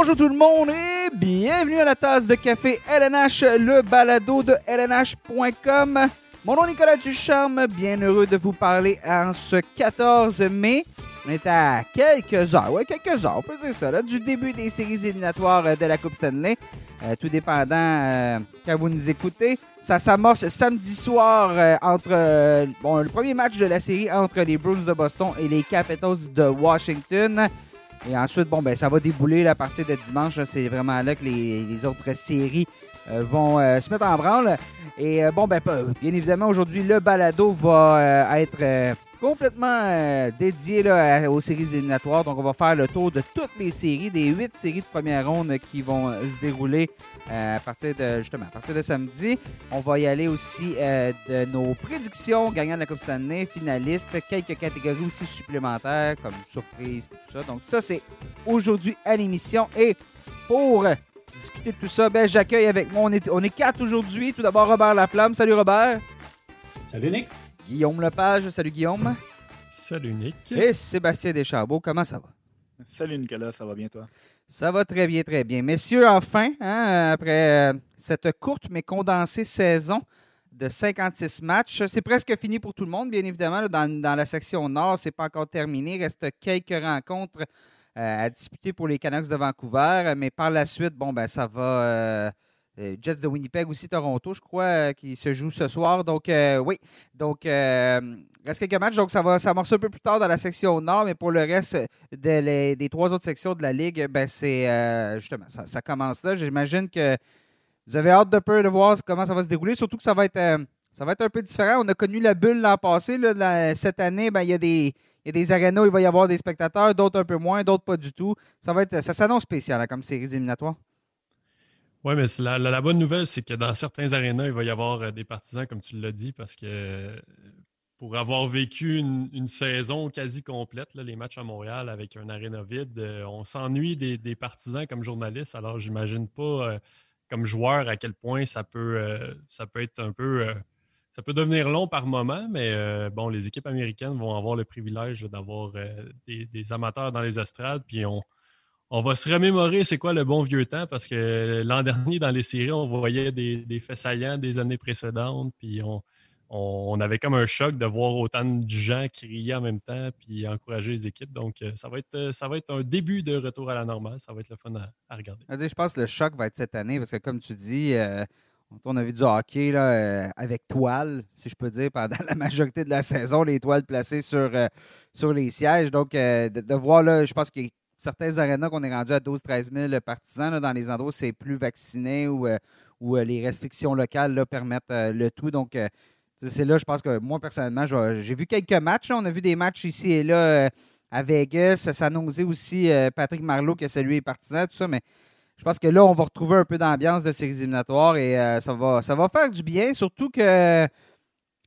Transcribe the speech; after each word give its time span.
Bonjour 0.00 0.16
tout 0.16 0.30
le 0.30 0.34
monde 0.34 0.70
et 0.70 1.14
bienvenue 1.14 1.78
à 1.78 1.84
la 1.84 1.94
tasse 1.94 2.26
de 2.26 2.34
café 2.34 2.80
LNH, 2.88 3.44
le 3.58 3.82
balado 3.82 4.42
de 4.42 4.54
LNH.com. 4.66 6.08
Mon 6.42 6.56
nom 6.56 6.64
est 6.64 6.68
Nicolas 6.68 6.96
Ducharme, 6.96 7.66
bien 7.66 8.00
heureux 8.00 8.26
de 8.26 8.38
vous 8.38 8.54
parler 8.54 8.98
en 9.06 9.34
ce 9.34 9.56
14 9.56 10.40
mai. 10.50 10.86
On 11.26 11.30
est 11.30 11.46
à 11.46 11.82
quelques 11.92 12.54
heures, 12.54 12.72
ouais, 12.72 12.86
quelques 12.86 13.26
heures, 13.26 13.36
on 13.36 13.42
peut 13.42 13.58
dire 13.62 13.74
ça, 13.74 13.90
là, 13.90 14.00
du 14.00 14.20
début 14.20 14.54
des 14.54 14.70
séries 14.70 15.06
éliminatoires 15.06 15.66
euh, 15.66 15.76
de 15.76 15.84
la 15.84 15.98
Coupe 15.98 16.14
Stanley. 16.14 16.56
Euh, 17.02 17.14
tout 17.20 17.28
dépendant 17.28 17.76
euh, 17.76 18.38
quand 18.64 18.78
vous 18.78 18.88
nous 18.88 19.10
écoutez. 19.10 19.58
Ça 19.82 19.98
s'amorce 19.98 20.48
samedi 20.48 20.94
soir 20.94 21.78
entre 21.82 22.10
le 22.10 23.08
premier 23.08 23.34
match 23.34 23.58
de 23.58 23.66
la 23.66 23.80
série 23.80 24.10
entre 24.10 24.40
les 24.40 24.56
Bruins 24.56 24.82
de 24.86 24.92
Boston 24.94 25.32
et 25.38 25.46
les 25.48 25.62
Capitals 25.62 26.32
de 26.34 26.44
Washington. 26.44 27.48
Et 28.08 28.16
ensuite, 28.16 28.48
bon, 28.48 28.62
ben, 28.62 28.74
ça 28.74 28.88
va 28.88 28.98
débouler 28.98 29.42
là, 29.42 29.50
à 29.50 29.54
partir 29.54 29.86
de 29.86 29.96
dimanche. 30.06 30.42
C'est 30.44 30.68
vraiment 30.68 31.02
là 31.02 31.14
que 31.14 31.24
les, 31.24 31.84
autres 31.84 32.14
séries 32.14 32.66
euh, 33.10 33.22
vont 33.22 33.58
euh, 33.58 33.80
se 33.80 33.90
mettre 33.90 34.06
en 34.06 34.16
branle. 34.16 34.56
Et 34.98 35.24
euh, 35.24 35.30
bon, 35.30 35.46
ben, 35.46 35.60
bien 36.00 36.14
évidemment, 36.14 36.46
aujourd'hui, 36.46 36.82
le 36.82 37.00
balado 37.00 37.52
va 37.52 38.38
être 38.38 38.96
complètement 39.20 40.30
dédié 40.38 40.82
là, 40.82 41.30
aux 41.30 41.40
séries 41.40 41.74
éliminatoires. 41.74 42.24
Donc, 42.24 42.38
on 42.38 42.42
va 42.42 42.54
faire 42.54 42.74
le 42.74 42.88
tour 42.88 43.10
de 43.10 43.22
toutes 43.34 43.50
les 43.58 43.70
séries, 43.70 44.10
des 44.10 44.28
huit 44.28 44.54
séries 44.54 44.80
de 44.80 44.86
première 44.86 45.28
ronde 45.28 45.54
qui 45.70 45.82
vont 45.82 46.10
se 46.10 46.40
dérouler 46.40 46.88
euh, 47.30 47.56
à 47.56 47.60
partir 47.60 47.94
de 47.94 48.18
justement 48.18 48.46
à 48.46 48.50
partir 48.50 48.74
de 48.74 48.82
samedi. 48.82 49.38
On 49.70 49.80
va 49.80 49.98
y 49.98 50.06
aller 50.06 50.28
aussi 50.28 50.74
euh, 50.78 51.12
de 51.28 51.44
nos 51.44 51.74
prédictions 51.74 52.50
gagnants 52.50 52.74
de 52.74 52.80
la 52.80 52.86
Coupe 52.86 52.98
Stanley, 52.98 53.46
finalistes, 53.46 54.08
quelques 54.28 54.58
catégories 54.58 55.04
aussi 55.04 55.26
supplémentaires 55.26 56.16
comme 56.22 56.34
surprise 56.48 57.08
et 57.12 57.16
tout 57.26 57.38
ça. 57.38 57.42
Donc, 57.44 57.62
ça, 57.62 57.80
c'est 57.80 58.02
aujourd'hui 58.46 58.96
à 59.04 59.16
l'émission. 59.16 59.68
Et 59.76 59.96
pour 60.46 60.86
discuter 61.32 61.72
de 61.72 61.76
tout 61.76 61.88
ça, 61.88 62.08
ben, 62.08 62.28
j'accueille 62.28 62.66
avec 62.66 62.92
moi, 62.92 63.02
on 63.04 63.12
est, 63.12 63.28
on 63.30 63.42
est 63.42 63.54
quatre 63.54 63.80
aujourd'hui. 63.80 64.32
Tout 64.32 64.42
d'abord, 64.42 64.68
Robert 64.68 64.94
Laflamme. 64.94 65.34
Salut 65.34 65.54
Robert. 65.54 66.00
Salut 66.86 67.10
Nick. 67.10 67.28
Guillaume 67.68 68.00
Lepage. 68.00 68.48
Salut 68.48 68.70
Guillaume. 68.70 69.14
Salut 69.68 70.12
Nick. 70.12 70.50
Et 70.50 70.72
Sébastien 70.72 71.32
Deschambault. 71.32 71.80
Comment 71.80 72.04
ça 72.04 72.18
va? 72.18 72.28
Salut 72.86 73.18
Nicolas, 73.18 73.52
ça 73.52 73.64
va 73.64 73.74
bien 73.74 73.88
toi? 73.88 74.06
Ça 74.52 74.72
va 74.72 74.84
très 74.84 75.06
bien, 75.06 75.22
très 75.22 75.44
bien. 75.44 75.62
Messieurs, 75.62 76.08
enfin, 76.08 76.50
hein, 76.60 77.12
après 77.12 77.70
euh, 77.70 77.78
cette 77.96 78.32
courte 78.40 78.64
mais 78.68 78.82
condensée 78.82 79.44
saison 79.44 80.02
de 80.50 80.68
56 80.68 81.40
matchs, 81.42 81.84
c'est 81.86 82.02
presque 82.02 82.36
fini 82.36 82.58
pour 82.58 82.74
tout 82.74 82.84
le 82.84 82.90
monde, 82.90 83.10
bien 83.12 83.24
évidemment. 83.24 83.68
dans, 83.68 84.16
la 84.16 84.26
section 84.26 84.68
nord, 84.68 84.98
c'est 84.98 85.12
pas 85.12 85.26
encore 85.26 85.46
terminé. 85.46 85.94
Il 85.94 86.02
reste 86.02 86.26
quelques 86.40 86.84
rencontres 86.84 87.44
euh, 87.96 88.24
à 88.24 88.28
disputer 88.28 88.72
pour 88.72 88.88
les 88.88 88.98
Canucks 88.98 89.28
de 89.28 89.36
Vancouver, 89.36 90.14
mais 90.16 90.32
par 90.32 90.50
la 90.50 90.66
suite, 90.66 90.94
bon, 90.94 91.12
ben, 91.12 91.28
ça 91.28 91.46
va. 91.46 91.62
euh, 91.62 92.30
Jets 93.00 93.16
de 93.16 93.26
Winnipeg 93.26 93.68
aussi, 93.68 93.88
Toronto, 93.88 94.34
je 94.34 94.40
crois, 94.40 94.64
euh, 94.64 94.92
qui 94.92 95.16
se 95.16 95.32
joue 95.32 95.50
ce 95.50 95.68
soir. 95.68 96.04
Donc, 96.04 96.28
euh, 96.28 96.58
oui. 96.58 96.78
Donc, 97.14 97.44
euh, 97.44 98.00
reste 98.46 98.60
quelques 98.60 98.80
matchs. 98.80 98.96
Donc, 98.96 99.10
ça 99.10 99.22
va 99.22 99.38
s'amorcer 99.38 99.74
un 99.74 99.78
peu 99.78 99.90
plus 99.90 100.00
tard 100.00 100.18
dans 100.18 100.28
la 100.28 100.36
section 100.36 100.80
nord, 100.80 101.04
mais 101.04 101.14
pour 101.14 101.30
le 101.30 101.40
reste 101.40 101.78
des 102.12 102.88
trois 102.90 103.12
autres 103.12 103.24
sections 103.24 103.54
de 103.54 103.62
la 103.62 103.72
Ligue, 103.72 104.06
ben, 104.08 104.26
c'est 104.26 104.68
euh, 104.68 105.18
justement, 105.18 105.46
ça, 105.48 105.82
commence 105.82 106.22
là. 106.22 106.34
J'imagine 106.34 106.88
que 106.88 107.16
vous 107.86 107.96
avez 107.96 108.10
hâte 108.10 108.30
de 108.30 108.38
peu 108.38 108.62
de 108.62 108.68
voir 108.68 108.96
comment 109.04 109.26
ça 109.26 109.34
va 109.34 109.42
se 109.42 109.48
dérouler, 109.48 109.74
surtout 109.74 109.96
que 109.96 110.02
ça 110.02 110.14
va 110.14 110.24
être, 110.24 110.36
euh, 110.36 110.58
ça 110.92 111.04
va 111.04 111.12
être 111.12 111.22
un 111.22 111.28
peu 111.28 111.42
différent. 111.42 111.82
On 111.84 111.88
a 111.88 111.94
connu 111.94 112.20
la 112.20 112.34
bulle 112.34 112.60
l'an 112.60 112.76
passé. 112.76 113.18
cette 113.74 114.00
année, 114.00 114.30
ben, 114.30 114.42
il 114.42 114.50
y 114.50 114.54
a 114.54 114.58
des. 114.58 114.92
Il 115.22 115.32
des 115.32 115.52
où 115.52 115.84
il 115.84 115.90
va 115.90 116.00
y 116.00 116.06
avoir 116.06 116.26
des 116.26 116.38
spectateurs, 116.38 116.94
d'autres 116.94 117.20
un 117.20 117.24
peu 117.24 117.36
moins, 117.36 117.62
d'autres 117.62 117.84
pas 117.84 117.98
du 117.98 118.10
tout. 118.10 118.34
Ça 118.58 118.72
va 118.72 118.82
être, 118.82 119.02
ça 119.02 119.12
s'annonce 119.12 119.42
spécial 119.42 119.78
hein, 119.78 119.86
comme 119.86 120.02
séries 120.02 120.24
éliminatoires. 120.24 120.76
Oui, 122.02 122.14
mais 122.16 122.24
la, 122.38 122.58
la- 122.58 122.80
bonne 122.80 122.98
nouvelle, 122.98 123.26
c'est 123.26 123.42
que 123.42 123.52
dans 123.52 123.74
certains 123.74 124.14
arénas, 124.14 124.46
il 124.46 124.52
va 124.52 124.64
y 124.64 124.70
avoir 124.70 125.02
euh, 125.02 125.10
des 125.10 125.24
partisans, 125.24 125.66
comme 125.66 125.82
tu 125.82 126.00
l'as 126.00 126.12
dit, 126.12 126.32
parce 126.32 126.56
que 126.56 126.64
euh, 126.64 127.20
pour 127.98 128.16
avoir 128.16 128.48
vécu 128.48 128.96
une, 128.96 129.46
saison 129.46 130.08
quasi 130.08 130.42
complète, 130.42 130.88
les 130.94 131.14
matchs 131.14 131.36
à 131.36 131.42
Montréal 131.42 131.90
avec 131.90 132.16
un 132.16 132.30
aréna 132.30 132.62
vide, 132.62 132.98
euh, 132.98 133.24
on 133.26 133.44
s'ennuie 133.44 133.96
des, 133.98 134.16
des 134.16 134.34
partisans 134.34 134.86
comme 134.86 135.02
journaliste. 135.02 135.54
Alors, 135.54 135.78
j'imagine 135.78 136.26
pas 136.26 136.78
comme 137.28 137.44
joueur 137.44 137.86
à 137.88 137.96
quel 137.98 138.14
point 138.14 138.46
ça 138.46 138.64
peut, 138.64 139.36
ça 139.46 139.66
peut 139.66 139.82
être 139.82 140.00
un 140.00 140.12
peu. 140.12 140.52
ça 141.12 141.22
peut 141.22 141.34
devenir 141.34 141.68
long 141.68 141.86
par 141.86 142.06
moment, 142.06 142.48
mais 142.50 143.10
bon, 143.10 143.28
les 143.28 143.46
équipes 143.46 143.66
américaines 143.66 144.16
vont 144.18 144.34
avoir 144.34 144.56
le 144.56 144.64
privilège 144.64 145.22
d'avoir 145.24 145.72
des, 146.26 146.46
des 146.46 146.72
amateurs 146.72 147.12
dans 147.12 147.22
les 147.22 147.38
estrades, 147.38 147.84
puis 147.86 148.04
on, 148.06 148.22
on 148.90 149.02
va 149.02 149.14
se 149.14 149.32
remémorer 149.32 149.84
c'est 149.84 149.98
quoi 149.98 150.12
le 150.12 150.24
bon 150.24 150.42
vieux 150.42 150.66
temps 150.66 150.86
parce 150.86 151.06
que 151.06 151.62
l'an 151.64 151.82
dernier, 151.82 152.18
dans 152.18 152.30
les 152.30 152.42
séries, 152.42 152.72
on 152.72 152.88
voyait 152.88 153.30
des, 153.30 153.64
des 153.64 153.80
faits 153.80 153.96
saillants 153.96 154.36
des 154.36 154.58
années 154.58 154.78
précédentes, 154.78 155.54
puis 155.58 155.80
on, 155.82 157.00
avait 157.00 157.18
comme 157.18 157.34
un 157.34 157.46
choc 157.46 157.76
de 157.76 157.86
voir 157.86 158.16
autant 158.16 158.44
de 158.44 158.68
gens 158.68 159.06
crier 159.12 159.54
en 159.54 159.60
même 159.60 159.80
temps 159.80 160.10
puis 160.18 160.46
encourager 160.48 160.90
les 160.90 161.06
équipes. 161.06 161.32
Donc, 161.32 161.62
euh, 161.62 161.70
ça 161.76 161.88
va 161.88 161.98
être, 161.98 162.14
euh, 162.16 162.32
ça 162.32 162.48
va 162.48 162.56
être 162.56 162.74
un 162.74 162.82
début 162.82 163.22
de 163.22 163.36
retour 163.36 163.70
à 163.70 163.74
la 163.74 163.84
normale. 163.84 164.18
Ça 164.18 164.32
va 164.32 164.40
être 164.40 164.50
le 164.50 164.56
fun 164.56 164.72
à, 164.74 165.16
regarder. 165.16 165.44
Dire, 165.56 165.68
Je 165.68 165.74
pense 165.74 165.92
que 165.94 166.00
le 166.00 166.06
choc 166.06 166.34
va 166.36 166.46
être 166.46 166.56
cette 166.56 166.74
année 166.74 166.98
parce 166.98 167.12
que, 167.12 167.18
comme 167.18 167.38
tu 167.38 167.54
dis, 167.54 167.94
euh, 167.94 168.24
on 168.84 168.96
a 168.96 169.04
vu 169.04 169.12
du 169.12 169.22
hockey 169.22 169.74
avec 170.36 170.66
toile, 170.66 171.22
si 171.34 171.48
je 171.48 171.54
peux 171.54 171.70
dire, 171.70 171.90
pendant 171.92 172.16
la 172.28 172.34
majorité 172.34 172.84
de 172.84 172.90
la 172.90 173.02
saison, 173.02 173.44
les 173.44 173.60
toiles 173.60 173.84
placées 173.84 174.22
sur, 174.22 174.50
les 175.32 175.50
sièges. 175.50 175.92
Donc, 175.92 176.10
de, 176.12 176.60
de 176.60 176.74
voir, 176.74 177.04
là, 177.04 177.24
je 177.24 177.32
pense 177.32 177.50
qu'il 177.50 177.62
y 177.62 177.66
a 177.66 177.68
certains 178.00 178.38
arénas 178.38 178.70
qu'on 178.70 178.82
est 178.82 178.92
rendu 178.92 179.12
à 179.12 179.18
12-13 179.18 179.88
000 179.90 180.00
partisans 180.00 180.58
dans 180.58 180.72
les 180.72 180.90
endroits 180.90 181.08
où 181.08 181.12
c'est 181.12 181.32
plus 181.32 181.56
vacciné 181.56 182.28
ou 182.28 182.46
euh, 182.46 182.56
où 182.98 183.16
euh, 183.16 183.24
les 183.24 183.44
restrictions 183.44 183.94
locales 183.94 184.44
permettent 184.46 184.90
euh, 184.90 185.12
le 185.12 185.30
tout. 185.30 185.50
Donc, 185.50 185.76
c'est 186.42 186.64
là, 186.64 186.78
je 186.78 186.84
pense 186.84 187.02
que 187.02 187.18
moi, 187.18 187.38
personnellement, 187.38 187.84
j'ai 187.84 188.34
vu 188.34 188.46
quelques 188.46 188.72
matchs. 188.72 189.10
On 189.10 189.24
a 189.26 189.30
vu 189.30 189.42
des 189.42 189.56
matchs 189.56 189.84
ici 189.84 190.12
et 190.12 190.24
là 190.24 190.70
à 191.10 191.22
Vegas. 191.22 191.90
Ça 191.92 192.06
annonçait 192.06 192.44
aussi 192.44 192.90
Patrick 193.14 193.42
Marleau 193.42 193.74
qui 193.74 193.84
a 193.84 193.88
salué 193.90 194.14
les 194.14 194.20
partisans, 194.22 194.66
tout 194.66 194.76
ça, 194.76 194.88
mais 194.88 195.00
je 195.58 195.64
pense 195.64 195.78
que 195.78 195.88
là, 195.88 196.02
on 196.02 196.14
va 196.14 196.24
retrouver 196.24 196.56
un 196.56 196.64
peu 196.64 196.78
d'ambiance 196.78 197.22
de 197.22 197.32
séries 197.32 197.58
éliminatoires 197.58 198.16
et 198.16 198.58
ça, 198.62 198.72
va, 198.72 199.02
ça 199.02 199.14
va 199.14 199.28
faire 199.28 199.50
du 199.50 199.62
bien, 199.62 199.92
surtout 199.92 200.30
que 200.30 200.88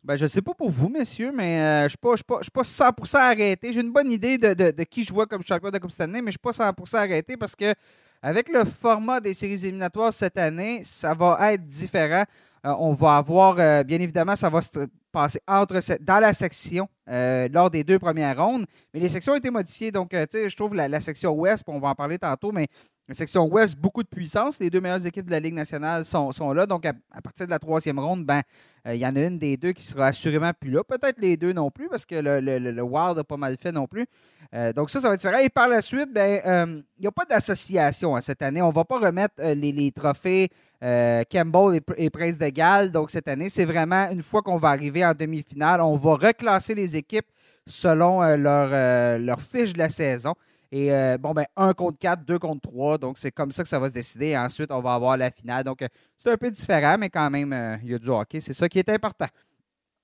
ben, 0.03 0.15
je 0.17 0.23
ne 0.23 0.27
sais 0.27 0.41
pas 0.41 0.53
pour 0.53 0.69
vous, 0.69 0.89
messieurs, 0.89 1.31
mais 1.33 1.59
euh, 1.61 1.79
je 1.81 1.83
ne 1.85 1.89
suis 1.89 1.97
pas, 1.97 2.11
je 2.11 2.15
suis 2.17 2.23
pas- 2.25 2.37
je 2.39 2.43
suis 2.43 2.51
pas 2.51 2.63
100% 2.63 3.17
arrêté. 3.19 3.71
J'ai 3.71 3.81
une 3.81 3.91
bonne 3.93 4.11
idée 4.11 4.37
de, 4.37 4.53
de- 4.53 4.83
qui 4.83 5.03
je 5.03 5.13
vois 5.13 5.25
comme 5.27 5.41
champion 5.43 5.69
de 5.71 5.77
Coupe 5.77 5.91
cette 5.91 6.01
année, 6.01 6.21
mais 6.21 6.31
je 6.31 6.37
ne 6.37 6.39
suis 6.39 6.39
pas 6.39 6.51
100% 6.51 6.97
arrêté 6.97 7.37
parce 7.37 7.55
que 7.55 7.73
avec 8.21 8.49
le 8.49 8.65
format 8.65 9.19
des 9.21 9.33
séries 9.33 9.53
éliminatoires 9.65 10.11
cette 10.13 10.37
année, 10.37 10.81
ça 10.83 11.13
va 11.13 11.53
être 11.53 11.65
différent. 11.67 12.23
Euh, 12.65 12.73
on 12.79 12.93
va 12.93 13.17
avoir, 13.17 13.57
euh, 13.59 13.83
bien 13.83 13.99
évidemment, 13.99 14.35
ça 14.35 14.49
va 14.49 14.61
se 14.61 14.87
passer 15.11 15.39
entre 15.47 15.79
dans 16.01 16.19
la 16.19 16.33
section 16.33 16.87
lors 17.07 17.69
des 17.69 17.83
deux 17.83 17.99
premières 17.99 18.37
rondes, 18.37 18.65
mais 18.93 18.99
les 18.99 19.09
sections 19.09 19.33
ont 19.33 19.35
été 19.35 19.49
modifiées. 19.51 19.91
Donc, 19.91 20.09
je 20.13 20.55
trouve 20.55 20.73
la, 20.73 20.87
la 20.87 20.99
section 21.01 21.31
ouest, 21.33 21.63
on 21.67 21.79
va 21.79 21.89
en 21.89 21.95
parler 21.95 22.17
tantôt, 22.17 22.51
mais 22.51 22.67
la 23.07 23.13
section 23.13 23.45
ouest, 23.47 23.77
beaucoup 23.77 24.01
de 24.01 24.07
puissance. 24.07 24.59
Les 24.59 24.69
deux 24.69 24.79
meilleures 24.79 25.05
équipes 25.05 25.25
de 25.25 25.31
la 25.31 25.39
Ligue 25.41 25.55
nationale 25.55 26.05
sont, 26.05 26.31
sont 26.31 26.53
là. 26.53 26.65
Donc, 26.65 26.85
à, 26.85 26.93
partir 27.21 27.45
de 27.45 27.51
la 27.51 27.59
troisième 27.59 27.99
ronde, 27.99 28.25
ben, 28.25 28.41
euh, 28.87 28.95
il 28.95 29.01
y 29.01 29.05
en 29.05 29.13
a 29.15 29.21
une 29.27 29.37
des 29.37 29.57
deux 29.57 29.73
qui 29.73 29.83
sera 29.83 30.07
assurément 30.07 30.51
plus 30.57 30.71
là. 30.71 30.83
Peut-être 30.85 31.19
les 31.19 31.35
deux 31.35 31.51
non 31.51 31.69
plus, 31.69 31.89
parce 31.89 32.05
que 32.05 32.15
le, 32.15 32.39
le, 32.39 32.59
le- 32.59 32.81
Wild 32.81 33.17
a 33.19 33.23
pas 33.25 33.35
mal 33.35 33.57
fait 33.57 33.73
non 33.73 33.87
plus. 33.87 34.05
Euh, 34.53 34.71
donc, 34.71 34.89
ça, 34.89 35.01
ça 35.01 35.09
va 35.09 35.15
être 35.15 35.19
différent. 35.19 35.39
Et 35.39 35.49
par 35.49 35.67
la 35.67 35.81
suite, 35.81 36.13
ben, 36.13 36.41
euh, 36.45 36.81
il 36.97 37.01
n'y 37.01 37.07
a 37.07 37.11
pas 37.11 37.25
d'association 37.25 38.15
hein, 38.15 38.21
cette 38.21 38.41
année. 38.41 38.61
On 38.61 38.69
ne 38.69 38.73
va 38.73 38.85
pas 38.85 38.99
remettre 38.99 39.35
les, 39.37 39.73
les 39.73 39.91
trophées 39.91 40.49
Campbell 40.81 41.81
et, 41.97 42.05
et 42.05 42.09
Prince 42.09 42.37
de 42.37 42.47
Galles. 42.47 42.89
Donc, 42.89 43.09
cette 43.09 43.27
année, 43.27 43.49
c'est 43.49 43.65
vraiment 43.65 44.09
une 44.11 44.21
fois 44.21 44.41
qu'on 44.41 44.57
va 44.57 44.69
arriver 44.69 45.05
en 45.05 45.13
demi-finale, 45.13 45.81
on 45.81 45.95
va 45.95 46.15
reclasser 46.15 46.73
les 46.73 46.95
équipes 46.95 47.27
selon 47.65 48.21
leur, 48.37 49.19
leur 49.19 49.41
fiche 49.41 49.73
de 49.73 49.79
la 49.79 49.89
saison. 49.89 50.35
Et 50.75 50.91
euh, 50.91 51.19
bon, 51.19 51.33
ben, 51.33 51.45
1 51.55 51.73
contre 51.73 51.99
4, 51.99 52.25
2 52.25 52.39
contre 52.39 52.61
3. 52.61 52.97
Donc, 52.97 53.19
c'est 53.19 53.29
comme 53.29 53.51
ça 53.51 53.61
que 53.61 53.69
ça 53.69 53.77
va 53.77 53.89
se 53.89 53.93
décider. 53.93 54.35
Ensuite, 54.35 54.71
on 54.71 54.81
va 54.81 54.95
avoir 54.95 55.15
la 55.17 55.29
finale. 55.29 55.63
Donc, 55.63 55.83
euh, 55.83 55.87
c'est 56.17 56.31
un 56.31 56.37
peu 56.37 56.49
différent, 56.49 56.97
mais 56.99 57.11
quand 57.11 57.29
même, 57.29 57.53
euh, 57.53 57.77
il 57.83 57.91
y 57.91 57.93
a 57.93 57.99
du 57.99 58.09
hockey. 58.09 58.39
C'est 58.39 58.55
ça 58.55 58.67
qui 58.67 58.79
est 58.79 58.89
important. 58.89 59.27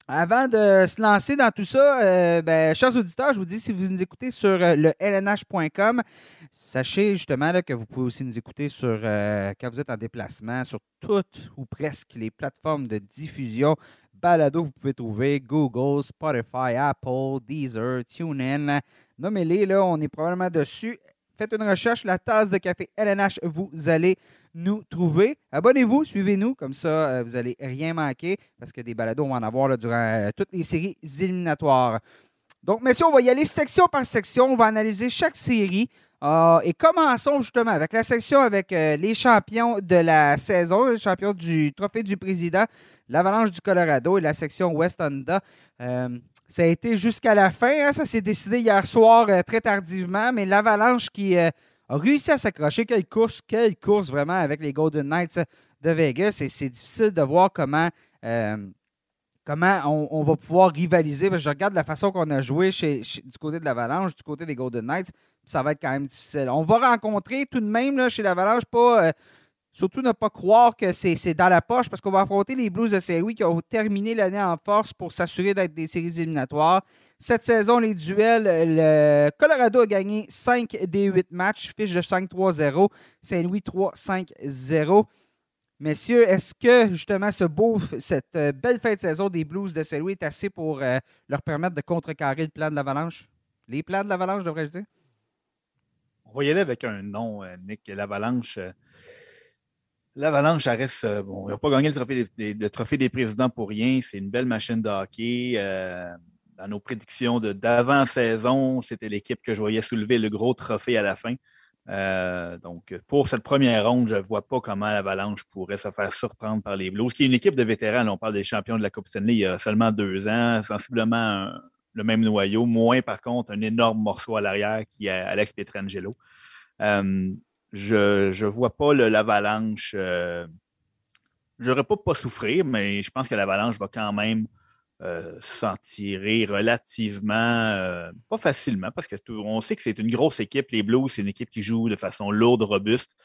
Avant 0.07 0.47
de 0.47 0.85
se 0.85 1.01
lancer 1.01 1.35
dans 1.35 1.49
tout 1.49 1.65
ça, 1.65 2.41
ben, 2.41 2.73
chers 2.73 2.95
auditeurs, 2.95 3.31
je 3.31 3.39
vous 3.39 3.45
dis, 3.45 3.59
si 3.59 3.71
vous 3.71 3.89
nous 3.89 4.01
écoutez 4.01 4.31
sur 4.31 4.57
le 4.57 4.91
lnh.com, 4.99 6.01
sachez 6.51 7.15
justement 7.15 7.51
là, 7.51 7.61
que 7.61 7.73
vous 7.73 7.85
pouvez 7.85 8.07
aussi 8.07 8.23
nous 8.23 8.35
écouter 8.35 8.69
sur, 8.69 8.99
quand 8.99 9.69
vous 9.71 9.79
êtes 9.79 9.91
en 9.91 9.97
déplacement 9.97 10.63
sur 10.63 10.79
toutes 10.99 11.51
ou 11.57 11.65
presque 11.67 12.15
les 12.15 12.31
plateformes 12.31 12.87
de 12.87 12.97
diffusion 12.97 13.75
balado 14.21 14.63
vous 14.63 14.71
pouvez 14.71 14.93
trouver 14.93 15.39
Google, 15.39 16.03
Spotify, 16.03 16.75
Apple, 16.77 17.39
Deezer, 17.47 18.03
TuneIn. 18.03 18.79
Nommez-les, 19.19 19.65
là, 19.65 19.83
on 19.83 19.99
est 19.99 20.07
probablement 20.07 20.49
dessus. 20.49 20.97
Faites 21.37 21.53
une 21.53 21.67
recherche, 21.67 22.05
la 22.05 22.17
tasse 22.17 22.49
de 22.49 22.57
café 22.57 22.89
LNH, 22.95 23.39
vous 23.43 23.69
allez 23.87 24.15
nous 24.53 24.81
trouver. 24.89 25.37
Abonnez-vous, 25.51 26.05
suivez-nous, 26.05 26.55
comme 26.55 26.73
ça, 26.73 26.87
euh, 26.87 27.23
vous 27.23 27.33
n'allez 27.33 27.55
rien 27.59 27.93
manquer, 27.93 28.37
parce 28.57 28.71
que 28.71 28.79
des 28.79 28.95
balados, 28.95 29.25
on 29.25 29.29
va 29.29 29.35
en 29.35 29.43
avoir 29.43 29.67
là, 29.67 29.75
durant 29.75 29.93
euh, 29.93 30.29
toutes 30.35 30.53
les 30.53 30.63
séries 30.63 30.97
éliminatoires. 31.21 31.99
Donc, 32.63 32.81
messieurs, 32.81 33.07
on 33.07 33.11
va 33.11 33.21
y 33.21 33.29
aller 33.29 33.45
section 33.45 33.87
par 33.87 34.05
section. 34.05 34.45
On 34.45 34.55
va 34.55 34.65
analyser 34.65 35.09
chaque 35.09 35.35
série 35.35 35.89
Ah, 36.21 36.59
et 36.65 36.73
commençons 36.73 37.39
justement 37.39 37.71
avec 37.71 37.93
la 37.93 38.03
section 38.03 38.41
avec 38.41 38.73
euh, 38.73 38.97
les 38.97 39.13
champions 39.13 39.79
de 39.81 39.95
la 39.95 40.37
saison, 40.37 40.89
les 40.89 40.97
champions 40.97 41.31
du 41.31 41.71
Trophée 41.73 42.03
du 42.03 42.17
Président, 42.17 42.65
l'Avalanche 43.07 43.51
du 43.51 43.61
Colorado 43.61 44.17
et 44.17 44.21
la 44.21 44.33
section 44.33 44.73
West 44.73 44.99
Honda. 45.01 45.39
Ça 46.49 46.63
a 46.63 46.65
été 46.65 46.97
jusqu'à 46.97 47.33
la 47.33 47.51
fin, 47.51 47.87
hein, 47.87 47.93
ça 47.93 48.03
s'est 48.03 48.21
décidé 48.21 48.59
hier 48.59 48.85
soir 48.85 49.27
euh, 49.29 49.41
très 49.43 49.61
tardivement, 49.61 50.33
mais 50.33 50.45
l'Avalanche 50.45 51.09
qui 51.09 51.37
a 51.37 51.51
réussi 51.87 52.31
à 52.31 52.37
s'accrocher. 52.37 52.85
Quelle 52.85 53.05
course, 53.05 53.39
quelle 53.45 53.77
course 53.77 54.09
vraiment 54.09 54.33
avec 54.33 54.61
les 54.61 54.73
Golden 54.73 55.07
Knights 55.07 55.39
de 55.81 55.91
Vegas. 55.91 56.39
Et 56.41 56.49
c'est 56.49 56.69
difficile 56.69 57.11
de 57.11 57.21
voir 57.21 57.51
comment 57.53 57.89
comment 59.49 59.81
on, 60.11 60.21
va 60.21 60.35
pouvoir 60.35 60.71
rivaliser. 60.71 61.29
je 61.35 61.49
regarde 61.49 61.73
la 61.73 61.83
façon 61.83 62.11
qu'on 62.11 62.29
a 62.29 62.39
joué 62.39 62.69
du 62.69 63.37
côté 63.39 63.59
de 63.59 63.65
l'Avalanche, 63.65 64.15
du 64.15 64.21
côté 64.21 64.45
des 64.45 64.53
Golden 64.53 64.85
Knights, 64.85 65.11
ça 65.43 65.63
va 65.63 65.71
être 65.71 65.81
quand 65.81 65.89
même 65.89 66.05
difficile. 66.05 66.49
On 66.51 66.61
va 66.61 66.77
rencontrer 66.91 67.47
tout 67.49 67.59
de 67.59 67.65
même 67.65 67.97
là, 67.97 68.09
chez 68.09 68.21
l'Avalanche, 68.21 68.65
pas, 68.65 69.07
euh, 69.07 69.11
surtout 69.71 70.01
ne 70.01 70.11
pas 70.11 70.29
croire 70.29 70.75
que 70.75 70.91
c'est 70.91 71.33
dans 71.33 71.49
la 71.49 71.61
poche, 71.61 71.89
parce 71.89 72.01
qu'on 72.01 72.11
va 72.11 72.21
affronter 72.21 72.55
les 72.55 72.69
Blues 72.69 72.91
de 72.91 72.99
Saint-Louis 72.99 73.35
qui 73.35 73.43
ont 73.43 73.61
terminé 73.61 74.15
l'année 74.15 74.41
en 74.41 74.57
force 74.57 74.93
pour 74.93 75.11
s'assurer 75.11 75.53
d'être 75.53 75.73
des 75.73 75.87
séries 75.87 76.19
éliminatoires. 76.19 76.81
Cette 77.21 77.43
saison, 77.43 77.79
les 77.79 77.93
duels, 77.93 78.43
le 78.45 79.29
Colorado 79.37 79.81
a 79.81 79.85
gagné 79.85 80.25
5 80.29 80.85
des 80.87 81.05
8 81.05 81.31
matchs, 81.31 81.73
fiche 81.75 81.93
de 81.93 82.01
5-3-0, 82.01 82.89
Saint-Louis 83.21 83.59
3-5-0. 83.59 85.05
Messieurs, 85.81 86.27
est-ce 86.27 86.53
que 86.53 86.93
justement 86.93 87.31
ce 87.31 87.45
beau, 87.45 87.79
cette 87.99 88.35
euh, 88.35 88.51
belle 88.51 88.79
fin 88.79 88.95
de 88.95 88.99
saison 88.99 89.29
des 89.29 89.45
Blues 89.45 89.73
de 89.73 89.81
Saint-Louis 89.83 90.11
est 90.13 90.23
assez 90.23 90.49
pour 90.49 90.81
euh, 90.81 90.97
leur 91.29 91.41
permettre 91.41 91.75
de 91.75 91.81
contrecarrer 91.81 92.43
le 92.43 92.49
plan 92.49 92.69
de 92.69 92.75
l'Avalanche? 92.75 93.29
Les 93.67 93.81
plans 93.81 94.03
de 94.03 94.09
l'Avalanche, 94.09 94.43
devrais-je 94.43 94.71
dire? 94.71 94.83
On 96.25 96.37
va 96.37 96.43
y 96.43 96.51
aller 96.51 96.59
avec 96.59 96.83
un 96.83 97.01
nom, 97.01 97.43
euh, 97.43 97.55
Nick. 97.65 97.81
L'Avalanche. 97.87 98.59
L'Avalanche, 100.15 100.63
ça 100.63 100.73
reste. 100.73 101.05
n'ont 101.05 101.57
pas 101.57 101.69
gagné 101.69 101.89
le 101.89 102.69
trophée 102.69 102.97
des, 102.97 103.09
présidents 103.09 103.49
pour 103.49 103.69
rien. 103.69 103.99
C'est 104.01 104.17
une 104.17 104.29
belle 104.29 104.45
machine 104.45 104.81
de 104.81 104.89
hockey. 104.89 105.53
dans 106.57 106.67
nos 106.67 106.79
prédictions 106.79 107.39
d'avant-saison, 107.39 108.81
c'était 108.81 109.09
l'équipe 109.09 109.41
que 109.41 109.53
je 109.53 109.59
voyais 109.59 109.81
soulever 109.81 110.17
le 110.17 110.29
gros 110.29 110.53
trophée 110.53 110.97
à 110.97 111.01
la 111.01 111.15
fin. 111.15 111.35
Euh, 111.89 112.57
donc, 112.59 112.93
pour 113.07 113.27
cette 113.27 113.41
première 113.41 113.89
ronde, 113.89 114.07
je 114.09 114.15
ne 114.15 114.21
vois 114.21 114.47
pas 114.47 114.61
comment 114.61 114.87
l'Avalanche 114.87 115.43
pourrait 115.45 115.77
se 115.77 115.89
faire 115.89 116.13
surprendre 116.13 116.61
par 116.61 116.75
les 116.75 116.91
Blues, 116.91 117.11
qui 117.13 117.23
est 117.23 117.25
une 117.25 117.33
équipe 117.33 117.55
de 117.55 117.63
vétérans. 117.63 118.07
on 118.07 118.17
parle 118.17 118.33
des 118.33 118.43
champions 118.43 118.77
de 118.77 118.83
la 118.83 118.91
Coupe 118.91 119.07
Stanley 119.07 119.33
il 119.33 119.39
y 119.39 119.45
a 119.45 119.57
seulement 119.57 119.91
deux 119.91 120.27
ans, 120.27 120.61
sensiblement 120.61 121.51
le 121.93 122.03
même 122.03 122.21
noyau, 122.21 122.65
moins 122.65 123.01
par 123.01 123.19
contre 123.19 123.51
un 123.51 123.61
énorme 123.61 123.99
morceau 123.99 124.35
à 124.35 124.41
l'arrière 124.41 124.83
qui 124.89 125.07
est 125.07 125.09
Alex 125.09 125.53
Pietrangelo. 125.53 126.15
Euh, 126.81 127.31
je 127.71 128.45
ne 128.45 128.49
vois 128.49 128.75
pas 128.75 128.93
l'Avalanche. 128.93 129.93
Euh, 129.97 130.47
je 131.59 131.69
n'aurais 131.69 131.83
pas 131.83 131.97
pas 131.97 132.15
souffrir, 132.15 132.65
mais 132.65 133.03
je 133.03 133.11
pense 133.11 133.27
que 133.27 133.35
l'Avalanche 133.35 133.77
va 133.77 133.87
quand 133.87 134.13
même 134.13 134.47
euh, 135.01 135.37
s'en 135.41 135.75
tirer 135.77 136.45
relativement, 136.45 137.33
euh, 137.33 138.11
pas 138.29 138.37
facilement, 138.37 138.89
parce 138.91 139.07
qu'on 139.07 139.61
sait 139.61 139.75
que 139.75 139.81
c'est 139.81 139.99
une 139.99 140.09
grosse 140.09 140.39
équipe. 140.39 140.71
Les 140.71 140.83
Blues, 140.83 141.11
c'est 141.11 141.21
une 141.21 141.27
équipe 141.27 141.49
qui 141.49 141.61
joue 141.61 141.89
de 141.89 141.95
façon 141.95 142.31
lourde, 142.31 142.63
robuste. 142.63 143.15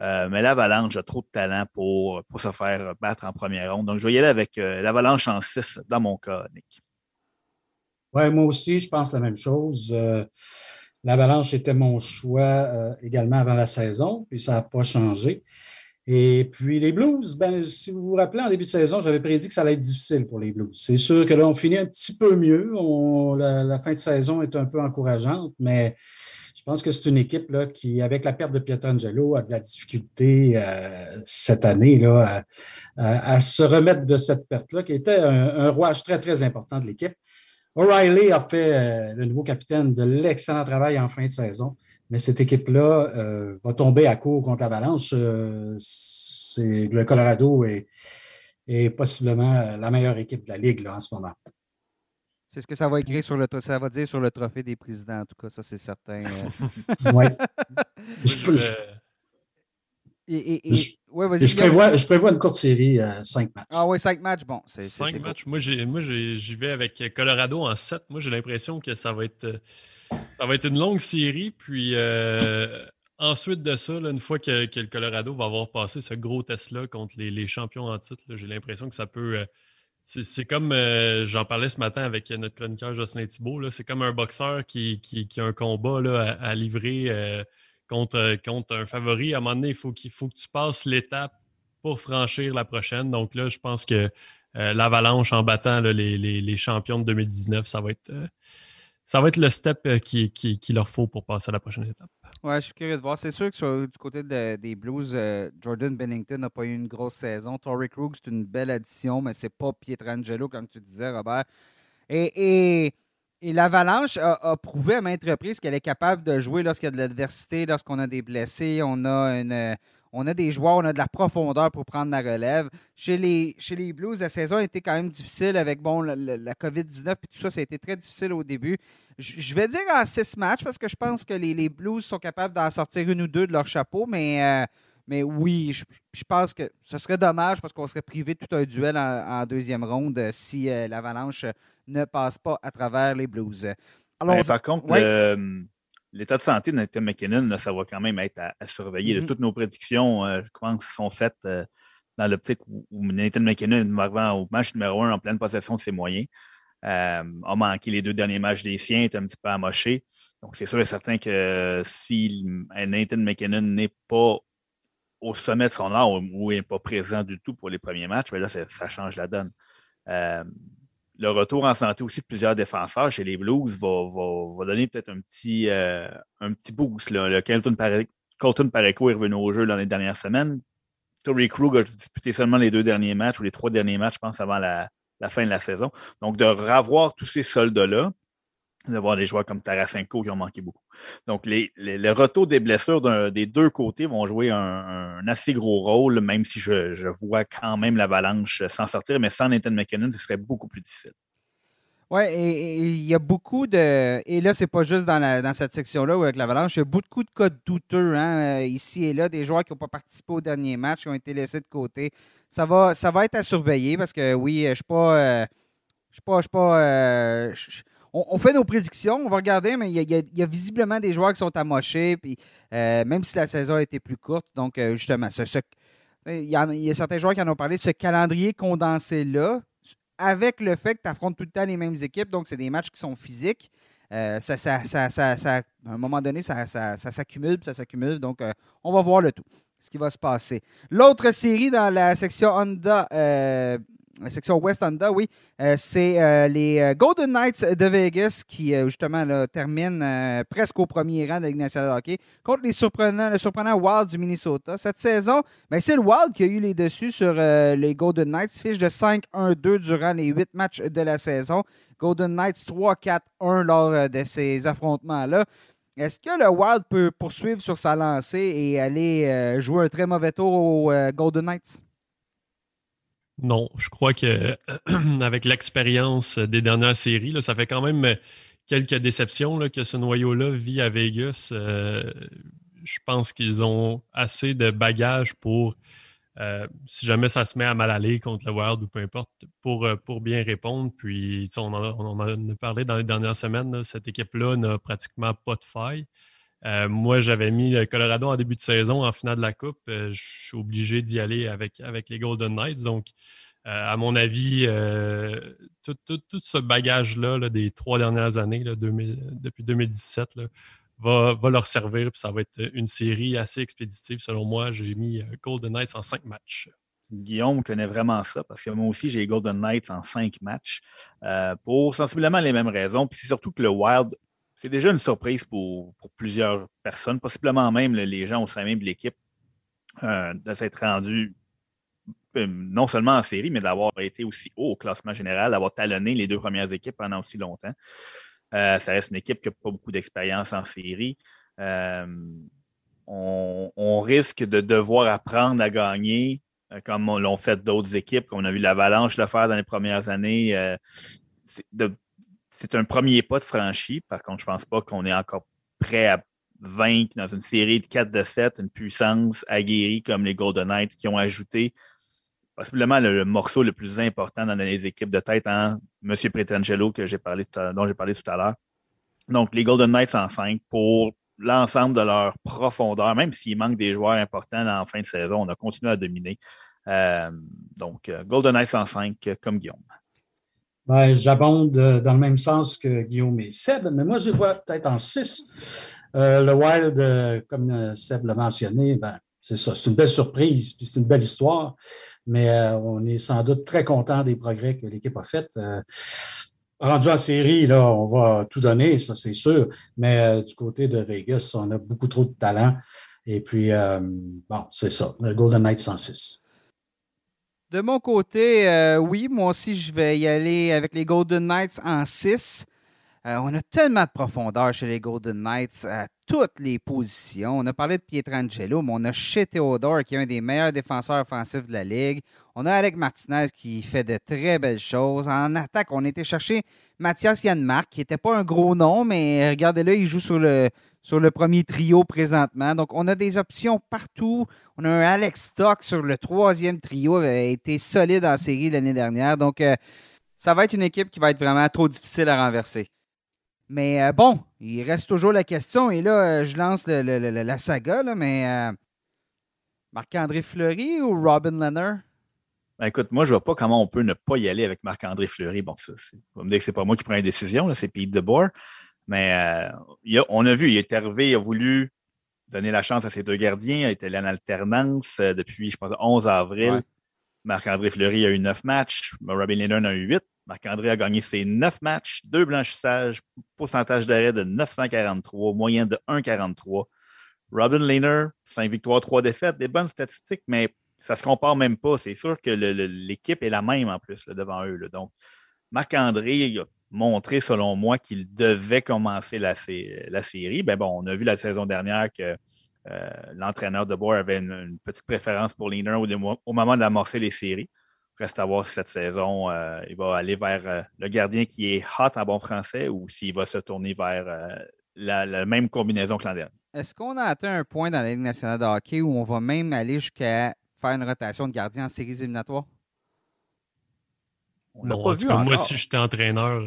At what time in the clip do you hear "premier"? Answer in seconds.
250.86-251.26, 352.84-353.22, 431.30-431.64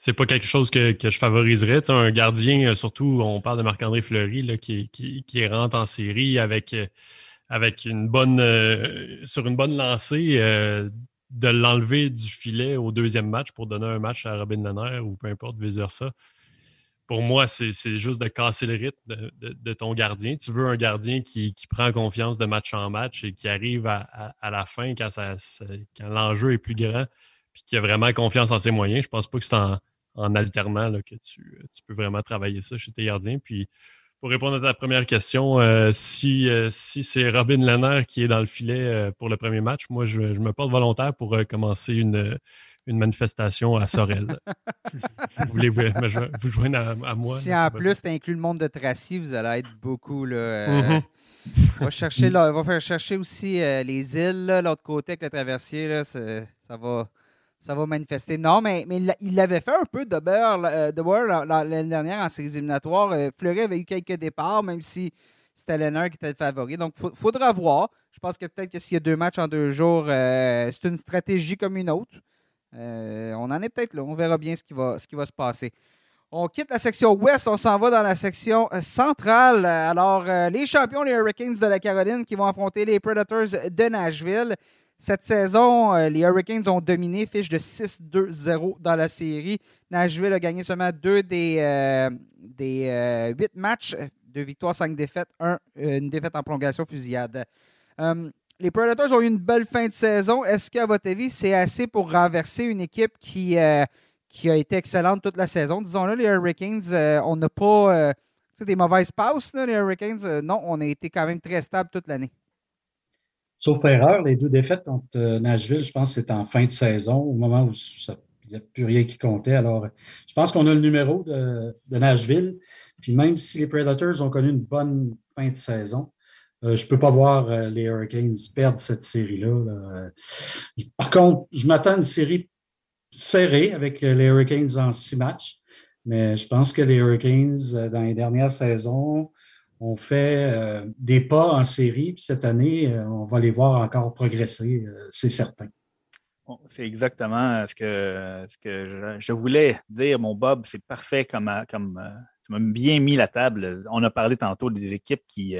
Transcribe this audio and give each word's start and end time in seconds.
c'est 0.00 0.14
pas 0.14 0.24
quelque 0.24 0.46
chose 0.46 0.70
que, 0.70 0.96
je 0.98 1.18
favoriserais. 1.18 1.90
Un 1.90 2.10
gardien, 2.10 2.70
euh, 2.70 2.74
surtout, 2.74 3.20
on 3.22 3.42
parle 3.42 3.58
de 3.58 3.62
Marc-André 3.62 4.00
Fleury, 4.00 4.58
qui, 4.58 4.88
qui, 4.88 5.46
rentre 5.46 5.76
en 5.76 5.84
série 5.84 6.38
avec, 6.38 6.72
euh, 6.72 6.86
avec 7.50 7.84
une 7.84 8.08
bonne 8.08 8.40
euh, 8.40 9.18
sur 9.26 9.46
une 9.46 9.56
bonne 9.56 9.76
lancée, 9.76 10.38
de 11.30 11.48
l'enlever 11.48 12.08
du 12.08 12.28
filet 12.28 12.76
au 12.76 12.92
deuxième 12.92 13.28
match 13.28 13.52
pour 13.52 13.66
donner 13.66 13.84
un 13.84 13.98
match 13.98 14.24
à 14.24 14.38
Robin 14.38 14.62
Lenner 14.62 15.00
ou 15.00 15.16
peu 15.16 15.26
importe, 15.26 15.58
vice-versa. 15.58 16.12
Pour 17.10 17.22
moi, 17.22 17.48
c'est 17.48 17.72
juste 17.98 18.22
de 18.22 18.28
casser 18.28 18.66
le 18.66 18.74
rythme 18.74 19.32
de, 19.40 19.72
ton 19.72 19.94
gardien. 19.94 20.36
Tu 20.36 20.52
veux 20.52 20.68
un 20.68 20.76
gardien 20.76 21.22
qui, 21.22 21.52
prend 21.68 21.90
confiance 21.90 22.38
de 22.38 22.46
match 22.46 22.72
en 22.72 22.88
match 22.88 23.24
et 23.24 23.32
qui 23.32 23.48
arrive 23.48 23.88
à, 23.88 24.32
la 24.48 24.64
fin 24.64 24.94
quand, 24.94 25.08
l'enjeu 25.98 26.52
est 26.52 26.58
plus 26.58 26.76
grand 26.76 27.06
puis 27.52 27.64
qui 27.66 27.76
a 27.76 27.80
vraiment 27.80 28.12
confiance 28.12 28.52
en 28.52 28.60
ses 28.60 28.70
moyens. 28.70 29.02
Je 29.02 29.08
pense 29.08 29.26
pas 29.26 29.40
que 29.40 29.44
c'est 29.44 29.56
en, 29.56 30.34
alternant 30.36 30.92
que 31.02 31.16
tu, 31.16 31.42
peux 31.88 31.94
vraiment 31.94 32.22
travailler 32.22 32.60
ça 32.60 32.78
chez 32.78 32.92
tes 32.92 33.06
gardiens. 33.06 33.40
Puis 33.40 33.68
pour 34.20 34.30
répondre 34.30 34.54
à 34.54 34.60
ta 34.60 34.72
première 34.72 35.04
question, 35.04 35.58
euh, 35.58 35.90
si, 35.92 36.48
euh, 36.48 36.70
si 36.70 37.02
c'est 37.02 37.28
Robin 37.28 37.66
Lenner 37.66 38.04
qui 38.06 38.22
est 38.22 38.28
dans 38.28 38.38
le 38.38 38.46
filet 38.46 38.86
euh, 38.86 39.10
pour 39.10 39.28
le 39.28 39.36
premier 39.36 39.60
match, 39.60 39.86
moi, 39.90 40.06
je, 40.06 40.20
me 40.20 40.52
porte 40.52 40.70
volontaire 40.70 41.12
pour 41.12 41.36
commencer 41.48 41.92
une, 41.92 42.38
une 42.86 42.98
manifestation 42.98 43.76
à 43.76 43.86
Sorel. 43.86 44.36
vous 44.92 45.52
voulez 45.52 45.68
vous, 45.68 45.82
vous 46.40 46.48
joindre 46.48 46.96
à, 47.04 47.14
moi? 47.14 47.38
Si 47.40 47.54
en 47.54 47.70
plus 47.70 48.02
tu 48.02 48.08
inclus 48.08 48.34
le 48.34 48.40
monde 48.40 48.58
de 48.58 48.66
Tracy, 48.66 49.18
vous 49.18 49.34
allez 49.34 49.60
être 49.60 49.80
beaucoup. 49.80 50.24
Là, 50.24 50.68
mm-hmm. 50.68 51.02
on, 51.80 51.84
va 51.84 51.90
chercher, 51.90 52.30
va 52.30 52.64
faire 52.64 52.80
chercher 52.80 53.16
aussi 53.16 53.54
les 53.54 54.16
îles, 54.16 54.60
l'autre 54.64 54.82
côté 54.82 55.12
avec 55.12 55.22
le 55.22 55.30
traversier. 55.30 55.88
Là, 55.88 56.04
ça 56.04 56.76
va 56.76 57.08
ça 57.60 57.74
va 57.74 57.86
manifester. 57.86 58.38
Non, 58.38 58.60
mais, 58.62 58.84
mais 58.88 59.00
il 59.20 59.34
l'avait 59.34 59.60
fait 59.60 59.74
un 59.74 59.84
peu 59.84 60.06
de 60.06 60.18
beurre, 60.18 60.64
euh, 60.64 60.90
de 60.90 61.46
l'année 61.46 61.88
dernière 61.88 62.18
en 62.20 62.28
séries 62.28 62.48
éliminatoires. 62.48 63.12
Euh, 63.12 63.28
Fleury 63.36 63.60
avait 63.60 63.78
eu 63.78 63.84
quelques 63.84 64.14
départs, 64.14 64.62
même 64.62 64.80
si 64.80 65.12
c'était 65.54 65.76
Lenner 65.76 66.08
qui 66.08 66.16
était 66.16 66.30
le 66.30 66.34
favori. 66.34 66.78
Donc, 66.78 66.94
il 67.02 67.10
faudra 67.14 67.52
voir. 67.52 67.90
Je 68.12 68.18
pense 68.18 68.38
que 68.38 68.46
peut-être 68.46 68.72
que 68.72 68.78
s'il 68.78 68.94
y 68.94 68.96
a 68.96 69.00
deux 69.00 69.16
matchs 69.16 69.38
en 69.38 69.46
deux 69.46 69.70
jours, 69.70 70.06
euh, 70.08 70.70
c'est 70.72 70.88
une 70.88 70.96
stratégie 70.96 71.56
comme 71.56 71.76
une 71.76 71.90
autre. 71.90 72.10
On 72.72 73.50
en 73.50 73.62
est 73.62 73.68
peut-être 73.68 73.94
là. 73.94 74.02
On 74.02 74.14
verra 74.14 74.38
bien 74.38 74.56
ce 74.56 74.62
qui 74.62 74.74
va, 74.74 74.98
ce 74.98 75.06
qui 75.06 75.14
va 75.14 75.26
se 75.26 75.32
passer. 75.32 75.70
On 76.32 76.46
quitte 76.46 76.70
la 76.70 76.78
section 76.78 77.12
ouest, 77.14 77.48
on 77.48 77.56
s'en 77.56 77.76
va 77.78 77.90
dans 77.90 78.02
la 78.02 78.14
section 78.14 78.68
centrale. 78.80 79.66
Alors, 79.66 80.24
les 80.50 80.64
champions, 80.64 81.02
les 81.02 81.12
Hurricanes 81.12 81.56
de 81.56 81.66
la 81.66 81.80
Caroline, 81.80 82.24
qui 82.24 82.36
vont 82.36 82.46
affronter 82.46 82.84
les 82.84 83.00
Predators 83.00 83.48
de 83.70 83.88
Nashville. 83.88 84.54
Cette 85.02 85.22
saison, 85.22 85.94
euh, 85.94 86.10
les 86.10 86.20
Hurricanes 86.20 86.68
ont 86.68 86.82
dominé, 86.82 87.24
fiche 87.24 87.48
de 87.48 87.56
6-2-0 87.56 88.76
dans 88.80 88.96
la 88.96 89.08
série. 89.08 89.58
Nashville 89.90 90.34
a 90.34 90.38
gagné 90.38 90.62
seulement 90.62 90.90
deux 90.92 91.22
des, 91.22 91.56
euh, 91.58 92.10
des 92.38 92.86
euh, 92.90 93.28
huit 93.28 93.52
matchs, 93.54 93.96
deux 94.26 94.42
victoires, 94.42 94.74
cinq 94.74 94.94
défaites, 94.94 95.30
une 95.74 96.10
défaite 96.10 96.36
en 96.36 96.42
prolongation 96.42 96.84
fusillade. 96.84 97.46
Les 98.60 98.70
Predators 98.70 99.10
ont 99.12 99.20
eu 99.20 99.26
une 99.26 99.38
belle 99.38 99.66
fin 99.66 99.88
de 99.88 99.92
saison. 99.92 100.44
Est-ce 100.44 100.70
qu'à 100.70 100.86
votre 100.86 101.10
avis, 101.10 101.30
c'est 101.30 101.54
assez 101.54 101.86
pour 101.86 102.12
renverser 102.12 102.64
une 102.64 102.80
équipe 102.80 103.12
qui, 103.18 103.56
qui 104.28 104.50
a 104.50 104.56
été 104.56 104.76
excellente 104.76 105.22
toute 105.22 105.36
la 105.36 105.46
saison? 105.46 105.82
Disons-le, 105.82 106.14
les 106.14 106.26
Hurricanes, 106.26 106.82
on 107.24 107.36
n'a 107.36 107.48
pas 107.48 108.12
des 108.60 108.76
mauvaises 108.76 109.10
passes, 109.10 109.52
les 109.54 109.72
Hurricanes. 109.72 110.40
non, 110.42 110.60
on 110.64 110.80
a 110.80 110.86
été 110.86 111.10
quand 111.10 111.26
même 111.26 111.40
très 111.40 111.62
stable 111.62 111.90
toute 111.92 112.06
l'année. 112.06 112.30
Sauf 113.60 113.84
erreur, 113.84 114.22
les 114.22 114.36
deux 114.36 114.48
défaites 114.48 114.84
contre 114.84 115.06
euh, 115.16 115.38
Nashville, 115.38 115.80
je 115.80 115.92
pense 115.92 116.14
que 116.14 116.20
c'était 116.22 116.32
en 116.32 116.46
fin 116.46 116.64
de 116.64 116.70
saison, 116.70 117.18
au 117.18 117.34
moment 117.34 117.64
où 117.64 117.72
il 118.44 118.50
n'y 118.50 118.56
a 118.56 118.60
plus 118.60 118.86
rien 118.86 119.04
qui 119.04 119.18
comptait. 119.18 119.54
Alors, 119.54 119.86
je 120.26 120.32
pense 120.32 120.50
qu'on 120.50 120.66
a 120.66 120.72
le 120.72 120.80
numéro 120.80 121.22
de, 121.24 121.74
Nashville. 121.90 122.58
Puis 123.02 123.14
même 123.14 123.36
si 123.36 123.58
les 123.58 123.66
Predators 123.66 124.22
ont 124.22 124.30
connu 124.30 124.48
une 124.48 124.64
bonne 124.64 125.14
fin 125.34 125.48
de 125.48 125.56
saison, 125.56 126.10
euh, 126.64 126.76
je 126.76 126.84
ne 126.84 126.88
peux 126.88 126.98
pas 126.98 127.10
voir 127.10 127.50
euh, 127.50 127.68
les 127.70 127.84
Hurricanes 127.84 128.36
perdre 128.54 128.78
cette 128.78 129.02
série-là. 129.02 130.10
Par 130.96 131.10
contre, 131.10 131.46
je 131.52 131.66
m'attends 131.66 131.92
à 131.92 131.96
une 131.96 132.02
série 132.02 132.48
serrée 133.10 133.72
avec 133.72 134.00
les 134.02 134.26
Hurricanes 134.26 134.78
en 134.78 134.92
six 134.92 135.16
matchs. 135.16 135.56
Mais 136.04 136.36
je 136.36 136.46
pense 136.46 136.72
que 136.72 136.82
les 136.82 136.96
Hurricanes, 136.96 137.88
dans 137.90 138.02
les 138.02 138.14
dernières 138.14 138.52
saisons, 138.52 139.30
on 139.80 139.96
fait 139.96 140.52
euh, 140.52 140.86
des 140.98 141.22
pas 141.22 141.46
en 141.46 141.64
série, 141.64 142.12
puis 142.12 142.22
cette 142.22 142.44
année, 142.44 142.92
euh, 142.92 143.08
on 143.08 143.24
va 143.24 143.40
les 143.40 143.50
voir 143.50 143.80
encore 143.80 144.12
progresser, 144.12 144.84
euh, 144.86 145.08
c'est 145.10 145.30
certain. 145.30 145.68
C'est 146.66 146.84
exactement 146.84 147.64
ce 147.66 147.74
que, 147.76 148.44
ce 148.48 148.58
que 148.58 149.16
je, 149.20 149.32
voulais 149.32 149.78
dire, 149.88 150.18
mon 150.18 150.34
Bob. 150.34 150.62
C'est 150.64 150.84
parfait 150.84 151.24
comme, 151.24 151.48
comme 151.70 152.02
tu 152.44 152.52
m'as 152.52 152.58
bien 152.58 152.98
mis 152.98 153.14
la 153.14 153.28
table. 153.28 153.84
On 153.88 154.02
a 154.02 154.10
parlé 154.10 154.36
tantôt 154.36 154.68
des 154.68 154.92
équipes 154.92 155.22
qui, 155.28 155.56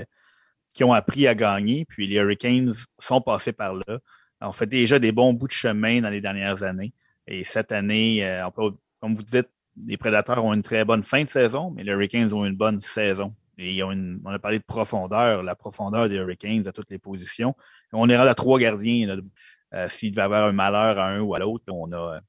qui 0.75 0.85
ont 0.85 0.93
appris 0.93 1.27
à 1.27 1.35
gagner, 1.35 1.85
puis 1.89 2.07
les 2.07 2.17
Hurricanes 2.17 2.73
sont 2.99 3.21
passés 3.21 3.53
par 3.53 3.75
là. 3.75 3.99
On 4.41 4.53
fait 4.53 4.67
déjà 4.67 4.99
des 4.99 5.13
bons 5.13 5.35
bouts 5.35 5.49
de 5.49 5.53
chemin 5.53 6.01
dans 6.01 6.11
les 6.11 6.21
dernières 6.21 6.63
années. 6.63 6.95
Et 7.27 7.45
cette 7.45 7.73
année, 7.73 8.27
comme 9.01 9.15
vous 9.15 9.23
dites, 9.23 9.49
les 9.77 9.97
Prédateurs 9.97 10.45
ont 10.45 10.55
une 10.55 10.63
très 10.63 10.85
bonne 10.85 11.03
fin 11.03 11.25
de 11.25 11.29
saison, 11.29 11.71
mais 11.71 11.85
les 11.85 11.93
Hurricanes 11.93 12.33
ont 12.33 12.45
une 12.47 12.57
bonne 12.57 12.81
saison 12.81 13.35
on 13.83 14.33
a 14.33 14.39
parlé 14.39 14.59
de 14.59 14.65
profondeur, 14.65 15.43
la 15.43 15.55
profondeur 15.55 16.09
des 16.09 16.17
Hurricanes 16.17 16.67
à 16.67 16.73
toutes 16.73 16.91
les 16.91 16.99
positions. 16.99 17.55
On 17.93 18.09
est 18.09 18.15
à 18.15 18.35
trois 18.35 18.59
gardiens. 18.59 19.19
Euh, 19.73 19.89
s'il 19.89 20.11
devait 20.11 20.23
avoir 20.23 20.47
un 20.47 20.53
malheur 20.53 20.99
à 20.99 21.11
un 21.11 21.21
ou 21.21 21.35
à 21.35 21.39
l'autre, 21.39 21.65
on 21.71 21.93
a 21.93 22.17
euh, 22.17 22.21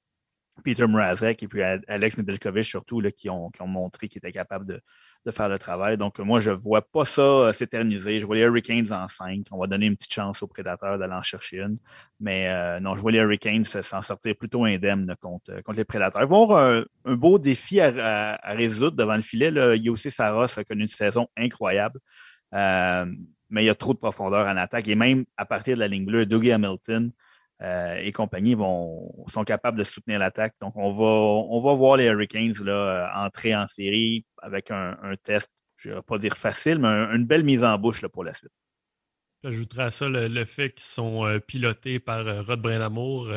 Peter 0.63 0.85
Mrazek 0.85 1.41
et 1.41 1.47
puis 1.47 1.63
Alex 1.63 2.17
Nedeljkovic 2.17 2.65
surtout 2.65 3.01
qui, 3.15 3.29
ont, 3.29 3.49
montré 3.65 4.07
qu'ils 4.07 4.19
étaient 4.19 4.31
capables 4.31 4.65
de, 4.67 4.81
faire 5.29 5.49
le 5.49 5.59
travail. 5.59 5.97
Donc, 5.97 6.17
moi, 6.17 6.39
je 6.39 6.49
ne 6.49 6.55
vois 6.55 6.81
pas 6.81 7.05
ça 7.05 7.21
euh, 7.21 7.53
s'éterniser. 7.53 8.17
Je 8.17 8.25
vois 8.25 8.35
les 8.35 8.41
Hurricanes 8.41 8.91
en 8.91 9.07
5. 9.07 9.45
On 9.51 9.59
va 9.59 9.67
donner 9.67 9.85
une 9.85 9.95
petite 9.95 10.13
chance 10.13 10.41
aux 10.41 10.47
prédateurs 10.47 10.97
d'aller 10.97 11.13
en 11.13 11.21
chercher 11.21 11.59
une. 11.59 11.77
Mais 12.19 12.49
euh, 12.49 12.79
non, 12.79 12.95
je 12.95 13.01
vois 13.01 13.11
les 13.11 13.19
Hurricanes 13.19 13.65
s'en 13.65 14.01
sortir 14.01 14.35
plutôt 14.35 14.65
indemnes 14.65 15.15
contre, 15.21 15.51
les 15.75 15.85
prédateurs. 15.85 16.23
Ils 16.23 16.27
vont 16.27 16.43
avoir 16.43 16.83
un, 17.05 17.15
beau 17.15 17.37
défi 17.37 17.79
à, 17.79 18.39
résoudre 18.45 18.97
devant 18.97 19.15
le 19.15 19.21
filet. 19.21 19.51
Là. 19.51 19.75
Yossi 19.75 20.09
Saros 20.09 20.57
a 20.57 20.63
connu 20.63 20.81
une 20.81 20.87
saison 20.87 21.27
incroyable. 21.37 21.99
Euh, 22.55 23.05
mais 23.51 23.63
il 23.63 23.67
y 23.67 23.69
a 23.69 23.75
trop 23.75 23.93
de 23.93 23.99
profondeur 23.99 24.47
en 24.47 24.57
attaque. 24.57 24.87
Et 24.87 24.95
même 24.95 25.25
à 25.37 25.45
partir 25.45 25.75
de 25.75 25.81
la 25.81 25.87
ligne 25.87 26.05
bleue, 26.05 26.25
Dougie 26.25 26.51
Hamilton, 26.51 27.11
euh, 27.61 27.95
et 28.01 28.11
compagnie 28.11 28.55
vont, 28.55 29.13
sont 29.27 29.43
capables 29.43 29.77
de 29.77 29.83
soutenir 29.83 30.17
l'attaque. 30.17 30.55
Donc, 30.61 30.73
on 30.75 30.91
va, 30.91 31.05
on 31.05 31.59
va 31.59 31.73
voir 31.73 31.97
les 31.97 32.05
Hurricanes 32.05 32.53
là, 32.63 32.73
euh, 32.73 33.25
entrer 33.25 33.55
en 33.55 33.67
série 33.67 34.25
avec 34.41 34.71
un, 34.71 34.95
test, 35.23 35.51
je 35.77 35.89
ne 35.89 35.95
vais 35.95 36.01
pas 36.01 36.17
dire 36.17 36.35
facile, 36.35 36.79
mais 36.79 36.87
une 36.87 37.25
belle 37.25 37.43
mise 37.43 37.63
en 37.63 37.77
bouche 37.77 38.01
là, 38.01 38.09
pour 38.09 38.23
la 38.23 38.33
suite. 38.33 38.51
J'ajouterais 39.43 39.83
à 39.83 39.91
ça 39.91 40.09
le, 40.09 40.45
fait 40.45 40.71
qu'ils 40.71 40.83
sont 40.83 41.25
euh, 41.25 41.39
pilotés 41.39 41.99
par 41.99 42.25
Rod 42.45 42.61
Brindamour. 42.61 43.27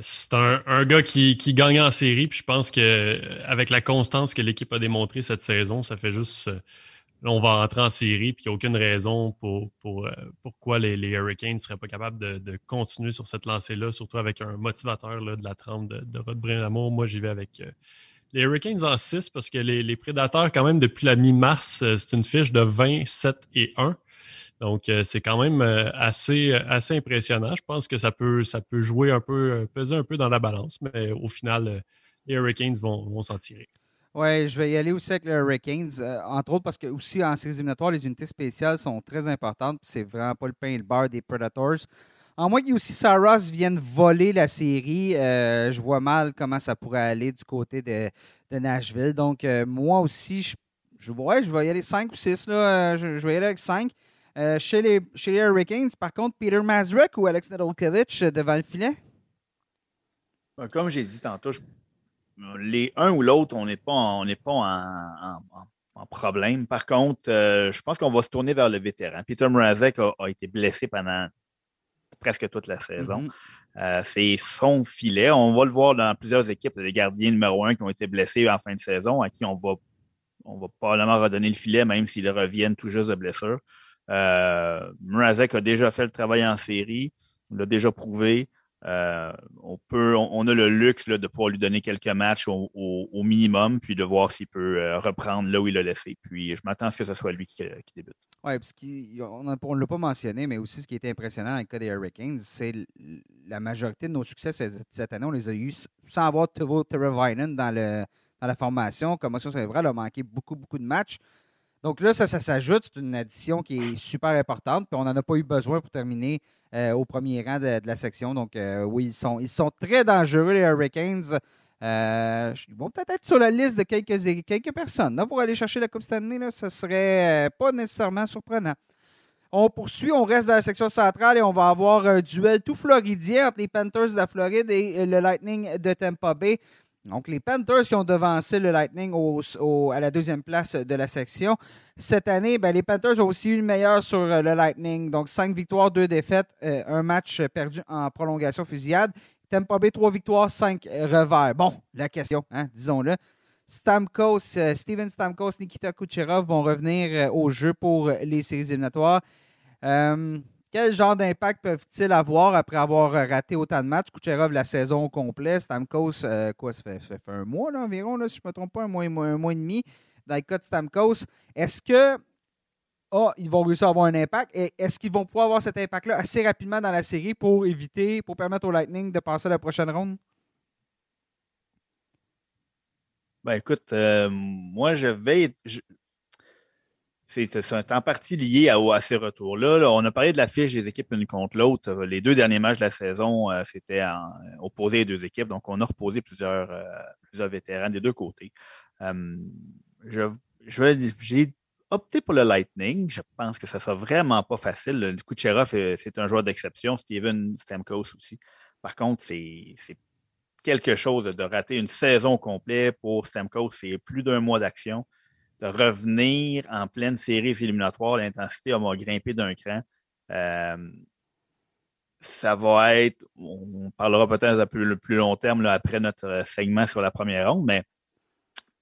c'est 0.00 0.34
un, 0.34 0.84
gars 0.84 1.02
qui, 1.02 1.36
qui, 1.36 1.54
gagne 1.54 1.80
en 1.80 1.90
série, 1.90 2.28
puis 2.28 2.38
je 2.38 2.44
pense 2.44 2.70
qu'avec 2.70 3.70
la 3.70 3.80
constance 3.80 4.32
que 4.32 4.42
l'équipe 4.42 4.72
a 4.72 4.78
démontrée 4.78 5.22
cette 5.22 5.40
saison, 5.40 5.82
ça 5.82 5.96
fait 5.96 6.12
juste 6.12 6.50
On 7.24 7.38
va 7.38 7.56
rentrer 7.56 7.80
en 7.80 7.90
série, 7.90 8.32
puis 8.32 8.44
il 8.44 8.48
n'y 8.48 8.52
a 8.52 8.54
aucune 8.54 8.76
raison 8.76 9.30
pour, 9.32 9.70
pour 9.80 10.06
euh, 10.06 10.12
pourquoi 10.42 10.80
les, 10.80 10.96
Hurricanes 10.96 11.54
ne 11.54 11.58
seraient 11.58 11.76
pas 11.76 11.86
capables 11.86 12.18
de, 12.18 12.58
continuer 12.66 13.12
sur 13.12 13.28
cette 13.28 13.46
lancée-là, 13.46 13.92
surtout 13.92 14.18
avec 14.18 14.40
un 14.40 14.56
motivateur 14.56 15.20
là, 15.20 15.36
de 15.36 15.44
la 15.44 15.54
trempe 15.54 15.88
de, 15.88 16.00
de 16.00 16.18
Rod 16.18 16.38
Brinamour. 16.38 16.90
Moi, 16.90 17.06
j'y 17.06 17.20
vais 17.20 17.28
avec 17.28 17.60
euh, 17.60 17.70
les 18.32 18.42
Hurricanes 18.42 18.82
en 18.82 18.96
6 18.96 19.30
parce 19.30 19.50
que 19.50 19.58
les, 19.58 19.84
les, 19.84 19.94
Prédateurs, 19.94 20.50
quand 20.50 20.64
même, 20.64 20.80
depuis 20.80 21.06
la 21.06 21.14
mi-mars, 21.14 21.82
euh, 21.82 21.96
c'est 21.96 22.16
une 22.16 22.24
fiche 22.24 22.50
de 22.50 22.60
20, 22.60 23.06
7 23.06 23.36
et 23.54 23.72
1. 23.76 23.96
Donc, 24.60 24.84
c'est 25.04 25.20
quand 25.20 25.42
même 25.42 25.60
assez, 25.60 26.52
assez 26.52 26.96
impressionnant. 26.96 27.56
Je 27.56 27.62
pense 27.66 27.88
que 27.88 27.98
ça 27.98 28.12
peut, 28.12 28.44
ça 28.44 28.60
peut 28.60 28.80
jouer 28.80 29.10
un 29.10 29.20
peu, 29.20 29.66
peser 29.74 29.96
un 29.96 30.04
peu 30.04 30.16
dans 30.16 30.28
la 30.28 30.38
balance, 30.38 30.78
mais 30.80 31.10
au 31.10 31.26
final, 31.26 31.82
les 32.26 32.36
Hurricanes 32.36 32.76
vont, 32.76 33.10
vont 33.10 33.22
s'en 33.22 33.38
tirer. 33.38 33.68
Oui, 34.14 34.46
je 34.46 34.58
vais 34.58 34.70
y 34.70 34.76
aller 34.76 34.92
aussi 34.92 35.10
avec 35.10 35.24
les 35.24 35.32
Hurricanes, 35.32 35.90
euh, 36.00 36.20
entre 36.24 36.52
autres 36.52 36.64
parce 36.64 36.76
que 36.76 36.86
aussi 36.86 37.24
en 37.24 37.34
séries 37.34 37.54
éliminatoires, 37.54 37.90
les 37.90 38.04
unités 38.04 38.26
spéciales 38.26 38.78
sont 38.78 39.00
très 39.00 39.26
importantes. 39.26 39.78
C'est 39.80 40.02
vraiment 40.02 40.34
pas 40.34 40.48
le 40.48 40.52
pain 40.52 40.68
et 40.68 40.76
le 40.76 40.82
beurre 40.82 41.08
des 41.08 41.22
Predators. 41.22 41.78
En 42.36 42.50
moins 42.50 42.60
aussi 42.74 42.92
Saros 42.92 43.50
vienne 43.50 43.78
voler 43.78 44.34
la 44.34 44.48
série, 44.48 45.12
je 45.12 45.80
vois 45.80 46.00
mal 46.00 46.34
comment 46.34 46.60
ça 46.60 46.76
pourrait 46.76 47.00
aller 47.10 47.32
du 47.32 47.44
côté 47.44 47.80
de, 47.80 48.10
Nashville. 48.50 49.14
Donc, 49.14 49.46
moi 49.66 50.00
aussi, 50.00 50.42
je, 50.42 50.56
je, 50.98 51.12
je 51.12 51.50
vais 51.50 51.66
y 51.66 51.70
aller 51.70 51.82
5 51.82 52.10
ou 52.10 52.14
6. 52.14 52.48
Là, 52.48 52.96
je, 52.96 53.06
vais 53.06 53.34
y 53.34 53.36
aller 53.36 53.46
avec 53.46 53.58
5. 53.58 53.92
chez, 54.58 54.82
les, 54.82 55.00
Hurricanes, 55.26 55.90
par 55.98 56.12
contre, 56.12 56.36
Peter 56.38 56.60
Mazurek 56.60 57.16
ou 57.18 57.26
Alex 57.26 57.50
Nedolkovich 57.50 58.22
devant 58.22 58.56
le 58.56 58.62
filet? 58.62 58.96
Comme 60.70 60.88
j'ai 60.88 61.04
dit 61.04 61.18
tantôt, 61.18 61.50
les 62.58 62.92
un 62.96 63.10
ou 63.10 63.22
l'autre, 63.22 63.56
on 63.56 63.66
n'est 63.66 63.76
pas, 63.76 63.92
on 63.92 64.26
pas 64.44 65.40
en, 65.94 66.06
problème. 66.10 66.66
Par 66.66 66.86
contre, 66.86 67.22
je 67.26 67.82
pense 67.82 67.98
qu'on 67.98 68.10
va 68.10 68.22
se 68.22 68.28
tourner 68.28 68.54
vers 68.54 68.68
le 68.68 68.78
vétéran. 68.78 69.22
Peter 69.26 69.48
Mrazek 69.48 69.98
a, 69.98 70.28
été 70.28 70.46
blessé 70.46 70.88
pendant 70.88 71.28
presque 72.20 72.48
toute 72.48 72.66
la 72.66 72.80
saison. 72.80 73.22
Mm-hmm. 73.22 73.30
Euh, 73.76 74.00
c'est 74.04 74.36
son 74.38 74.84
filet. 74.84 75.30
On 75.30 75.54
va 75.54 75.64
le 75.64 75.70
voir 75.70 75.94
dans 75.94 76.14
plusieurs 76.14 76.48
équipes, 76.50 76.78
les 76.78 76.92
gardiens 76.92 77.30
numéro 77.30 77.64
un 77.64 77.74
qui 77.74 77.82
ont 77.82 77.88
été 77.88 78.06
blessés 78.06 78.48
en 78.48 78.58
fin 78.58 78.74
de 78.74 78.80
saison, 78.80 79.22
à 79.22 79.30
qui 79.30 79.44
on 79.44 79.54
va, 79.54 79.74
on 80.44 80.58
va 80.58 80.68
probablement 80.80 81.18
redonner 81.18 81.48
le 81.48 81.54
filet, 81.54 81.84
même 81.84 82.06
s'ils 82.06 82.28
reviennent 82.28 82.76
tout 82.76 82.88
juste 82.88 83.08
de 83.08 83.14
blessure. 83.14 83.58
Euh, 84.10 84.92
Mrazek 85.00 85.54
a 85.54 85.60
déjà 85.60 85.90
fait 85.90 86.04
le 86.04 86.10
travail 86.10 86.46
en 86.46 86.56
série, 86.56 87.12
il 87.50 87.56
l'a 87.56 87.66
déjà 87.66 87.92
prouvé. 87.92 88.48
Euh, 88.84 89.32
on, 89.62 89.78
peut, 89.88 90.16
on, 90.16 90.46
a 90.48 90.54
le 90.54 90.68
luxe 90.68 91.08
de 91.08 91.26
pouvoir 91.28 91.50
lui 91.50 91.58
donner 91.58 91.80
quelques 91.80 92.08
matchs 92.08 92.48
au, 92.48 93.22
minimum, 93.22 93.78
puis 93.78 93.94
de 93.94 94.02
voir 94.02 94.32
s'il 94.32 94.48
peut 94.48 94.78
euh, 94.78 94.98
reprendre 94.98 95.48
là 95.48 95.60
où 95.60 95.68
il 95.68 95.74
l'a 95.74 95.82
laissé. 95.82 96.16
Puis 96.22 96.56
je 96.56 96.60
m'attends 96.64 96.86
à 96.86 96.90
ce 96.90 96.98
que 96.98 97.04
ce 97.04 97.14
soit 97.14 97.32
lui 97.32 97.46
qui, 97.46 97.62
débute. 97.94 98.14
Oui, 98.44 98.58
parce 98.58 98.72
qu'on 98.72 99.44
ne 99.44 99.80
l'a 99.80 99.86
pas 99.86 99.98
mentionné, 99.98 100.48
mais 100.48 100.58
aussi 100.58 100.82
ce 100.82 100.88
qui 100.88 100.96
était 100.96 101.10
impressionnant 101.10 101.52
dans 101.52 101.58
le 101.58 101.64
cas 101.64 101.78
des 101.78 101.86
Hurricanes, 101.86 102.40
c'est 102.40 102.72
la 103.46 103.60
majorité 103.60 104.08
de 104.08 104.12
nos 104.12 104.24
succès 104.24 104.52
cette, 104.52 105.12
année, 105.12 105.26
on 105.26 105.30
les 105.30 105.48
a 105.48 105.54
eus 105.54 105.86
sans 106.08 106.26
avoir 106.26 106.48
Tavo 106.48 106.82
Teravainen 106.82 107.54
dans, 107.54 107.72
le, 107.72 108.04
dans 108.40 108.46
la 108.48 108.56
formation. 108.56 109.16
Commotion 109.16 109.50
cérébrale 109.50 109.86
a 109.86 109.92
manqué 109.92 110.24
beaucoup, 110.24 110.56
beaucoup 110.56 110.78
de 110.78 110.84
matchs. 110.84 111.18
Donc 111.82 112.00
là, 112.00 112.14
ça, 112.14 112.26
s'ajoute. 112.26 112.90
C'est 112.92 113.00
une 113.00 113.14
addition 113.14 113.62
qui 113.62 113.78
est 113.78 113.96
super 113.96 114.30
importante. 114.30 114.86
Puis 114.88 114.98
on 114.98 115.04
n'en 115.04 115.16
a 115.16 115.22
pas 115.22 115.34
eu 115.34 115.42
besoin 115.42 115.80
pour 115.80 115.90
terminer 115.90 116.40
euh, 116.74 116.92
au 116.92 117.04
premier 117.04 117.42
rang 117.42 117.58
de, 117.58 117.80
la 117.84 117.96
section. 117.96 118.34
Donc 118.34 118.54
euh, 118.54 118.84
oui, 118.84 119.12
ils 119.40 119.48
sont, 119.48 119.70
très 119.80 120.04
dangereux, 120.04 120.52
les 120.52 120.60
Hurricanes. 120.60 121.38
Euh, 121.82 122.54
ils 122.68 122.76
vont 122.76 122.90
peut-être 122.90 123.10
être 123.10 123.26
sur 123.26 123.38
la 123.38 123.50
liste 123.50 123.76
de 123.76 123.82
quelques, 123.82 124.72
personnes 124.72 125.20
pour 125.28 125.40
aller 125.40 125.56
chercher 125.56 125.80
la 125.80 125.88
Coupe 125.88 126.04
Stanley. 126.04 126.38
Là, 126.38 126.52
ce 126.52 126.68
serait 126.68 127.50
pas 127.58 127.72
nécessairement 127.72 128.26
surprenant. 128.26 128.74
On 129.54 129.68
poursuit, 129.68 130.12
on 130.12 130.24
reste 130.24 130.46
dans 130.48 130.54
la 130.54 130.62
section 130.62 130.88
centrale 130.88 131.36
et 131.36 131.42
on 131.42 131.50
va 131.50 131.68
avoir 131.68 132.06
un 132.06 132.20
duel 132.20 132.62
tout 132.62 132.74
floridien 132.74 133.48
entre 133.48 133.58
les 133.58 133.68
Panthers 133.68 134.08
de 134.10 134.16
la 134.16 134.26
Floride 134.26 134.70
et 134.70 135.04
le 135.04 135.20
Lightning 135.20 135.76
de 135.76 135.92
Tampa 135.92 136.32
Bay. 136.32 136.58
Donc, 137.04 137.26
les 137.26 137.40
Panthers 137.40 137.82
qui 137.82 137.94
ont 137.96 138.04
devancé 138.04 138.60
le 138.60 138.70
Lightning 138.70 139.12
à 139.92 140.00
la 140.00 140.10
deuxième 140.10 140.42
place 140.42 140.76
de 140.76 140.94
la 140.94 141.08
section. 141.08 141.56
Cette 141.96 142.28
année, 142.28 142.58
ben, 142.58 142.72
les 142.72 142.84
Panthers 142.84 143.18
ont 143.18 143.26
aussi 143.26 143.50
eu 143.50 143.56
le 143.56 143.62
meilleur 143.64 144.04
sur 144.04 144.20
euh, 144.20 144.40
le 144.40 144.54
Lightning. 144.54 145.10
Donc, 145.10 145.28
cinq 145.28 145.54
victoires, 145.54 145.90
deux 145.90 146.06
défaites, 146.06 146.46
euh, 146.62 146.84
un 146.86 147.02
match 147.02 147.42
perdu 147.52 147.80
en 147.88 148.08
prolongation 148.10 148.64
fusillade. 148.64 149.10
Tampa 149.50 149.78
Bay, 149.80 149.90
trois 149.90 150.12
victoires, 150.12 150.48
cinq 150.48 150.88
revers. 150.88 151.54
Bon, 151.56 151.74
la 151.92 152.08
question, 152.08 152.44
hein, 152.52 152.68
disons-le. 152.72 153.16
Stamkos, 153.66 154.56
euh, 154.56 154.74
Steven 154.76 155.10
Stamkos, 155.10 155.52
Nikita 155.58 155.92
Kucherov 155.92 156.46
vont 156.46 156.62
revenir 156.62 157.34
au 157.34 157.50
jeu 157.50 157.74
pour 157.74 158.10
les 158.22 158.42
séries 158.42 158.62
éliminatoires. 158.62 159.22
Quel 160.72 160.90
genre 160.94 161.14
d'impact 161.14 161.60
peuvent-ils 161.62 162.10
avoir 162.10 162.54
après 162.54 162.78
avoir 162.78 163.12
raté 163.12 163.56
autant 163.56 163.82
de 163.82 163.88
matchs? 163.88 164.08
Kucherov, 164.10 164.52
la 164.52 164.64
saison 164.64 165.06
complète. 165.10 165.60
Stamkos, 165.60 166.24
euh, 166.24 166.54
quoi, 166.54 166.72
ça 166.72 166.82
fait, 166.82 167.20
un 167.26 167.44
mois 167.44 167.70
environ, 167.76 168.16
là, 168.16 168.26
si 168.26 168.36
je 168.36 168.40
ne 168.42 168.48
me 168.48 168.52
trompe 168.54 168.72
pas, 168.72 168.84
un 168.84 168.88
mois, 168.88 169.04
un 169.04 169.36
mois 169.36 169.52
et 169.52 169.56
demi 169.56 169.82
dans 170.26 170.34
le 170.34 170.40
cas 170.40 170.56
de 170.56 170.62
Stamkos. 170.62 171.26
Est-ce 171.54 171.82
que 171.82 172.18
oh, 173.10 173.30
ils 173.36 173.50
vont 173.50 173.62
réussir 173.62 173.86
à 173.86 173.90
avoir 173.90 174.06
un 174.06 174.14
impact? 174.14 174.56
Est-ce 174.78 174.98
qu'ils 174.98 175.12
vont 175.12 175.26
pouvoir 175.26 175.44
avoir 175.44 175.60
cet 175.60 175.76
impact-là 175.76 176.16
assez 176.16 176.42
rapidement 176.42 176.80
dans 176.80 176.90
la 176.90 177.02
série 177.02 177.34
pour 177.34 177.66
éviter, 177.66 178.22
pour 178.22 178.34
permettre 178.34 178.66
au 178.66 178.70
Lightning 178.70 179.12
de 179.12 179.20
passer 179.20 179.48
à 179.48 179.50
la 179.50 179.58
prochaine 179.58 179.90
ronde? 179.90 180.16
Ben 183.44 183.54
écoute, 183.54 183.92
euh, 183.92 184.30
moi 184.30 184.94
je 184.94 185.08
vais 185.08 185.54
c'est 187.32 187.92
en 187.92 188.02
partie 188.02 188.36
lié 188.36 188.68
à, 188.68 189.00
ces 189.00 189.16
retours-là. 189.16 189.90
On 189.90 190.04
a 190.04 190.12
parlé 190.12 190.32
de 190.32 190.36
la 190.36 190.46
fiche 190.46 190.74
des 190.74 190.86
équipes 190.86 191.12
une 191.12 191.26
contre 191.26 191.56
l'autre. 191.56 192.04
Les 192.04 192.20
deux 192.20 192.34
derniers 192.34 192.58
matchs 192.58 192.78
de 192.78 192.84
la 192.84 192.90
saison, 192.90 193.50
euh, 193.50 193.62
c'était 193.64 194.04
opposé 194.58 194.98
les 194.98 195.04
deux 195.06 195.24
équipes. 195.24 195.48
Donc, 195.48 195.66
on 195.68 195.80
a 195.80 195.84
reposé 195.86 196.20
plusieurs, 196.20 196.70
euh, 196.70 196.84
plusieurs 197.22 197.48
vétérans 197.48 197.88
des 197.88 198.00
deux 198.00 198.12
côtés. 198.12 198.52
Euh, 199.00 199.36
je, 200.04 200.30
j'ai 200.66 201.54
opté 201.90 202.20
pour 202.20 202.34
le 202.34 202.42
Lightning. 202.42 203.08
Je 203.08 203.22
pense 203.38 203.58
que 203.58 203.66
ça 203.66 203.80
sera 203.80 203.94
vraiment 203.94 204.42
pas 204.42 204.58
facile. 204.58 204.98
Le 204.98 205.16
Kucherov, 205.16 205.68
c'est 205.68 206.18
un 206.18 206.26
joueur 206.26 206.42
d'exception. 206.42 206.98
Steven 206.98 207.56
Stamkos 207.58 208.14
aussi. 208.14 208.38
Par 208.82 208.94
contre, 208.94 209.22
c'est 209.22 209.74
quelque 210.62 210.96
chose 210.96 211.24
de 211.24 211.42
rater 211.42 211.76
une 211.78 211.88
saison 211.88 212.36
complète 212.36 212.98
pour 213.00 213.26
Stamkos. 213.26 213.70
C'est 213.70 213.96
plus 213.96 214.22
d'un 214.22 214.40
mois 214.40 214.58
d'action 214.58 215.06
revenir 215.62 216.64
en 216.70 216.86
pleine 216.86 217.18
série 217.18 217.50
éliminatoire, 217.50 218.16
l'intensité 218.16 218.72
va 218.72 218.96
grimper 218.96 219.34
d'un 219.34 219.54
cran. 219.54 219.82
Euh, 220.30 220.90
ça 222.20 222.54
va 222.54 222.96
être, 222.96 223.24
on 223.36 223.90
parlera 223.96 224.28
peut-être 224.28 224.60
un 224.60 224.66
peu 224.66 224.84
le 224.84 224.96
plus 224.96 225.16
long 225.16 225.36
terme 225.36 225.66
après 225.66 226.00
notre 226.00 226.46
segment 226.46 226.86
sur 226.86 227.00
la 227.00 227.10
première 227.10 227.52
ronde, 227.52 227.64
mais 227.66 227.82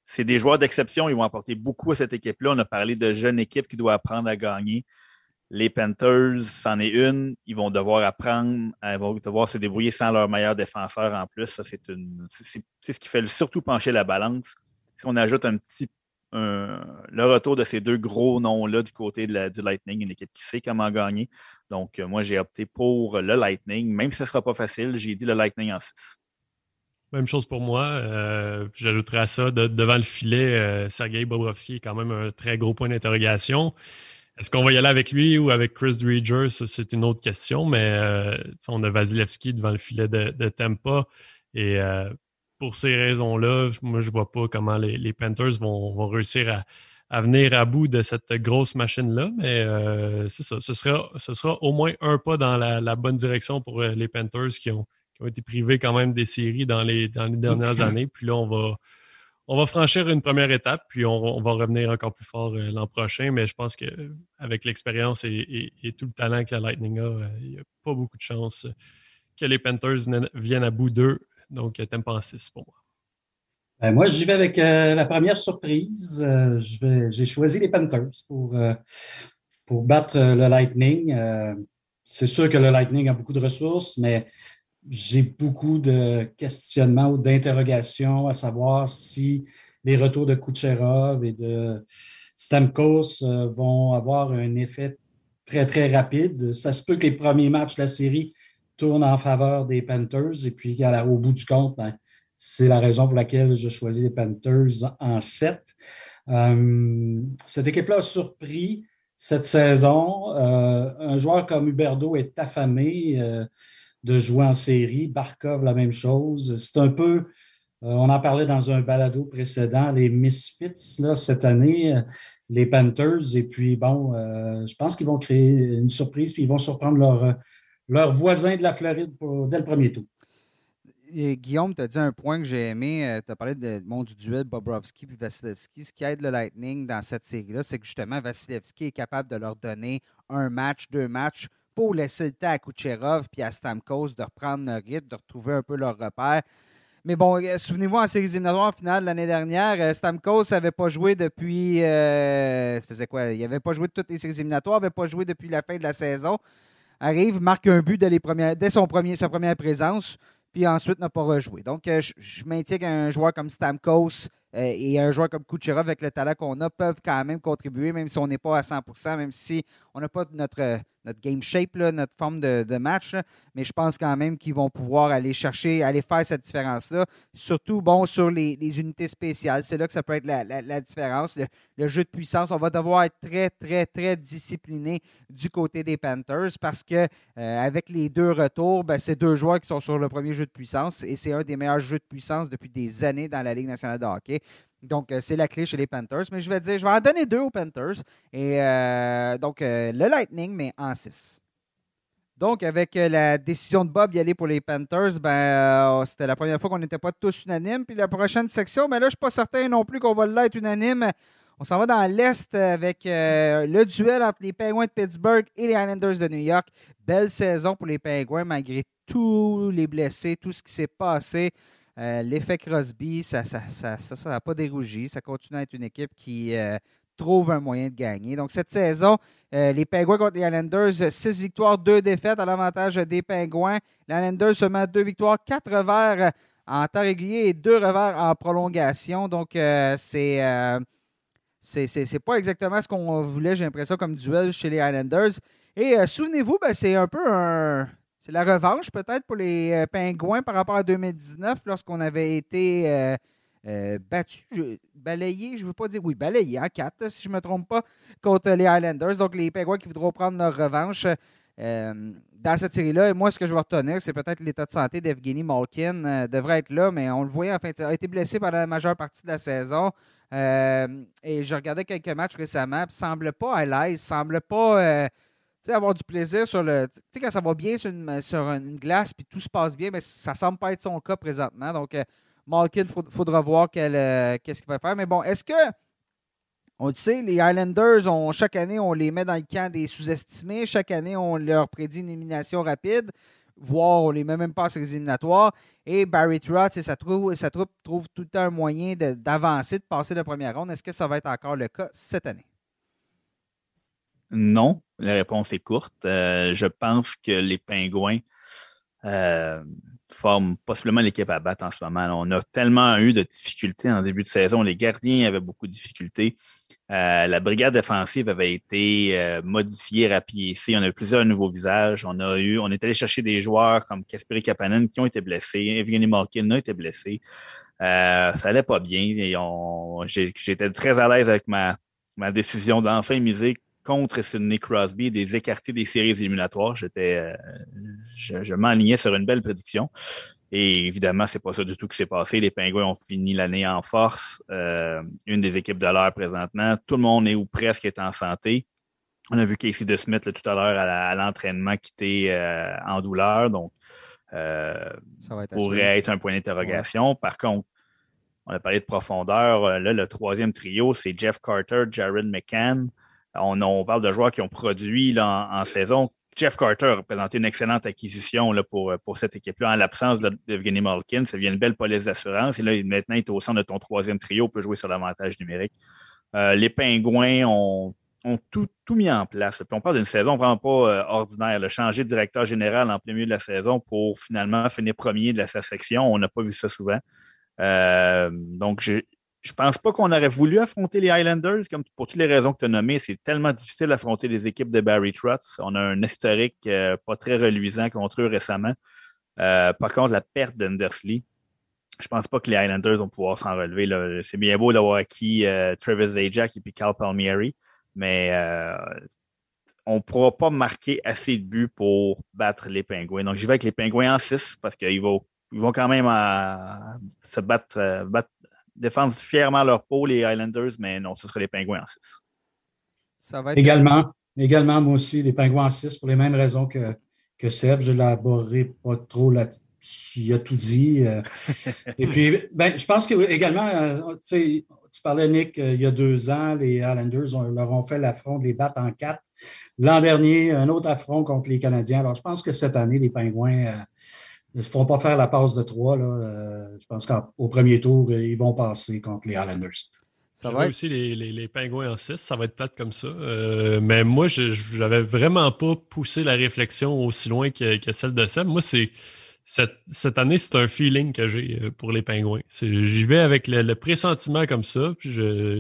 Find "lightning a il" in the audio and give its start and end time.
66.61-67.51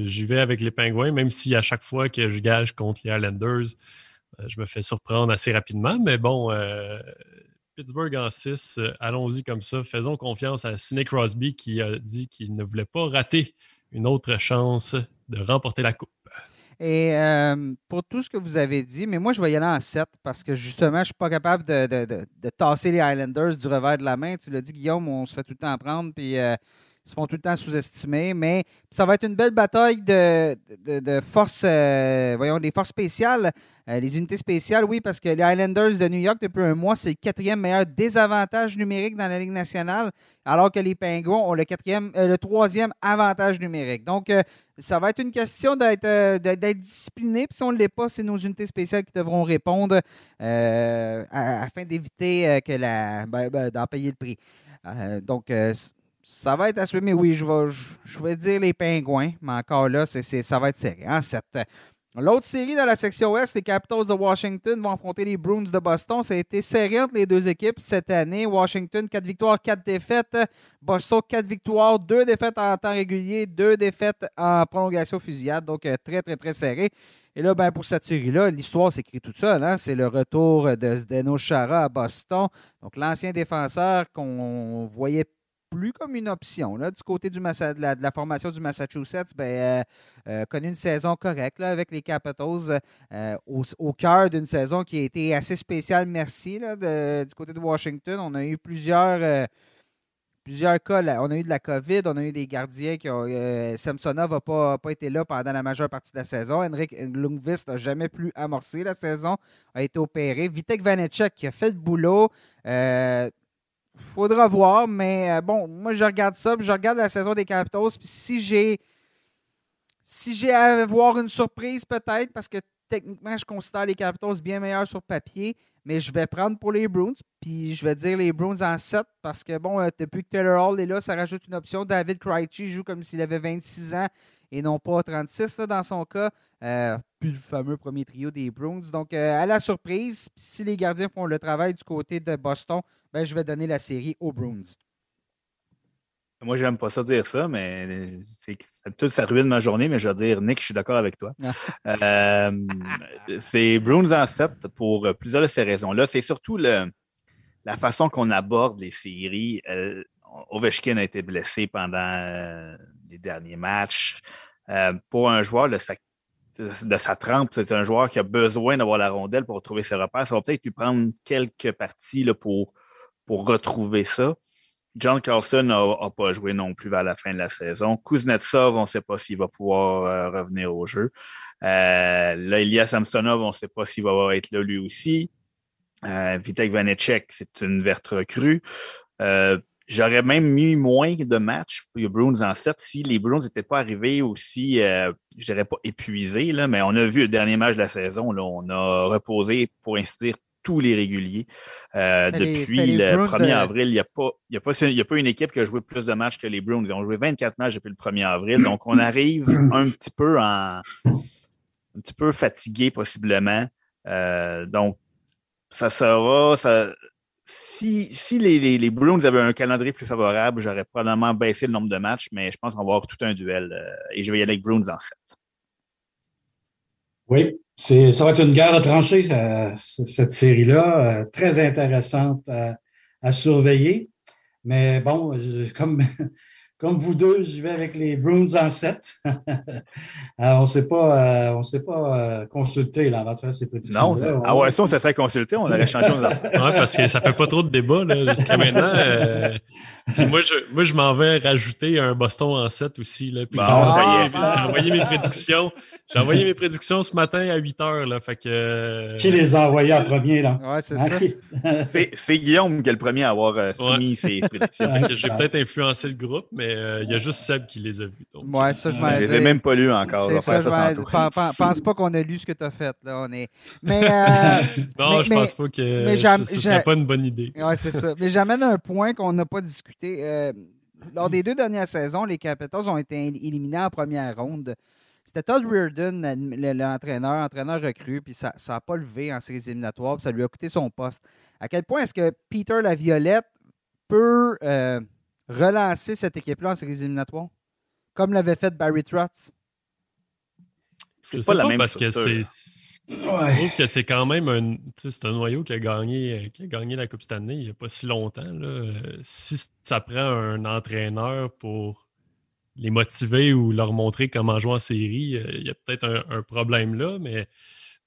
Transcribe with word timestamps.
j'y 0.06 0.24
vais 0.24 0.38
avec 0.38 0.60
les 0.60 0.70
pingouins, 0.70 1.12
même 1.12 1.30
si 1.30 1.54
à 1.54 1.62
chaque 1.62 1.82
fois 1.82 2.08
que 2.08 2.28
je 2.28 2.38
gage 2.38 2.72
contre 2.72 3.00
les 3.04 3.10
Islanders, 3.10 3.74
euh, 4.38 4.44
je 4.48 4.60
me 4.60 4.66
fais 4.66 4.82
surprendre 4.82 5.32
assez 5.32 5.52
rapidement. 5.52 5.98
Mais 6.04 6.18
bon, 6.18 6.52
euh, 6.52 6.98
Pittsburgh 7.80 8.14
en 8.14 8.28
6, 8.28 8.78
allons-y 9.00 9.42
comme 9.42 9.62
ça. 9.62 9.82
Faisons 9.82 10.18
confiance 10.18 10.66
à 10.66 10.76
Sidney 10.76 11.06
Crosby 11.06 11.54
qui 11.54 11.80
a 11.80 11.98
dit 11.98 12.28
qu'il 12.28 12.54
ne 12.54 12.62
voulait 12.62 12.84
pas 12.84 13.08
rater 13.08 13.54
une 13.90 14.06
autre 14.06 14.38
chance 14.38 14.94
de 15.30 15.42
remporter 15.42 15.80
la 15.80 15.94
Coupe. 15.94 16.10
Et 16.78 17.14
euh, 17.14 17.72
pour 17.88 18.04
tout 18.04 18.22
ce 18.22 18.28
que 18.28 18.36
vous 18.36 18.58
avez 18.58 18.82
dit, 18.82 19.06
mais 19.06 19.18
moi, 19.18 19.32
je 19.32 19.40
vais 19.40 19.50
y 19.50 19.56
aller 19.56 19.64
en 19.64 19.80
7 19.80 20.04
parce 20.22 20.44
que 20.44 20.54
justement, 20.54 20.98
je 20.98 21.00
ne 21.00 21.04
suis 21.04 21.14
pas 21.14 21.30
capable 21.30 21.64
de, 21.64 21.86
de, 21.86 22.50
tasser 22.50 22.92
les 22.92 23.00
Highlanders 23.00 23.56
du 23.56 23.66
revers 23.66 23.96
de 23.96 24.04
la 24.04 24.18
main. 24.18 24.36
Tu 24.36 24.50
l'as 24.50 24.60
dit, 24.60 24.74
Guillaume, 24.74 25.08
on 25.08 25.24
se 25.24 25.32
fait 25.32 25.42
tout 25.42 25.54
le 25.54 25.66
temps 25.66 25.78
prendre, 25.78 26.12
puis 26.14 26.38
euh, 26.38 26.56
se 27.04 27.14
font 27.14 27.26
tout 27.26 27.36
le 27.36 27.40
temps 27.40 27.56
sous-estimer. 27.56 28.34
Mais 28.34 28.64
ça 28.90 29.04
va 29.04 29.14
être 29.14 29.26
une 29.26 29.34
belle 29.34 29.50
bataille 29.50 30.00
de, 30.00 30.54
de 31.00 31.20
forces, 31.20 31.62
euh, 31.64 32.34
voyons, 32.36 32.58
des 32.58 32.70
forces 32.70 32.90
spéciales. 32.90 33.50
les 33.86 34.18
unités 34.18 34.36
spéciales, 34.36 34.84
oui, 34.84 35.00
parce 35.00 35.18
que 35.18 35.28
les 35.28 35.42
Highlanders 35.42 35.98
de 35.98 36.08
New 36.08 36.20
York, 36.20 36.38
depuis 36.40 36.62
un 36.62 36.74
mois, 36.74 36.96
c'est 36.96 37.10
le 37.10 37.14
quatrième 37.20 37.60
meilleur 37.60 37.86
désavantage 37.86 38.76
numérique 38.76 39.16
dans 39.16 39.28
la 39.28 39.38
Ligue 39.38 39.50
nationale, 39.50 40.10
alors 40.44 40.70
que 40.70 40.80
les 40.80 40.94
Pingouins 40.94 41.38
ont 41.38 41.54
le, 41.54 41.64
quatrième, 41.64 42.12
le 42.14 42.36
troisième 42.36 42.92
avantage 43.02 43.58
numérique. 43.58 44.04
Donc, 44.04 44.30
ça 44.80 44.98
va 44.98 45.10
être 45.10 45.20
une 45.20 45.30
question 45.30 45.76
d'être 45.76 46.06
euh, 46.06 46.38
discipliné. 46.74 47.46
Puis 47.46 47.56
si 47.56 47.62
on 47.62 47.72
ne 47.72 47.78
l'est 47.78 47.88
pas, 47.88 48.08
c'est 48.08 48.22
nos 48.22 48.36
unités 48.36 48.66
spéciales 48.66 49.04
qui 49.04 49.12
devront 49.14 49.42
répondre 49.44 50.00
euh, 50.42 51.24
afin 51.30 51.84
d'éviter 51.84 52.48
euh, 52.48 52.60
que 52.60 52.72
la 52.72 53.26
ben, 53.26 53.48
ben, 53.50 53.70
d'en 53.70 53.86
payer 53.86 54.10
le 54.10 54.16
prix. 54.16 54.36
donc, 55.22 55.52
ça 56.22 56.56
va 56.56 56.68
être 56.68 56.78
assumé. 56.78 57.12
Oui, 57.12 57.34
je 57.34 57.44
vais, 57.44 57.72
je, 58.04 58.18
vais 58.18 58.36
dire 58.36 58.60
les 58.60 58.72
pingouins, 58.72 59.32
mais 59.40 59.52
encore 59.52 59.88
là, 59.88 60.04
ça 60.06 60.58
va 60.58 60.68
être 60.68 60.76
serré. 60.76 61.04
Hein, 61.06 61.20
cette, 61.20 61.44
L'autre 62.16 62.44
série 62.44 62.74
dans 62.74 62.86
la 62.86 62.96
section 62.96 63.30
Ouest, 63.30 63.54
les 63.54 63.62
Capitals 63.62 64.04
de 64.04 64.12
Washington 64.12 64.82
vont 64.82 64.90
affronter 64.90 65.24
les 65.24 65.36
Bruins 65.36 65.62
de 65.62 65.78
Boston. 65.78 66.24
Ça 66.24 66.34
a 66.34 66.38
été 66.38 66.60
serré 66.60 67.00
entre 67.00 67.14
les 67.14 67.24
deux 67.24 67.46
équipes 67.46 67.78
cette 67.78 68.10
année. 68.10 68.46
Washington, 68.46 69.08
4 69.08 69.24
victoires, 69.24 69.62
4 69.62 69.84
défaites. 69.86 70.36
Boston, 70.82 71.20
4 71.28 71.46
victoires, 71.46 72.00
2 72.00 72.24
défaites 72.24 72.58
en 72.58 72.76
temps 72.76 72.94
régulier, 72.94 73.46
2 73.46 73.76
défaites 73.76 74.26
en 74.36 74.64
prolongation 74.66 75.20
fusillade. 75.20 75.64
Donc, 75.64 75.86
euh, 75.86 75.94
très, 76.02 76.20
très, 76.20 76.36
très 76.36 76.52
serré. 76.52 76.88
Et 77.36 77.42
là, 77.42 77.54
ben, 77.54 77.70
pour 77.70 77.84
cette 77.84 78.04
série-là, 78.04 78.50
l'histoire 78.50 78.90
s'écrit 78.90 79.20
toute 79.20 79.38
seule. 79.38 79.62
Hein? 79.62 79.76
C'est 79.76 79.94
le 79.94 80.08
retour 80.08 80.76
de 80.76 80.96
Zdeno 80.96 81.38
Chara 81.38 81.84
à 81.84 81.88
Boston. 81.88 82.48
Donc, 82.82 82.96
l'ancien 82.96 83.30
défenseur 83.30 84.06
qu'on 84.12 84.88
voyait 84.90 85.24
plus 85.70 85.92
comme 85.92 86.16
une 86.16 86.28
option. 86.28 86.76
Là, 86.76 86.90
du 86.90 87.02
côté 87.02 87.30
du 87.30 87.38
de, 87.38 88.02
la, 88.02 88.10
formation 88.10 88.50
du 88.50 88.60
Massachusetts, 88.60 89.32
ben, 89.36 89.44
euh, 89.44 89.82
euh, 90.28 90.44
connu 90.46 90.68
une 90.68 90.74
saison 90.74 91.16
correcte 91.16 91.60
avec 91.60 91.90
les 91.92 92.02
Capitals 92.02 92.80
euh, 93.12 93.36
au, 93.46 93.92
cœur 93.92 94.28
d'une 94.28 94.46
saison 94.46 94.82
qui 94.82 94.98
a 94.98 95.02
été 95.02 95.34
assez 95.34 95.56
spéciale, 95.56 96.06
merci. 96.06 96.58
du 96.58 97.34
côté 97.36 97.52
de 97.52 97.60
Washington, 97.60 98.18
on 98.20 98.34
a 98.34 98.44
eu 98.44 98.58
plusieurs, 98.58 99.46
plusieurs 100.42 100.82
cas. 100.82 101.02
On 101.20 101.30
a 101.30 101.36
eu 101.36 101.44
de 101.44 101.48
la 101.48 101.60
COVID, 101.60 102.02
on 102.06 102.16
a 102.16 102.24
eu 102.24 102.32
des 102.32 102.46
gardiens 102.48 102.96
qui 102.96 103.08
ont. 103.08 103.26
Samsonov 103.76 104.30
n'a 104.30 104.40
pas, 104.40 104.78
pas, 104.78 104.90
été 104.90 105.08
là 105.08 105.24
pendant 105.24 105.52
la 105.52 105.62
majeure 105.62 105.88
partie 105.88 106.12
de 106.12 106.18
la 106.18 106.24
saison. 106.24 106.62
Henrik 106.62 106.92
Lundqvist 106.98 107.68
n'a 107.68 107.76
jamais 107.76 108.08
plus 108.08 108.32
amorcé 108.34 108.82
la 108.82 108.94
saison, 108.94 109.36
a 109.74 109.82
été 109.82 109.98
opéré. 109.98 110.48
Vitek 110.48 110.82
Vanecek 110.82 111.34
qui 111.34 111.46
a 111.46 111.52
fait 111.52 111.68
le 111.68 111.74
boulot 111.74 112.28
faudra 113.96 114.46
voir, 114.48 114.88
mais 114.88 115.30
euh, 115.30 115.40
bon, 115.40 115.66
moi 115.68 115.92
je 115.92 116.04
regarde 116.04 116.36
ça, 116.36 116.56
puis 116.56 116.66
je 116.66 116.72
regarde 116.72 116.98
la 116.98 117.08
saison 117.08 117.34
des 117.34 117.44
Capitals, 117.44 117.90
puis 117.98 118.08
si 118.08 118.40
j'ai 118.40 118.78
si 120.02 120.34
j'ai 120.34 120.52
à 120.52 120.84
voir 120.86 121.18
une 121.18 121.28
surprise 121.28 121.84
peut-être, 121.84 122.32
parce 122.32 122.48
que 122.48 122.58
techniquement 122.88 123.36
je 123.36 123.44
considère 123.44 123.86
les 123.86 123.94
Capitals 123.94 124.40
bien 124.42 124.60
meilleurs 124.60 124.86
sur 124.86 125.02
papier, 125.02 125.56
mais 125.84 126.00
je 126.00 126.12
vais 126.12 126.26
prendre 126.26 126.58
pour 126.58 126.72
les 126.72 126.88
Bruins, 126.88 127.14
puis 127.40 127.74
je 127.74 127.84
vais 127.84 127.94
dire 127.94 128.16
les 128.16 128.32
Bruins 128.32 128.60
en 128.62 128.76
7, 128.76 129.02
parce 129.22 129.44
que 129.44 129.56
bon, 129.58 129.78
depuis 129.98 130.22
que 130.22 130.28
Taylor 130.28 130.68
Hall 130.68 130.80
est 130.80 130.86
là, 130.86 131.00
ça 131.00 131.14
rajoute 131.14 131.46
une 131.46 131.54
option. 131.54 131.84
David 131.84 132.18
Krejci 132.18 132.66
joue 132.66 132.84
comme 132.84 133.02
s'il 133.02 133.20
avait 133.22 133.38
26 133.38 133.94
ans 133.94 134.08
et 134.52 134.62
non 134.62 134.78
pas 134.78 135.02
36 135.02 135.58
dans 135.68 135.82
son 135.82 136.04
cas. 136.04 136.30
Euh, 136.62 136.98
plus 137.20 137.32
le 137.32 137.36
fameux 137.36 137.76
premier 137.76 138.04
trio 138.04 138.30
des 138.30 138.50
Bruins. 138.50 138.80
Donc, 138.92 139.12
à 139.12 139.44
la 139.46 139.60
surprise, 139.60 140.30
si 140.34 140.64
les 140.64 140.76
gardiens 140.76 141.08
font 141.08 141.26
le 141.26 141.38
travail 141.38 141.74
du 141.74 141.84
côté 141.84 142.18
de 142.18 142.34
Boston, 142.34 142.80
ben, 143.12 143.24
je 143.24 143.34
vais 143.34 143.44
donner 143.44 143.66
la 143.66 143.78
série 143.78 144.16
aux 144.18 144.32
Bruins. 144.32 144.62
Moi, 146.42 146.56
j'aime 146.56 146.78
pas 146.78 146.88
ça 146.88 147.04
dire 147.04 147.26
ça, 147.26 147.46
mais 147.48 148.20
c'est 148.24 148.56
tout 148.96 149.08
ça 149.08 149.26
ruine 149.26 149.46
ma 149.46 149.60
journée, 149.60 149.90
mais 149.90 149.98
je 149.98 150.08
vais 150.08 150.14
dire, 150.14 150.40
Nick, 150.40 150.58
je 150.58 150.64
suis 150.64 150.74
d'accord 150.74 150.96
avec 150.96 151.18
toi. 151.18 151.32
Euh, 151.86 152.66
c'est 153.40 153.78
Bruins 153.78 154.10
en 154.12 154.26
7 154.26 154.68
pour 154.68 155.06
plusieurs 155.18 155.42
de 155.42 155.46
ces 155.46 155.62
raisons-là. 155.62 156.06
C'est 156.06 156.22
surtout 156.22 156.56
le, 156.56 156.90
la 157.66 157.76
façon 157.76 158.08
qu'on 158.08 158.30
aborde 158.30 158.80
les 158.80 158.90
séries. 158.90 159.60
Euh, 159.68 160.02
Ovechkin 160.48 160.96
a 160.96 161.02
été 161.02 161.20
blessé 161.20 161.66
pendant 161.66 161.98
euh, 161.98 162.74
les 163.10 163.18
derniers 163.18 163.56
matchs. 163.56 164.20
pour 165.10 165.30
un 165.30 165.42
joueur 165.42 165.68
de 165.68 165.76
sa, 165.76 165.94
de 166.60 166.96
sa 166.96 167.16
trempe, 167.16 167.50
c'est 167.52 167.72
un 167.72 167.82
joueur 167.82 168.08
qui 168.10 168.18
a 168.18 168.22
besoin 168.22 168.76
d'avoir 168.76 168.98
la 168.98 169.10
rondelle 169.10 169.44
pour 169.44 169.62
trouver 169.62 169.82
ses 169.82 169.94
repères. 169.94 170.26
Ça 170.26 170.34
va 170.34 170.42
peut-être 170.42 170.64
lui 170.64 170.70
prendre 170.70 171.10
quelques 171.24 171.72
parties 171.72 172.24
là, 172.24 172.34
pour 172.34 172.72
retrouver 173.28 174.04
ça. 174.04 174.34
John 174.96 175.20
Carlson 175.20 175.62
n'a 175.62 176.10
pas 176.10 176.32
joué 176.32 176.52
non 176.52 176.74
plus 176.74 176.90
vers 176.90 177.04
la 177.04 177.14
fin 177.14 177.32
de 177.32 177.38
la 177.38 177.48
saison. 177.48 177.96
Kuznetsov, 177.96 178.76
on 178.76 178.82
ne 178.82 178.86
sait 178.86 179.00
pas 179.00 179.18
s'il 179.18 179.38
va 179.38 179.46
pouvoir 179.46 180.04
euh, 180.04 180.40
revenir 180.40 180.74
au 180.74 180.84
jeu. 180.86 181.12
Euh, 181.62 182.86
Samsonov, 182.86 183.40
on 183.40 183.48
ne 183.48 183.52
sait 183.52 183.68
pas 183.68 183.84
s'il 183.84 184.04
va 184.04 184.36
être 184.36 184.50
là 184.50 184.62
lui 184.62 184.78
aussi. 184.78 185.30
Euh, 186.04 186.38
Vitek 186.42 186.72
Vanecek, 186.72 187.26
c'est 187.30 187.60
une 187.60 187.82
verte 187.82 188.08
recrue. 188.08 188.62
Euh, 189.20 189.58
j'aurais 189.90 190.22
même 190.22 190.44
mis 190.44 190.76
moins 190.76 191.14
de 191.14 191.38
matchs 191.38 191.82
pour 191.92 192.00
les 192.00 192.08
Bruins 192.08 192.40
en 192.40 192.54
7 192.54 192.76
si 192.78 193.02
les 193.02 193.18
Bruins 193.18 193.40
n'étaient 193.40 193.62
pas 193.62 193.80
arrivés 193.80 194.22
aussi, 194.22 194.76
je 194.76 195.44
dirais 195.44 195.64
pas 195.64 195.76
épuisés, 195.84 196.52
là, 196.52 196.68
mais 196.68 196.80
on 196.80 196.90
a 196.90 197.06
vu 197.06 197.22
le 197.22 197.28
dernier 197.28 197.56
match 197.56 197.74
de 197.74 197.80
la 197.80 197.88
saison, 197.88 198.32
là, 198.32 198.42
on 198.42 198.68
a 198.70 199.04
reposé, 199.06 199.68
pour 199.82 199.96
ainsi 199.96 200.16
dire, 200.20 200.36
tous 200.62 200.80
les 200.80 200.94
réguliers. 200.94 201.46
Euh, 201.94 202.30
depuis 202.30 202.96
le 202.96 203.26
1er 203.26 203.52
avril, 203.52 203.88
il 203.88 203.92
n'y 203.92 203.98
a, 203.98 204.04
pas, 204.04 204.30
y 204.50 204.56
a, 204.56 204.60
pas, 204.60 204.72
a 204.72 205.04
pas 205.04 205.16
une 205.16 205.26
équipe 205.26 205.52
qui 205.52 205.60
a 205.60 205.64
joué 205.64 205.80
plus 205.80 206.04
de 206.04 206.12
matchs 206.12 206.38
que 206.38 206.46
les 206.46 206.60
Bruins. 206.60 206.82
Ils 206.84 206.92
ont 206.92 207.04
joué 207.04 207.16
24 207.16 207.58
matchs 207.58 207.74
depuis 207.74 207.90
le 207.90 207.94
1er 207.94 208.26
avril. 208.26 208.62
Donc, 208.62 208.86
on 208.86 208.98
arrive 208.98 209.48
un 209.72 209.88
petit 209.88 210.10
peu 210.10 210.38
en 210.38 210.80
un 211.96 212.00
petit 212.00 212.14
peu 212.14 212.30
fatigué 212.30 212.90
possiblement. 212.90 213.66
Euh, 214.06 214.66
donc, 214.66 214.96
ça 215.70 215.90
sera. 215.90 216.56
Ça, 216.56 216.94
si 217.52 218.38
les, 218.38 218.78
les, 218.78 218.90
Bruins 218.90 219.24
avaient 219.24 219.40
un 219.40 219.52
calendrier 219.52 219.92
plus 219.92 220.06
favorable, 220.06 220.60
j'aurais 220.60 220.84
probablement 220.84 221.34
baissé 221.34 221.66
le 221.66 221.72
nombre 221.72 221.88
de 221.88 221.96
matchs, 221.96 222.28
mais 222.30 222.52
je 222.52 222.56
pense 222.58 222.74
qu'on 222.74 222.84
va 222.84 222.92
avoir 222.94 223.06
tout 223.06 223.16
un 223.22 223.34
duel. 223.34 223.72
Euh, 223.72 223.90
et 224.14 224.22
je 224.22 224.30
vais 224.30 224.38
y 224.38 224.42
aller 224.42 224.52
avec 224.52 224.62
Bruins 224.62 224.82
en 224.88 224.98
7. 224.98 225.12
Oui, 227.28 227.60
ça 227.76 228.24
va 228.24 228.30
être 228.30 228.42
une 228.42 228.52
guerre 228.52 228.74
à 228.74 228.80
trancher, 228.80 229.26
euh, 229.32 229.72
cette 229.76 230.30
série-là, 230.32 231.20
euh, 231.20 231.24
très 231.26 231.64
intéressante 231.64 232.48
à, 232.48 233.32
surveiller. 233.32 234.10
Mais 234.64 235.00
bon, 235.00 235.36
comme, 235.76 236.02
comme 236.80 236.98
vous 236.98 237.14
deux, 237.14 237.42
je 237.42 237.60
vais 237.60 237.68
avec 237.70 237.94
les 237.94 238.16
Bruins 238.16 238.54
en 238.54 238.70
7. 238.70 239.16
on 240.38 240.60
ne 240.60 240.64
s'est 240.64 240.88
pas, 240.88 241.52
on 241.54 241.62
s'est 241.62 241.84
pas 241.84 242.18
euh, 242.18 242.46
consulté 242.46 243.10
là, 243.10 243.20
avant 243.20 243.34
de 243.34 243.38
faire 243.38 243.52
ces 243.52 243.68
prédictions. 243.68 244.16
Non, 244.16 244.42
ah 244.46 244.56
ouais, 244.56 244.70
ça, 244.70 244.82
on 244.84 244.86
se 244.86 244.98
serait 244.98 245.12
consulté, 245.12 245.56
on 245.56 245.64
aurait 245.64 245.86
changé 245.86 246.08
nos 246.08 246.24
affaires. 246.24 246.50
Oui, 246.54 246.70
parce 246.74 246.96
que 246.96 247.06
ça 247.06 247.18
ne 247.18 247.24
fait 247.24 247.34
pas 247.34 247.46
trop 247.46 247.62
de 247.62 247.68
débat 247.68 248.04
jusqu'à 248.34 248.56
maintenant. 248.56 248.92
Euh, 248.94 249.52
moi, 250.28 250.40
je, 250.40 250.54
moi, 250.72 250.84
je 250.84 250.94
m'en 250.94 251.12
vais 251.14 251.36
rajouter 251.36 251.98
un 251.98 252.14
Boston 252.14 252.48
en 252.48 252.68
7 252.70 252.98
aussi. 252.98 253.30
Là, 253.30 253.42
bon, 253.52 253.58
ça 253.62 254.02
y 254.02 254.26
est. 254.26 254.30
J'ai 254.32 254.68
envoyé 254.68 254.90
mes 254.90 255.04
prédictions. 255.04 255.70
J'ai 256.12 256.18
envoyé 256.18 256.44
mes 256.44 256.54
prédictions 256.54 257.04
ce 257.04 257.14
matin 257.14 257.38
à 257.48 257.56
8 257.56 257.78
h. 257.78 258.08
Là, 258.08 258.18
fait 258.18 258.34
que, 258.34 259.16
Qui 259.16 259.30
les 259.30 259.54
a 259.54 259.68
envoyées 259.68 259.94
en 259.94 260.04
premier? 260.04 260.42
Là? 260.42 260.58
Ouais, 260.62 260.82
c'est 260.82 260.98
ça. 260.98 261.18
c'est 262.14 262.38
Guillaume 262.40 262.82
qui 262.82 262.88
est 262.88 262.92
le 262.92 262.98
premier 262.98 263.22
à 263.22 263.30
avoir 263.30 263.56
euh, 263.56 263.72
soumis 263.72 264.16
ses 264.16 264.40
prédictions. 264.40 264.90
J'ai 265.08 265.28
peut-être 265.28 265.54
influencé 265.54 266.08
le 266.08 266.14
groupe, 266.14 266.46
mais 266.50 266.74
euh, 266.74 267.04
il 267.04 267.10
y 267.10 267.14
a 267.14 267.18
juste 267.18 267.40
Seb 267.40 267.66
qui 267.66 267.78
les 267.78 268.00
a 268.00 268.06
vus. 268.06 268.26
Donc, 268.34 268.44
ouais, 268.52 268.74
ça, 268.74 268.90
je 268.90 268.96
ne 268.96 269.20
les 269.20 269.34
ai 269.34 269.40
même 269.40 269.60
pas 269.60 269.76
lus 269.76 269.92
encore. 269.92 270.30
Je 270.30 270.40
ça, 270.40 270.60
ça 270.60 271.30
pense 271.56 271.80
pas 271.80 271.94
qu'on 271.94 272.12
a 272.12 272.22
lu 272.22 272.38
ce 272.38 272.46
que 272.46 272.52
tu 272.52 272.64
as 272.64 272.70
fait. 272.70 272.96
Là. 273.04 273.26
On 273.28 273.32
est... 273.32 273.48
mais, 273.82 274.02
euh, 274.04 274.82
non, 274.98 275.22
je 275.22 275.32
pense 275.32 275.54
pas 275.54 275.68
que 275.68 276.04
mais 276.04 276.16
ce 276.16 276.60
serait 276.60 276.82
pas 276.82 276.94
une 276.94 277.06
bonne 277.06 277.24
idée. 277.24 277.52
Ouais, 277.54 277.76
c'est 277.76 277.92
ça. 277.92 278.14
Mais 278.18 278.28
j'amène 278.28 278.64
un 278.64 278.78
point 278.78 279.14
qu'on 279.14 279.32
n'a 279.32 279.46
pas 279.46 279.60
discuté. 279.60 280.50
lors 281.14 281.30
des 281.30 281.44
deux 281.44 281.54
dernières 281.54 281.88
saisons, 281.88 282.24
les 282.24 282.38
Capitals 282.38 282.88
ont 282.88 282.98
été 282.98 283.28
éliminés 283.28 283.78
en 283.78 283.90
première 283.90 284.34
ronde. 284.34 284.74
C'était 285.24 285.42
Todd 285.42 285.64
Reardon, 285.64 286.22
l'entraîneur, 286.74 287.44
entraîneur 287.44 287.80
recru, 287.80 288.20
puis 288.20 288.34
ça 288.34 288.52
n'a 288.68 288.80
pas 288.80 288.96
levé 288.96 289.32
en 289.32 289.40
séries 289.40 289.62
éliminatoires, 289.66 290.16
puis 290.16 290.24
ça 290.24 290.32
lui 290.32 290.42
a 290.42 290.48
coûté 290.48 290.68
son 290.68 290.90
poste. 290.90 291.22
À 291.60 291.68
quel 291.68 291.84
point 291.84 292.00
est-ce 292.02 292.14
que 292.14 292.32
Peter 292.48 292.82
Laviolette 292.82 293.46
peut 294.08 294.56
euh, 294.62 295.00
relancer 295.48 296.16
cette 296.16 296.36
équipe-là 296.36 296.70
en 296.70 296.74
séries 296.74 297.00
éliminatoires, 297.00 297.48
comme 298.14 298.32
l'avait 298.32 298.56
fait 298.56 298.76
Barry 298.76 299.04
Trotz? 299.04 299.52
C'est 301.22 301.44
pas, 301.46 301.54
la 301.54 301.68
même 301.68 301.78
parce 301.78 301.96
que 301.96 302.10
c'est. 302.10 302.40
Je 303.08 303.16
trouve 303.16 303.76
que 303.76 303.86
c'est 303.86 304.04
quand 304.04 304.24
même 304.26 304.48
un, 304.48 304.76
c'est 304.96 305.24
un 305.24 305.32
noyau 305.32 305.64
qui 305.64 305.72
a, 305.72 305.78
gagné, 305.78 306.50
qui 306.54 306.64
a 306.64 306.66
gagné 306.66 306.96
la 306.96 307.06
Coupe 307.06 307.22
Stanley 307.22 307.56
il 307.56 307.64
n'y 307.64 307.70
a 307.70 307.74
pas 307.74 307.88
si 307.88 308.06
longtemps. 308.06 308.52
Là. 308.52 308.92
Si 309.22 309.70
ça 309.82 310.00
prend 310.00 310.18
un 310.18 310.64
entraîneur 310.64 311.52
pour 311.52 312.08
les 312.80 312.90
motiver 312.90 313.52
ou 313.52 313.72
leur 313.72 313.92
montrer 313.92 314.28
comment 314.28 314.58
jouer 314.58 314.72
en 314.72 314.78
série, 314.78 315.36
euh, 315.36 315.44
il 315.54 315.66
y 315.66 315.70
a 315.70 315.74
peut-être 315.74 316.24
un, 316.30 316.42
problème 316.42 316.94
là, 316.94 317.18
mais 317.20 317.46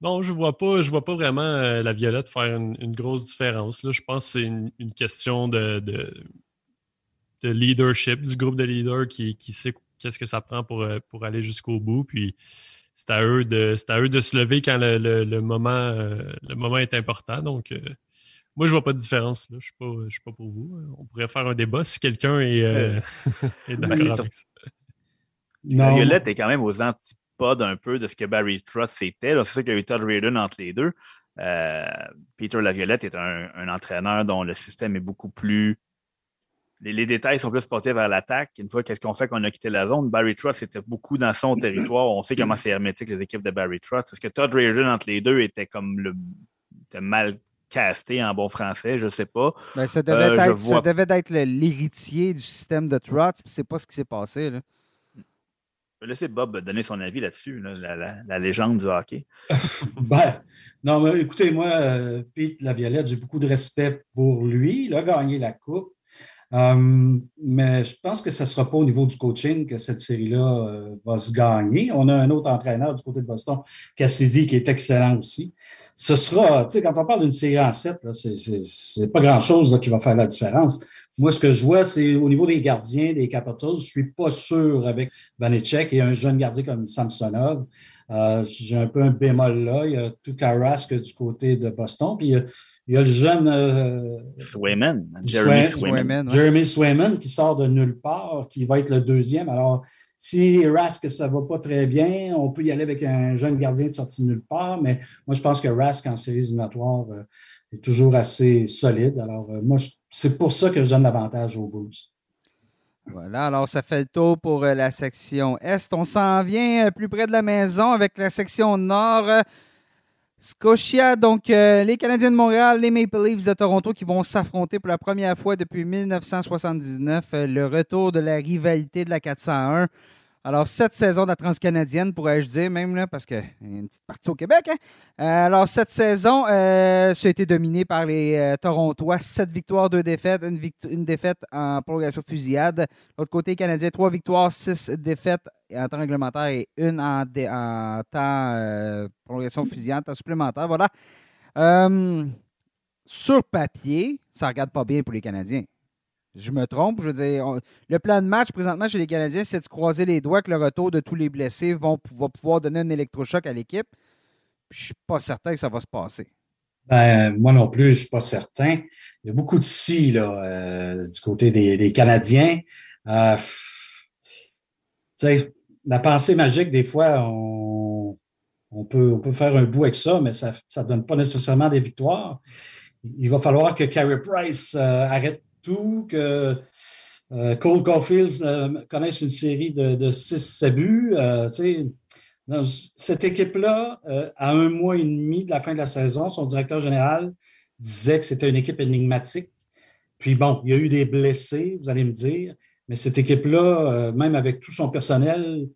non, 0.01 0.21
je 0.21 0.31
ne 0.31 0.37
vois, 0.37 0.57
pas, 0.57 0.81
vois 0.81 1.05
pas 1.05 1.15
vraiment 1.15 1.41
euh, 1.41 1.83
la 1.83 1.93
Violette 1.93 2.27
faire 2.27 2.57
une, 2.57 2.95
grosse 2.95 3.25
différence. 3.25 3.87
Je 3.89 4.01
pense 4.01 4.25
que 4.25 4.31
c'est 4.31 4.41
une, 4.41 4.71
question 4.95 5.47
de, 5.47 5.79
de, 5.79 6.09
leadership, 7.43 8.23
du 8.23 8.35
groupe 8.35 8.55
de 8.55 8.63
leaders 8.63 9.07
qui, 9.07 9.37
sait 9.53 9.73
qu'est-ce 9.99 10.17
que 10.17 10.25
ça 10.25 10.41
prend 10.41 10.63
pour, 10.63 10.81
euh, 10.81 10.97
pour 11.09 11.23
aller 11.23 11.43
jusqu'au 11.43 11.79
bout. 11.79 12.03
Puis 12.03 12.35
c'est 12.95 13.11
à, 13.11 13.23
eux 13.23 13.45
de, 13.45 13.75
à 13.87 13.99
eux 14.01 14.09
de 14.09 14.21
se 14.21 14.35
lever 14.35 14.61
quand 14.61 14.77
le, 14.79 15.39
moment, 15.39 15.93
le 15.93 16.55
moment 16.55 16.77
est 16.79 16.95
important. 16.95 17.41
Donc, 17.41 17.73
moi, 18.55 18.67
je 18.67 18.71
vois 18.71 18.83
pas 18.83 18.93
de 18.93 18.99
différence. 18.99 19.49
Là. 19.49 19.57
Je 19.59 19.71
ne 19.81 20.09
suis, 20.09 20.21
pas 20.21 20.31
pour 20.31 20.49
vous. 20.49 20.71
On 20.97 21.05
pourrait 21.05 21.27
faire 21.27 21.47
un 21.47 21.55
débat 21.55 21.83
si 21.83 21.99
quelqu'un 21.99 22.39
est, 22.39 22.61
euh, 22.61 22.99
d'accord 23.67 24.19
avec 24.19 24.33
ça. 24.33 24.45
Violette 25.63 26.27
est 26.27 26.35
quand 26.35 26.47
même 26.47 26.61
aux 26.61 26.81
antipodes 26.81 27.61
un 27.61 27.75
peu 27.77 27.97
de 27.97 28.07
ce 28.07 28.15
que 28.15 28.25
Barry 28.25 28.61
Trotz 28.61 29.01
était. 29.01 29.33
C'est 29.43 29.51
sûr 29.51 29.63
qu'il 29.63 29.73
y 29.73 29.75
a 29.75 29.79
eu 29.79 29.83
Todd 29.83 30.03
Reardon 30.03 30.35
entre 30.35 30.57
les 30.59 30.73
deux. 30.73 30.91
Euh, 31.39 31.85
Peter 32.37 32.61
Laviolette 32.61 33.05
est 33.05 33.15
un, 33.15 33.67
entraîneur 33.67 34.23
dont 34.23 34.43
le 34.43 34.53
système 34.53 34.95
est 34.95 35.01
beaucoup 35.01 35.29
plus. 35.29 35.79
Les, 36.81 37.05
détails 37.05 37.39
sont 37.39 37.49
plus 37.49 37.65
portés 37.65 37.93
vers 37.93 38.09
l'attaque. 38.09 38.51
Une 38.57 38.69
fois, 38.69 38.83
qu'est-ce 38.83 38.99
qu'on 38.99 39.13
fait 39.13 39.29
qu'on 39.29 39.43
a 39.45 39.51
quitté 39.51 39.69
la 39.69 39.87
zone? 39.87 40.09
Barry 40.09 40.35
Trotz 40.35 40.61
était 40.61 40.81
beaucoup 40.85 41.17
dans 41.17 41.33
son 41.33 41.55
territoire. 41.55 42.07
On 42.07 42.23
sait 42.23 42.35
comment 42.35 42.57
c'est 42.57 42.69
hermétique 42.69 43.07
les 43.07 43.21
équipes 43.21 43.41
de 43.41 43.51
Barry 43.51 43.79
Trotz. 43.79 44.11
Est-ce 44.11 44.19
que 44.19 44.27
Todd 44.27 44.53
Reardon 44.53 44.85
entre 44.87 45.09
les 45.09 45.21
deux 45.21 45.39
était 45.41 45.65
comme 45.65 45.99
le 45.99 46.13
était 46.87 47.01
mal 47.01 47.39
casté 47.73 48.23
en 48.23 48.33
bon 48.35 48.49
français, 48.49 48.99
je 48.99 49.05
ne 49.05 49.09
sais 49.09 49.25
pas. 49.25 49.51
Ben, 49.75 49.87
ça 49.87 50.03
devait 50.03 50.29
euh, 50.29 50.51
être, 50.51 50.59
ça 50.59 50.79
devait 50.79 51.05
être 51.09 51.31
l'héritier 51.31 52.33
du 52.33 52.41
système 52.41 52.87
de 52.87 52.99
Trotz, 52.99 53.41
puis 53.41 53.51
c'est 53.51 53.63
pas 53.63 53.79
ce 53.79 53.87
qui 53.87 53.95
s'est 53.95 54.05
passé. 54.05 54.51
Là. 54.51 54.61
Je 55.15 55.21
vais 56.01 56.07
laisser 56.07 56.27
Bob 56.27 56.59
donner 56.59 56.83
son 56.83 56.99
avis 57.01 57.19
là-dessus, 57.19 57.61
la, 57.61 58.39
légende 58.39 58.77
du 58.77 58.85
hockey. 58.85 59.25
ben, 60.01 60.41
non, 60.83 60.99
mais 60.99 61.19
écoutez, 61.21 61.49
moi, 61.49 61.67
euh, 61.67 62.23
Pete 62.35 62.61
Laviolette, 62.61 63.07
j'ai 63.07 63.15
beaucoup 63.15 63.39
de 63.39 63.47
respect 63.47 64.03
pour 64.13 64.45
lui. 64.45 64.85
Il 64.85 64.95
a 64.95 65.01
gagné 65.01 65.39
la 65.39 65.53
Coupe. 65.53 65.93
Euh, 66.53 67.17
mais 67.41 67.83
je 67.83 67.95
pense 68.01 68.21
que 68.21 68.29
ce 68.29 68.43
ne 68.43 68.47
sera 68.47 68.69
pas 68.69 68.77
au 68.77 68.85
niveau 68.85 69.07
du 69.07 69.17
coaching 69.17 69.65
que 69.65 69.77
cette 69.77 69.99
série-là 69.99 70.67
euh, 70.67 70.95
va 71.03 71.17
se 71.17 71.31
gagner. 71.31 71.91
On 71.91 72.07
a 72.09 72.15
un 72.15 72.29
autre 72.29 72.49
entraîneur 72.49 72.93
du 72.93 73.01
côté 73.01 73.21
de 73.21 73.25
Boston, 73.25 73.59
Cassidy, 73.95 74.45
qui 74.45 74.57
est 74.57 74.67
excellent 74.69 75.17
aussi. 75.17 75.53
Ce 75.95 76.15
sera, 76.15 76.65
tu 76.65 76.73
sais, 76.73 76.81
quand 76.83 76.93
on 76.95 77.05
parle 77.05 77.21
d'une 77.21 77.31
série 77.31 77.59
en 77.59 77.73
7, 77.73 78.11
ce 78.13 78.99
n'est 78.99 79.07
pas 79.07 79.21
grand-chose 79.21 79.79
qui 79.81 79.89
va 79.89 79.99
faire 79.99 80.15
la 80.15 80.27
différence. 80.27 80.85
Moi, 81.17 81.31
ce 81.31 81.39
que 81.39 81.51
je 81.51 81.63
vois, 81.63 81.85
c'est 81.85 82.15
au 82.15 82.27
niveau 82.27 82.47
des 82.47 82.59
gardiens, 82.61 83.13
des 83.13 83.27
Capitals, 83.27 83.77
je 83.77 83.83
ne 83.83 84.03
suis 84.03 84.11
pas 84.11 84.31
sûr 84.31 84.87
avec 84.87 85.11
Vanecek 85.37 85.93
et 85.93 86.01
un 86.01 86.13
jeune 86.13 86.37
gardien 86.37 86.63
comme 86.63 86.87
Samsonov. 86.87 87.65
Euh, 88.09 88.43
j'ai 88.47 88.77
un 88.77 88.87
peu 88.87 89.01
un 89.01 89.11
bémol 89.11 89.63
là. 89.63 89.85
Il 89.85 89.91
y 89.93 89.97
a 89.97 90.11
tout 90.23 90.35
Karask 90.35 90.93
du 90.93 91.13
côté 91.13 91.55
de 91.55 91.69
Boston. 91.69 92.15
Puis 92.17 92.35
il 92.87 92.95
y 92.95 92.97
a 92.97 93.01
le 93.01 93.05
jeune 93.05 93.47
euh, 93.47 94.17
Swayman, 94.37 95.07
Jeremy 95.23 95.63
Swayman, 95.63 96.29
Jeremy 96.29 96.65
Swayman 96.65 97.17
qui 97.17 97.29
sort 97.29 97.55
de 97.55 97.65
nulle 97.65 97.97
part, 97.97 98.47
qui 98.49 98.65
va 98.65 98.79
être 98.79 98.89
le 98.89 98.99
deuxième. 98.99 99.47
Alors, 99.47 99.85
si 100.17 100.67
Rask, 100.67 101.09
ça 101.09 101.27
ne 101.27 101.33
va 101.33 101.41
pas 101.47 101.59
très 101.59 101.85
bien, 101.85 102.33
on 102.35 102.51
peut 102.51 102.63
y 102.63 102.71
aller 102.71 102.83
avec 102.83 103.01
un 103.03 103.35
jeune 103.37 103.57
gardien 103.57 103.85
de 103.85 103.91
sortie 103.91 104.23
de 104.23 104.27
nulle 104.29 104.43
part, 104.43 104.81
mais 104.81 104.99
moi, 105.25 105.33
je 105.33 105.41
pense 105.41 105.61
que 105.61 105.69
Rask 105.69 106.05
en 106.07 106.17
séries 106.17 106.39
éliminatoires 106.39 107.05
euh, 107.11 107.23
est 107.71 107.81
toujours 107.81 108.15
assez 108.15 108.67
solide. 108.67 109.17
Alors, 109.19 109.49
euh, 109.49 109.61
moi, 109.61 109.77
c'est 110.09 110.37
pour 110.37 110.51
ça 110.51 110.69
que 110.69 110.83
je 110.83 110.89
donne 110.89 111.03
l'avantage 111.03 111.57
aux 111.57 111.67
Bulls. 111.67 111.89
Voilà, 113.05 113.47
alors 113.47 113.67
ça 113.67 113.81
fait 113.81 113.99
le 113.99 114.05
tour 114.05 114.37
pour 114.37 114.61
la 114.61 114.91
section 114.91 115.57
Est. 115.59 115.93
On 115.93 116.05
s'en 116.05 116.41
vient 116.43 116.89
plus 116.91 117.09
près 117.09 117.27
de 117.27 117.33
la 117.33 117.41
maison 117.41 117.91
avec 117.91 118.17
la 118.17 118.29
section 118.29 118.77
Nord. 118.77 119.43
Scotia, 120.45 121.15
donc 121.15 121.49
euh, 121.49 121.85
les 121.85 121.95
Canadiens 121.95 122.29
de 122.29 122.35
Montréal, 122.35 122.81
les 122.81 122.91
Maple 122.91 123.23
Leafs 123.23 123.45
de 123.45 123.53
Toronto 123.53 123.93
qui 123.93 124.03
vont 124.03 124.23
s'affronter 124.23 124.77
pour 124.77 124.89
la 124.89 124.97
première 124.97 125.37
fois 125.37 125.55
depuis 125.55 125.85
1979. 125.85 127.23
Euh, 127.33 127.47
le 127.47 127.65
retour 127.65 128.11
de 128.11 128.19
la 128.19 128.35
rivalité 128.35 129.05
de 129.05 129.09
la 129.09 129.21
401. 129.21 129.87
Alors, 130.45 130.67
cette 130.67 130.93
saison 130.93 131.23
de 131.23 131.29
la 131.29 131.37
transcanadienne, 131.37 132.13
pourrais-je 132.13 132.49
dire, 132.49 132.69
même, 132.69 132.95
là, 132.95 133.07
parce 133.07 133.25
qu'il 133.25 133.37
y 133.37 133.75
a 133.75 133.79
une 133.79 133.87
petite 133.87 134.05
partie 134.05 134.29
au 134.29 134.35
Québec. 134.35 134.67
Hein. 134.69 134.75
Euh, 135.21 135.45
alors, 135.45 135.69
cette 135.69 135.89
saison, 135.89 136.45
euh, 136.49 137.13
ça 137.13 137.27
a 137.29 137.31
été 137.31 137.45
dominé 137.45 137.85
par 137.85 138.05
les 138.05 138.35
euh, 138.35 138.57
Torontois. 138.57 139.19
Sept 139.19 139.53
victoires, 139.53 139.89
deux 139.89 140.03
défaites, 140.03 140.43
une, 140.43 141.05
défaite 141.05 141.37
en 141.53 141.81
prolongation 141.81 142.21
fusillade. 142.27 142.85
L'autre 143.17 143.31
côté, 143.31 143.55
Canadien, 143.55 143.89
trois 143.89 144.09
victoires, 144.09 144.51
six 144.51 144.89
défaites 144.89 145.47
en 145.73 145.87
temps 145.87 145.99
réglementaire 145.99 146.47
et 146.47 146.67
une 146.75 146.99
en, 146.99 147.21
en 147.21 148.01
temps 148.11 149.07
prolongation 149.23 149.63
fusillade, 149.63 150.03
temps 150.03 150.13
supplémentaire. 150.13 150.67
Voilà. 150.67 150.89
sur 153.05 153.43
papier, 153.45 154.19
ça 154.29 154.49
regarde 154.49 154.71
pas 154.71 154.83
bien 154.83 155.03
pour 155.03 155.13
les 155.13 155.21
Canadiens. 155.21 155.63
Je 156.35 156.51
me 156.51 156.65
trompe. 156.65 157.01
Je 157.01 157.07
veux 157.07 157.13
dire, 157.13 157.45
le 157.89 157.99
plan 157.99 158.21
de 158.21 158.27
match 158.27 158.51
présentement 158.51 158.87
chez 158.87 158.97
les 158.97 159.07
Canadiens, 159.07 159.43
c'est 159.43 159.59
de 159.59 159.67
croiser 159.67 160.05
les 160.05 160.21
doigts 160.21 160.41
que 160.41 160.49
le 160.49 160.57
retour 160.57 160.91
de 160.91 160.99
tous 160.99 161.15
les 161.15 161.29
blessés 161.29 161.73
vont, 161.73 161.97
va 162.15 162.29
pouvoir 162.29 162.61
donner 162.61 162.79
un 162.79 162.89
électrochoc 162.89 163.45
à 163.45 163.53
l'équipe. 163.53 163.87
Je 164.71 164.81
ne 164.81 164.85
suis 164.85 164.93
pas 165.05 165.19
certain 165.19 165.53
que 165.53 165.59
ça 165.59 165.69
va 165.69 165.79
se 165.79 165.87
passer. 165.87 166.27
Ben, 166.87 167.37
moi 167.37 167.53
non 167.53 167.69
plus, 167.69 167.85
je 167.85 167.89
ne 167.89 167.95
suis 167.95 168.09
pas 168.09 168.19
certain. 168.19 168.81
Il 169.23 169.27
y 169.27 169.29
a 169.29 169.33
beaucoup 169.33 169.57
de 169.57 169.63
si 169.63 170.17
euh, 170.17 171.07
du 171.07 171.21
côté 171.21 171.51
des, 171.51 171.93
Canadiens. 171.93 172.59
Euh, 173.07 173.37
la 175.85 175.99
pensée 175.99 176.35
magique, 176.35 176.71
des 176.71 176.83
fois, 176.83 177.25
on, 177.29 178.17
peut, 178.89 179.21
faire 179.31 179.55
un 179.55 179.63
bout 179.63 179.83
avec 179.83 179.95
ça, 179.95 180.19
mais 180.19 180.33
ça 180.33 180.53
ne 180.77 180.83
donne 180.83 181.05
pas 181.05 181.15
nécessairement 181.15 181.69
des 181.69 181.79
victoires. 181.79 182.41
Il 183.17 183.29
va 183.29 183.39
falloir 183.39 183.75
que 183.75 183.83
Carey 183.83 184.21
Price 184.21 184.75
euh, 184.75 185.03
arrête 185.03 185.41
tout, 185.63 186.05
que 186.09 186.55
euh, 187.31 187.55
Cole 187.55 187.81
Caulfield 187.81 188.29
euh, 188.43 188.81
connaisse 188.89 189.21
une 189.21 189.29
série 189.29 189.71
de, 189.71 190.11
6 190.11 190.63
buts. 190.65 191.15
Euh, 191.17 191.49
cette 192.95 193.23
équipe-là, 193.23 194.01
à 194.35 194.51
un 194.51 194.69
mois 194.69 194.97
et 194.97 195.03
demi 195.03 195.45
de 195.45 195.49
la 195.49 195.61
fin 195.61 195.71
de 195.71 195.77
la 195.77 195.87
saison, 195.87 196.29
son 196.29 196.45
directeur 196.45 196.81
général 196.81 197.33
disait 197.79 198.19
que 198.19 198.25
c'était 198.25 198.49
une 198.49 198.57
équipe 198.57 198.81
énigmatique. 198.81 199.49
Puis 200.19 200.35
bon, 200.35 200.61
il 200.65 200.69
y 200.69 200.73
a 200.73 200.77
eu 200.77 200.89
des 200.89 201.05
blessés, 201.05 201.77
vous 201.81 201.89
allez 201.89 202.03
me 202.03 202.11
dire, 202.11 202.53
mais 202.89 202.95
cette 202.95 203.17
équipe-là, 203.17 204.11
même 204.11 204.35
avec 204.35 204.59
tout 204.59 204.73
son 204.73 204.89
personnel, 204.89 205.69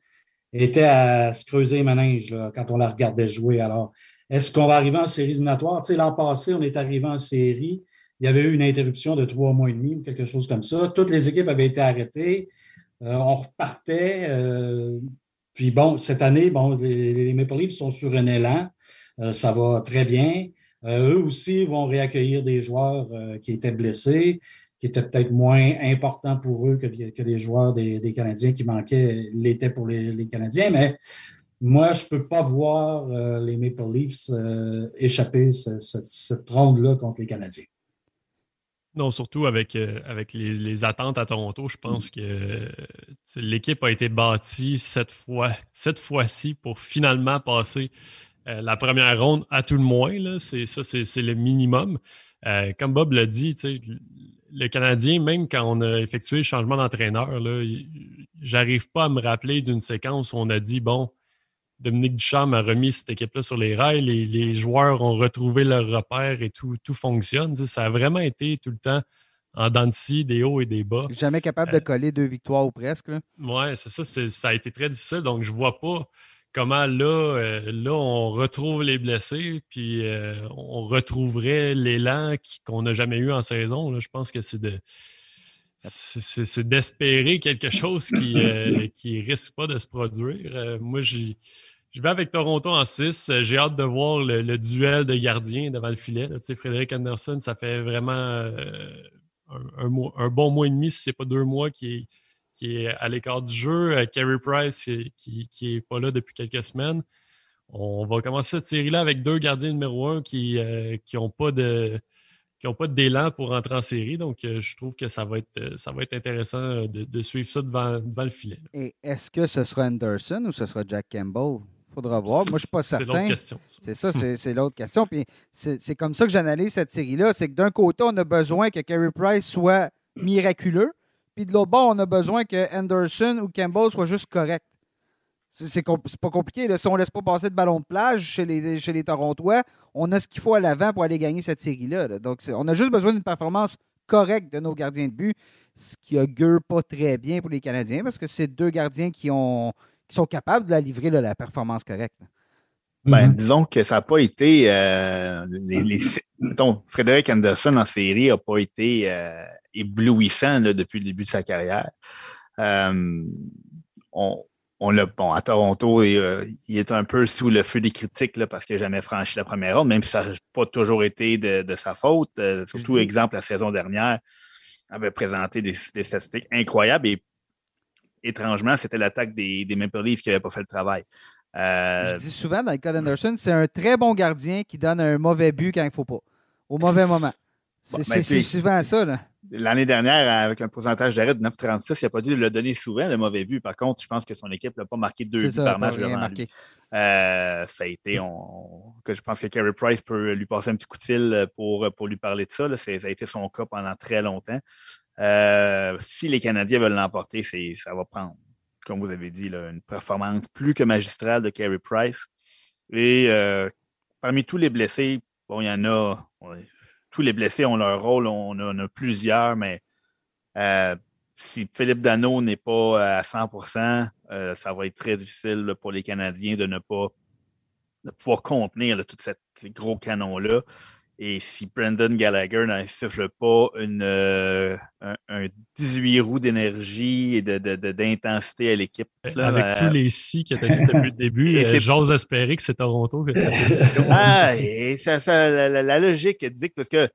était 0.51 0.83
à 0.83 1.33
se 1.33 1.45
creuser 1.45 1.83
les 1.83 2.19
quand 2.53 2.69
on 2.71 2.77
la 2.77 2.89
regardait 2.89 3.29
jouer. 3.29 3.61
Alors, 3.61 3.93
est-ce 4.29 4.51
qu'on 4.51 4.67
va 4.67 4.75
arriver 4.75 4.97
en 4.97 5.07
série 5.07 5.31
éliminatoire? 5.31 5.81
L'an 5.89 6.11
passé, 6.11 6.53
on 6.53 6.61
est 6.61 6.75
arrivé 6.75 7.05
en 7.05 7.17
série 7.17 7.81
il 8.19 8.25
y 8.25 8.27
avait 8.27 8.41
eu 8.41 8.53
une 8.53 8.61
interruption 8.61 9.15
de 9.15 9.25
trois 9.25 9.53
mois 9.53 9.69
et 9.69 9.73
demi 9.73 10.01
quelque 10.03 10.25
chose 10.25 10.47
comme 10.47 10.63
ça. 10.63 10.91
Toutes 10.93 11.09
les 11.09 11.29
équipes 11.29 11.47
avaient 11.47 11.67
été 11.67 11.81
arrêtées. 11.81 12.49
on 13.01 13.35
repartait. 13.35 14.29
puis 15.53 15.71
bon, 15.71 15.97
cette 15.97 16.21
année, 16.21 16.49
bon, 16.49 16.75
les, 16.75 17.33
Maple 17.33 17.55
Leafs 17.55 17.71
sont 17.73 17.91
sur 17.91 18.15
un 18.15 18.25
élan. 18.27 18.69
ça 19.33 19.51
va 19.51 19.81
très 19.81 20.05
bien. 20.05 20.47
eux 20.85 21.17
aussi 21.17 21.65
vont 21.65 21.85
réaccueillir 21.85 22.43
des 22.43 22.61
joueurs 22.63 23.07
qui 23.41 23.51
étaient 23.51 23.71
blessés 23.71 24.39
qui 24.79 24.87
étaient 24.87 25.03
peut-être 25.03 25.31
moins 25.31 25.73
importants 25.81 26.37
pour 26.37 26.67
eux 26.67 26.77
que, 26.77 26.85
les 26.85 27.39
joueurs 27.39 27.73
des, 27.73 28.13
Canadiens 28.13 28.53
qui 28.53 28.63
manquaient 28.63 29.29
l'étaient 29.33 29.69
pour 29.69 29.87
les, 29.87 30.27
Canadiens. 30.27 30.69
Mais 30.69 30.97
moi, 31.59 31.93
je 31.93 32.05
ne 32.05 32.09
peux 32.09 32.27
pas 32.27 32.43
voir 32.43 33.09
euh, 33.09 33.39
les 33.43 33.57
Maple 33.57 33.91
Leafs 33.91 34.29
euh, 34.29 34.89
échapper 34.95 35.51
ce, 35.51 35.79
cette 35.79 36.47
ronde-là 36.49 36.95
contre 36.95 37.21
les 37.21 37.27
Canadiens. 37.27 37.63
Non, 38.97 39.11
surtout 39.11 39.45
avec, 39.45 39.75
euh, 39.75 39.99
les, 40.33 40.83
attentes 40.83 41.19
à 41.19 41.25
Toronto, 41.25 41.69
je 41.69 41.77
pense 41.77 42.09
que 42.09 42.67
l'équipe 43.35 43.83
a 43.83 43.91
été 43.91 44.09
bâtie 44.09 44.79
cette 44.79 45.11
fois, 45.11 45.51
cette 45.71 45.99
fois-ci 45.99 46.55
pour 46.55 46.79
finalement 46.79 47.39
passer 47.39 47.91
la 48.45 48.77
première 48.77 49.21
ronde 49.21 49.45
à 49.49 49.61
tout 49.61 49.75
le 49.75 49.83
moins. 49.83 50.39
C'est 50.39 50.65
ça, 50.65 50.83
c'est 50.83 51.21
le 51.21 51.33
minimum. 51.35 51.99
comme 52.79 52.93
Bob 52.93 53.11
l'a 53.11 53.25
dit, 53.25 53.55
le 54.51 54.67
Canadien, 54.67 55.21
même 55.21 55.47
quand 55.47 55.63
on 55.63 55.81
a 55.81 55.99
effectué 55.99 56.37
le 56.37 56.43
changement 56.43 56.77
d'entraîneur, 56.77 57.29
j'arrive 58.41 58.89
pas 58.89 59.05
à 59.05 59.09
me 59.09 59.21
rappeler 59.21 59.61
d'une 59.61 59.81
séquence 59.81 60.33
où 60.33 60.37
on 60.37 60.49
a 60.49 60.59
dit 60.59 60.79
bon, 60.79 61.11
Dominique 61.79 62.15
Duchamp 62.15 62.53
a 62.53 62.61
remis 62.61 62.91
cette 62.91 63.09
équipe-là 63.09 63.41
sur 63.41 63.57
les 63.57 63.75
rails, 63.75 64.01
les, 64.01 64.53
joueurs 64.53 65.01
ont 65.01 65.13
retrouvé 65.13 65.63
leur 65.63 65.87
repère 65.87 66.41
et 66.41 66.49
tout, 66.49 66.75
tout 66.83 66.93
fonctionne. 66.93 67.55
Ça 67.55 67.85
a 67.85 67.89
vraiment 67.89 68.19
été 68.19 68.57
tout 68.57 68.71
le 68.71 68.77
temps 68.77 69.01
en 69.53 69.69
dents 69.69 69.87
de 69.87 70.21
des 70.23 70.43
hauts 70.43 70.61
et 70.61 70.65
des 70.65 70.83
bas. 70.83 71.07
Jamais 71.09 71.41
capable 71.41 71.71
de 71.71 71.77
euh, 71.77 71.81
coller 71.81 72.11
deux 72.11 72.25
victoires 72.25 72.65
ou 72.65 72.71
presque. 72.71 73.09
Oui, 73.39 73.65
c'est 73.75 73.89
ça. 73.89 74.29
Ça 74.29 74.49
a 74.49 74.53
été 74.53 74.71
très 74.71 74.89
difficile. 74.89 75.21
Donc, 75.21 75.41
je 75.41 75.51
vois 75.51 75.79
pas 75.79 76.07
comment 76.53 76.85
là, 76.85 77.05
euh, 77.05 77.71
là, 77.71 77.93
on 77.93 78.29
retrouve 78.29 78.83
les 78.83 78.99
blessés, 78.99 79.61
puis 79.69 80.07
euh, 80.07 80.35
on 80.51 80.83
retrouverait 80.83 81.73
l'élan 81.73 82.35
qu'on 82.65 82.83
n'a 82.83 82.93
jamais 82.93 83.17
eu 83.17 83.31
en 83.31 83.41
saison. 83.41 83.99
Je 83.99 84.07
pense 84.09 84.31
que 84.31 84.41
c'est 84.41 84.59
de 84.59 84.79
c'est 85.79 86.67
d'espérer 86.67 87.39
quelque 87.39 87.69
chose 87.69 88.07
qui 88.07 88.33
ne 88.35 89.25
risque 89.25 89.55
pas 89.55 89.67
de 89.67 89.77
se 89.77 89.87
produire. 89.87 90.79
moi, 90.81 91.01
j'y 91.01 91.37
je 91.97 92.01
vais 92.03 92.09
avec 92.09 92.29
Toronto 92.29 92.69
en 92.69 92.85
6. 92.85 93.29
Euh, 93.29 93.41
j'ai 93.41 93.57
hâte 93.57 93.75
de 93.75 93.81
voir 93.81 94.19
le, 94.19 94.57
duel 94.59 95.03
de 95.03 95.15
gardiens 95.15 95.71
devant 95.71 95.89
le 95.89 95.95
filet. 95.95 96.29
Frédéric 96.55 96.93
Anderson, 96.93 97.39
ça 97.39 97.55
fait 97.55 97.81
vraiment 97.81 98.11
euh, 98.11 99.01
un, 99.47 100.29
bon 100.29 100.51
mois 100.51 100.67
et 100.67 100.69
demi, 100.69 100.91
si 100.91 101.01
ce 101.01 101.09
n'est 101.09 101.15
pas 101.15 101.25
deux 101.25 101.43
mois, 101.43 101.71
qui 101.71 102.07
est, 102.61 102.87
à 102.99 103.09
l'écart 103.09 103.41
du 103.41 103.51
jeu. 103.51 104.05
Carey 104.13 104.33
euh, 104.33 104.37
Price, 104.37 104.87
qui 105.15 105.49
n'est 105.59 105.81
pas 105.81 105.99
là 105.99 106.11
depuis 106.11 106.35
quelques 106.35 106.63
semaines. 106.63 107.01
On 107.69 108.05
va 108.05 108.21
commencer 108.21 108.59
cette 108.59 108.69
série-là 108.69 109.01
avec 109.01 109.23
deux 109.23 109.39
gardiens 109.39 109.71
numéro 109.71 110.07
un 110.07 110.21
qui 110.21 110.59
n'ont 111.15 111.31
pas 111.31 111.51
de 111.51 111.99
d'élan 112.89 113.31
pour 113.31 113.53
entrer 113.53 113.73
en 113.73 113.81
série. 113.81 114.19
Donc, 114.19 114.37
je 114.43 114.75
trouve 114.75 114.95
que 114.95 115.07
ça 115.07 115.25
va 115.25 115.39
être, 115.39 115.79
ça 115.79 115.91
va 115.91 116.03
être 116.03 116.13
intéressant 116.13 116.85
de, 116.85 117.21
suivre 117.23 117.49
ça 117.49 117.63
devant, 117.63 117.99
devant 117.99 118.23
le 118.23 118.29
filet. 118.29 118.59
Et 118.75 118.93
est-ce 119.01 119.31
que 119.31 119.47
ce 119.47 119.63
sera 119.63 119.87
Anderson 119.87 120.43
ou 120.45 120.51
ce 120.51 120.67
sera 120.67 120.83
Jack 120.87 121.07
Campbell? 121.11 121.61
Faudra 121.97 122.19
voir. 122.19 122.45
Moi, 122.45 122.45
je 122.49 122.53
ne 122.53 122.59
suis 122.59 122.67
pas 122.67 122.83
certain. 122.83 123.05
C'est 123.05 123.13
l'autre 123.13 123.27
question. 123.27 123.59
C'est 123.81 123.93
ça, 123.95 124.11
c'est 124.11 124.53
l'autre 124.53 124.75
question. 124.75 125.07
Puis 125.07 125.25
c'est 125.51 125.95
comme 125.95 126.13
ça 126.13 126.25
que 126.25 126.31
j'analyse 126.31 126.73
cette 126.73 126.91
série-là. 126.91 127.33
C'est 127.33 127.47
que 127.47 127.53
d'un 127.53 127.71
côté, 127.71 128.03
on 128.03 128.15
a 128.17 128.23
besoin 128.23 128.69
que 128.69 128.79
Carey 128.81 129.11
Price 129.11 129.45
soit 129.45 129.89
miraculeux. 130.15 130.91
Puis 131.35 131.45
de 131.45 131.53
l'autre 131.53 131.71
bord, 131.71 131.89
on 131.89 131.99
a 131.99 132.05
besoin 132.05 132.43
que 132.43 132.75
Anderson 132.75 133.39
ou 133.41 133.49
Campbell 133.49 133.91
soient 133.91 134.05
juste 134.05 134.27
corrects. 134.27 134.63
C'est 135.51 135.83
pas 135.83 136.29
compliqué. 136.29 136.77
Si 136.77 136.87
on 136.87 136.93
ne 136.93 136.99
laisse 136.99 137.09
pas 137.09 137.23
passer 137.23 137.49
de 137.49 137.55
ballon 137.55 137.79
de 137.79 137.85
plage 137.85 138.21
chez 138.21 138.45
les, 138.45 138.77
chez 138.77 138.93
les 138.93 139.03
Torontois, 139.03 139.63
on 139.95 140.11
a 140.11 140.19
ce 140.19 140.27
qu'il 140.27 140.41
faut 140.41 140.53
à 140.53 140.59
l'avant 140.59 140.93
pour 140.93 141.03
aller 141.03 141.17
gagner 141.17 141.41
cette 141.41 141.61
série-là. 141.61 142.19
Donc, 142.19 142.41
on 142.53 142.67
a 142.67 142.75
juste 142.75 142.91
besoin 142.91 143.11
d'une 143.11 143.23
performance 143.23 143.75
correcte 144.05 144.53
de 144.53 144.59
nos 144.59 144.75
gardiens 144.75 145.07
de 145.07 145.13
but, 145.13 145.35
ce 145.75 145.95
qui 145.99 146.19
augure 146.19 146.59
pas 146.67 146.83
très 146.83 147.17
bien 147.17 147.41
pour 147.41 147.49
les 147.49 147.59
Canadiens 147.59 148.03
parce 148.03 148.17
que 148.17 148.27
c'est 148.27 148.47
deux 148.47 148.69
gardiens 148.69 149.09
qui 149.09 149.31
ont, 149.31 149.73
qui 150.07 150.15
sont 150.15 150.25
capables 150.25 150.65
de 150.65 150.71
la 150.71 150.81
livrer 150.81 151.09
la 151.09 151.35
performance 151.35 151.83
correcte. 151.83 152.19
Ben, 153.07 153.27
mhm. 153.27 153.35
disons 153.35 153.65
que 153.65 153.83
ça 153.83 153.95
n'a 153.95 154.01
pas 154.01 154.17
été. 154.17 154.71
Euh, 154.71 155.45
les, 155.49 155.99
Frédéric 156.87 157.29
Anderson 157.29 157.75
en 157.77 157.85
série 157.85 158.27
n'a 158.27 158.37
pas 158.37 158.57
été 158.57 159.09
euh, 159.09 159.45
éblouissant 159.73 160.59
depuis 160.59 160.99
le 160.99 161.05
début 161.05 161.23
de 161.23 161.29
sa 161.29 161.41
carrière. 161.41 161.89
Euh, 162.59 163.23
on, 164.11 164.43
on 164.79 164.91
l'a, 164.91 165.05
bon, 165.05 165.31
à 165.31 165.41
Toronto, 165.41 166.03
il, 166.03 166.47
est 166.69 166.91
un 166.91 167.03
peu 167.05 167.25
sous 167.25 167.49
le 167.49 167.63
feu 167.63 167.81
des 167.81 167.91
critiques 167.91 168.45
parce 168.45 168.65
qu'il 168.65 168.75
n'a 168.75 168.83
jamais 168.83 169.01
franchi 169.01 169.37
la 169.37 169.45
première 169.45 169.79
ronde, 169.79 169.87
même 169.87 170.03
si 170.03 170.11
ça 170.11 170.23
n'a 170.23 170.33
pas 170.53 170.65
toujours 170.65 171.03
été 171.03 171.37
de, 171.37 171.75
sa 171.75 171.95
faute. 171.95 172.29
surtout, 172.67 172.97
exemple, 172.97 173.35
la 173.35 173.41
saison 173.41 173.71
dernière 173.71 174.19
avait 174.89 175.11
présenté 175.11 175.61
des, 175.61 175.75
des 175.95 176.03
statistiques 176.03 176.47
incroyables 176.51 177.07
et 177.07 177.23
étrangement, 178.23 178.75
c'était 178.77 178.97
l'attaque 178.97 179.33
des, 179.33 179.65
des, 179.65 179.75
Maple 179.75 180.01
Leafs 180.01 180.21
qui 180.21 180.29
n'avait 180.29 180.39
pas 180.39 180.49
fait 180.49 180.59
le 180.59 180.67
travail. 180.67 181.03
Euh, 181.55 182.13
Je 182.13 182.17
dis 182.17 182.29
souvent 182.29 182.61
dans 182.63 182.71
le 182.71 182.77
cas 182.77 182.93
d'Anderson, 182.93 183.33
c'est 183.37 183.51
un 183.51 183.67
très 183.67 183.97
bon 183.97 184.13
gardien 184.13 184.63
qui 184.63 184.77
donne 184.77 185.01
un 185.01 185.17
mauvais 185.17 185.51
but 185.51 185.71
quand 185.71 185.81
il 185.81 185.87
ne 185.87 185.91
faut 185.91 186.05
pas, 186.05 186.19
au 186.69 186.77
mauvais 186.77 187.05
moment. 187.07 187.33
C'est 187.83 188.33
ben, 188.33 188.43
souvent 188.43 188.83
ça. 188.83 189.05
L'année 189.49 189.85
dernière, 189.85 190.29
avec 190.43 190.59
un 190.59 190.67
pourcentage 190.67 191.15
d'arrêt 191.15 191.33
de 191.33 191.41
9,36, 191.41 191.99
il 192.01 192.05
n'a 192.05 192.09
pas 192.09 192.21
dû 192.21 192.35
le 192.35 192.49
donner 192.49 192.73
souvent, 192.73 193.07
le 193.07 193.15
mauvais 193.15 193.45
but. 193.45 193.61
Par 193.61 193.77
contre, 193.77 194.03
je 194.03 194.07
pense 194.07 194.25
que 194.25 194.33
son 194.33 194.51
équipe 194.51 194.75
n'a 194.75 194.85
pas 194.85 194.97
marqué 194.97 195.23
deux 195.23 195.39
buts 195.39 195.55
par 195.55 195.79
match 195.79 195.95
euh, 196.93 197.65
ça 197.65 197.83
a 197.83 197.87
été, 197.87 198.19
que 199.03 199.13
je 199.13 199.21
pense 199.21 199.41
que 199.41 199.47
Carey 199.47 199.73
Price 199.73 200.01
peut 200.01 200.33
lui 200.33 200.45
passer 200.45 200.69
un 200.69 200.75
petit 200.75 200.85
coup 200.85 200.97
de 200.97 201.03
fil 201.03 201.47
pour, 201.55 201.89
pour 201.95 202.07
lui 202.07 202.15
parler 202.15 202.45
de 202.45 202.51
ça. 202.51 202.75
ça 202.77 202.91
a 202.91 203.09
été 203.09 203.25
son 203.25 203.47
cas 203.49 203.65
pendant 203.65 203.93
très 203.95 204.21
longtemps. 204.21 204.59
Euh, 205.19 205.97
si 205.99 206.27
les 206.27 206.39
Canadiens 206.39 206.79
veulent 206.79 206.93
l'emporter, 206.93 207.41
ça 207.43 207.93
va 207.93 208.05
prendre, 208.05 208.35
comme 208.85 208.99
vous 208.99 209.11
avez 209.11 209.31
dit, 209.31 209.47
une 209.47 209.81
performance 209.81 210.47
plus 210.53 210.73
que 210.73 210.83
magistrale 210.83 211.41
de 211.41 211.49
Carey 211.49 211.79
Price. 211.79 212.27
Et 212.91 213.27
euh, 213.29 213.69
parmi 214.21 214.45
tous 214.45 214.57
les 214.57 214.69
blessés, 214.69 215.19
bon, 215.49 215.61
il 215.61 215.65
y 215.65 215.71
en 215.71 215.83
a. 215.85 216.29
tous 217.09 217.21
les 217.21 217.33
blessés 217.33 217.65
ont 217.65 217.77
leur 217.77 218.01
rôle, 218.01 218.27
on 218.27 218.51
en 218.51 218.79
a, 218.79 218.87
plusieurs, 218.87 219.55
mais 219.55 219.81
euh, 220.57 220.95
si 221.33 221.69
Philippe 221.73 221.99
Dano 221.99 222.41
n'est 222.41 222.55
pas 222.55 223.17
à 223.17 223.21
100% 223.21 224.09
ça 224.55 224.73
va 224.73 224.85
être 224.85 224.95
très 224.95 225.15
difficile 225.15 225.73
pour 225.79 225.91
les 225.91 226.03
Canadiens 226.03 226.57
de 226.57 226.65
ne 226.65 226.79
pas 226.79 227.07
pouvoir 228.17 228.41
contenir 228.41 229.05
tous 229.05 229.17
ces 229.55 229.69
gros 229.69 229.97
canons-là. 229.97 230.61
Et 231.19 231.39
si 231.39 231.67
Brandon 231.75 232.09
Gallagher 232.15 232.65
n'insuffle 232.67 233.27
pas 233.39 233.69
une, 233.79 234.03
euh, 234.03 234.77
un, 235.01 235.47
18 235.75 236.21
roues 236.21 236.39
d'énergie 236.39 237.37
et 237.37 237.41
d'intensité 237.41 238.65
de, 238.65 238.69
de, 238.69 238.73
à 238.73 238.75
l'équipe. 238.75 239.09
Avec 239.35 239.65
euh, 239.65 239.75
tous 239.79 239.93
les 239.93 240.09
si 240.09 240.43
que 240.43 240.53
as 240.53 240.69
dit 240.69 240.85
depuis 240.85 241.09
le 241.09 241.17
début, 241.17 241.57
euh, 241.65 241.79
j'ose 241.79 242.11
espérer 242.11 242.55
que 242.55 242.61
c'est 242.61 242.75
Toronto. 242.75 243.25
ah, 244.11 244.55
et 244.57 244.95
ça, 244.97 245.17
la, 245.69 245.99
logique 245.99 246.45
dit 246.45 246.69
parce 246.69 246.89
que 246.89 247.09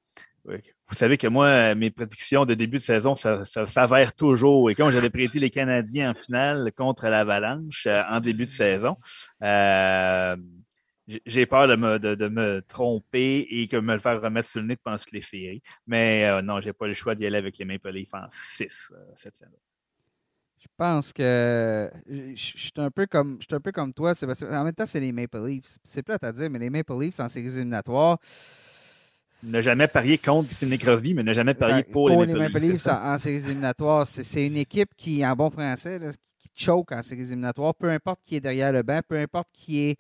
vous 0.45 0.95
savez 0.95 1.17
que 1.17 1.29
moi, 1.29 1.77
mes 1.77 1.91
prédictions 1.91 2.45
de 2.45 2.55
début 2.55 2.79
de 2.79 2.83
saison, 2.83 3.15
ça, 3.15 3.45
ça 3.45 3.69
s'avère 3.69 4.13
toujours. 4.15 4.69
Et 4.71 4.75
comme 4.75 4.91
j'avais 4.91 5.11
prédit 5.11 5.39
les 5.39 5.51
Canadiens 5.51 6.11
en 6.11 6.15
finale 6.15 6.73
contre 6.77 7.07
l'Avalanche 7.07 7.87
en 7.87 8.19
début 8.19 8.47
de 8.47 8.51
saison, 8.51 8.97
euh, 9.45 10.37
j'ai 11.07 11.47
peur 11.47 11.69
de 11.69 11.77
me, 11.77 11.99
de, 11.99 12.29
me, 12.29 12.61
tromper 12.63 13.47
et 13.51 13.67
que 13.67 13.77
me 13.77 13.95
le 13.95 13.99
faire 13.99 14.21
remettre 14.21 14.49
sur 14.49 14.61
le 14.61 14.69
nez 14.69 14.77
pendant 14.77 14.99
toutes 14.99 15.13
les 15.13 15.23
séries. 15.23 15.63
Mais 15.87 16.27
euh, 16.27 16.43
non, 16.43 16.61
j'ai 16.61 16.73
pas 16.73 16.87
le 16.87 16.95
choix 16.95 17.15
d'y 17.15 17.27
aller 17.27 17.39
avec 17.39 17.59
les 17.59 17.65
Maple 17.65 17.91
Leafs 17.91 18.15
en 18.15 18.27
6 18.31 18.93
euh, 18.93 18.97
cette 19.17 19.37
saison. 19.37 19.59
Je 20.59 20.69
pense 20.77 21.13
que 21.13 21.91
je 22.07 22.35
suis 22.37 22.71
un 22.77 22.91
peu 22.91 23.07
comme 23.07 23.37
je 23.41 23.47
suis 23.47 23.55
un 23.55 23.61
peu 23.61 23.73
comme 23.73 23.93
toi. 23.93 24.13
en 24.23 24.65
même 24.65 24.73
temps, 24.73 24.87
c'est 24.87 25.01
les 25.01 25.11
Maple 25.11 25.45
Leafs. 25.45 25.79
C'est 25.83 26.05
plate 26.05 26.23
à 26.23 26.31
dire, 26.31 26.49
mais 26.51 26.61
les 26.61 26.71
Maple 26.71 27.01
Leafs 27.01 27.19
en 27.19 27.27
séries 27.27 27.49
éliminatoires. 27.49 28.19
Ne 29.45 29.61
jamais 29.61 29.89
parier 29.89 30.19
contre 30.19 30.47
Sidney 30.47 30.79
Crosby, 30.79 31.15
mais 31.15 31.25
ne 31.25 31.33
jamais 31.33 31.55
parier 31.55 31.83
pour, 31.83 32.07
pour 32.07 32.25
les 32.25 32.35
Maple, 32.35 32.59
Leafs. 32.59 32.87
en, 32.87 33.19
séries 33.19 33.45
éliminatoires. 33.45 34.07
C'est 34.07 34.47
une 34.47 34.57
équipe 34.57 34.91
qui, 34.97 35.27
en 35.27 35.35
bon 35.35 35.51
français, 35.51 35.99
qui 36.39 36.51
choke 36.55 36.93
en 36.93 37.03
séries 37.03 37.23
éliminatoires, 37.23 37.75
peu 37.75 37.91
importe 37.91 38.21
qui 38.25 38.37
est 38.37 38.41
derrière 38.41 38.73
le 38.73 38.85
banc, 38.85 39.01
peu 39.09 39.19
importe 39.19 39.49
qui 39.53 39.81
est 39.81 39.97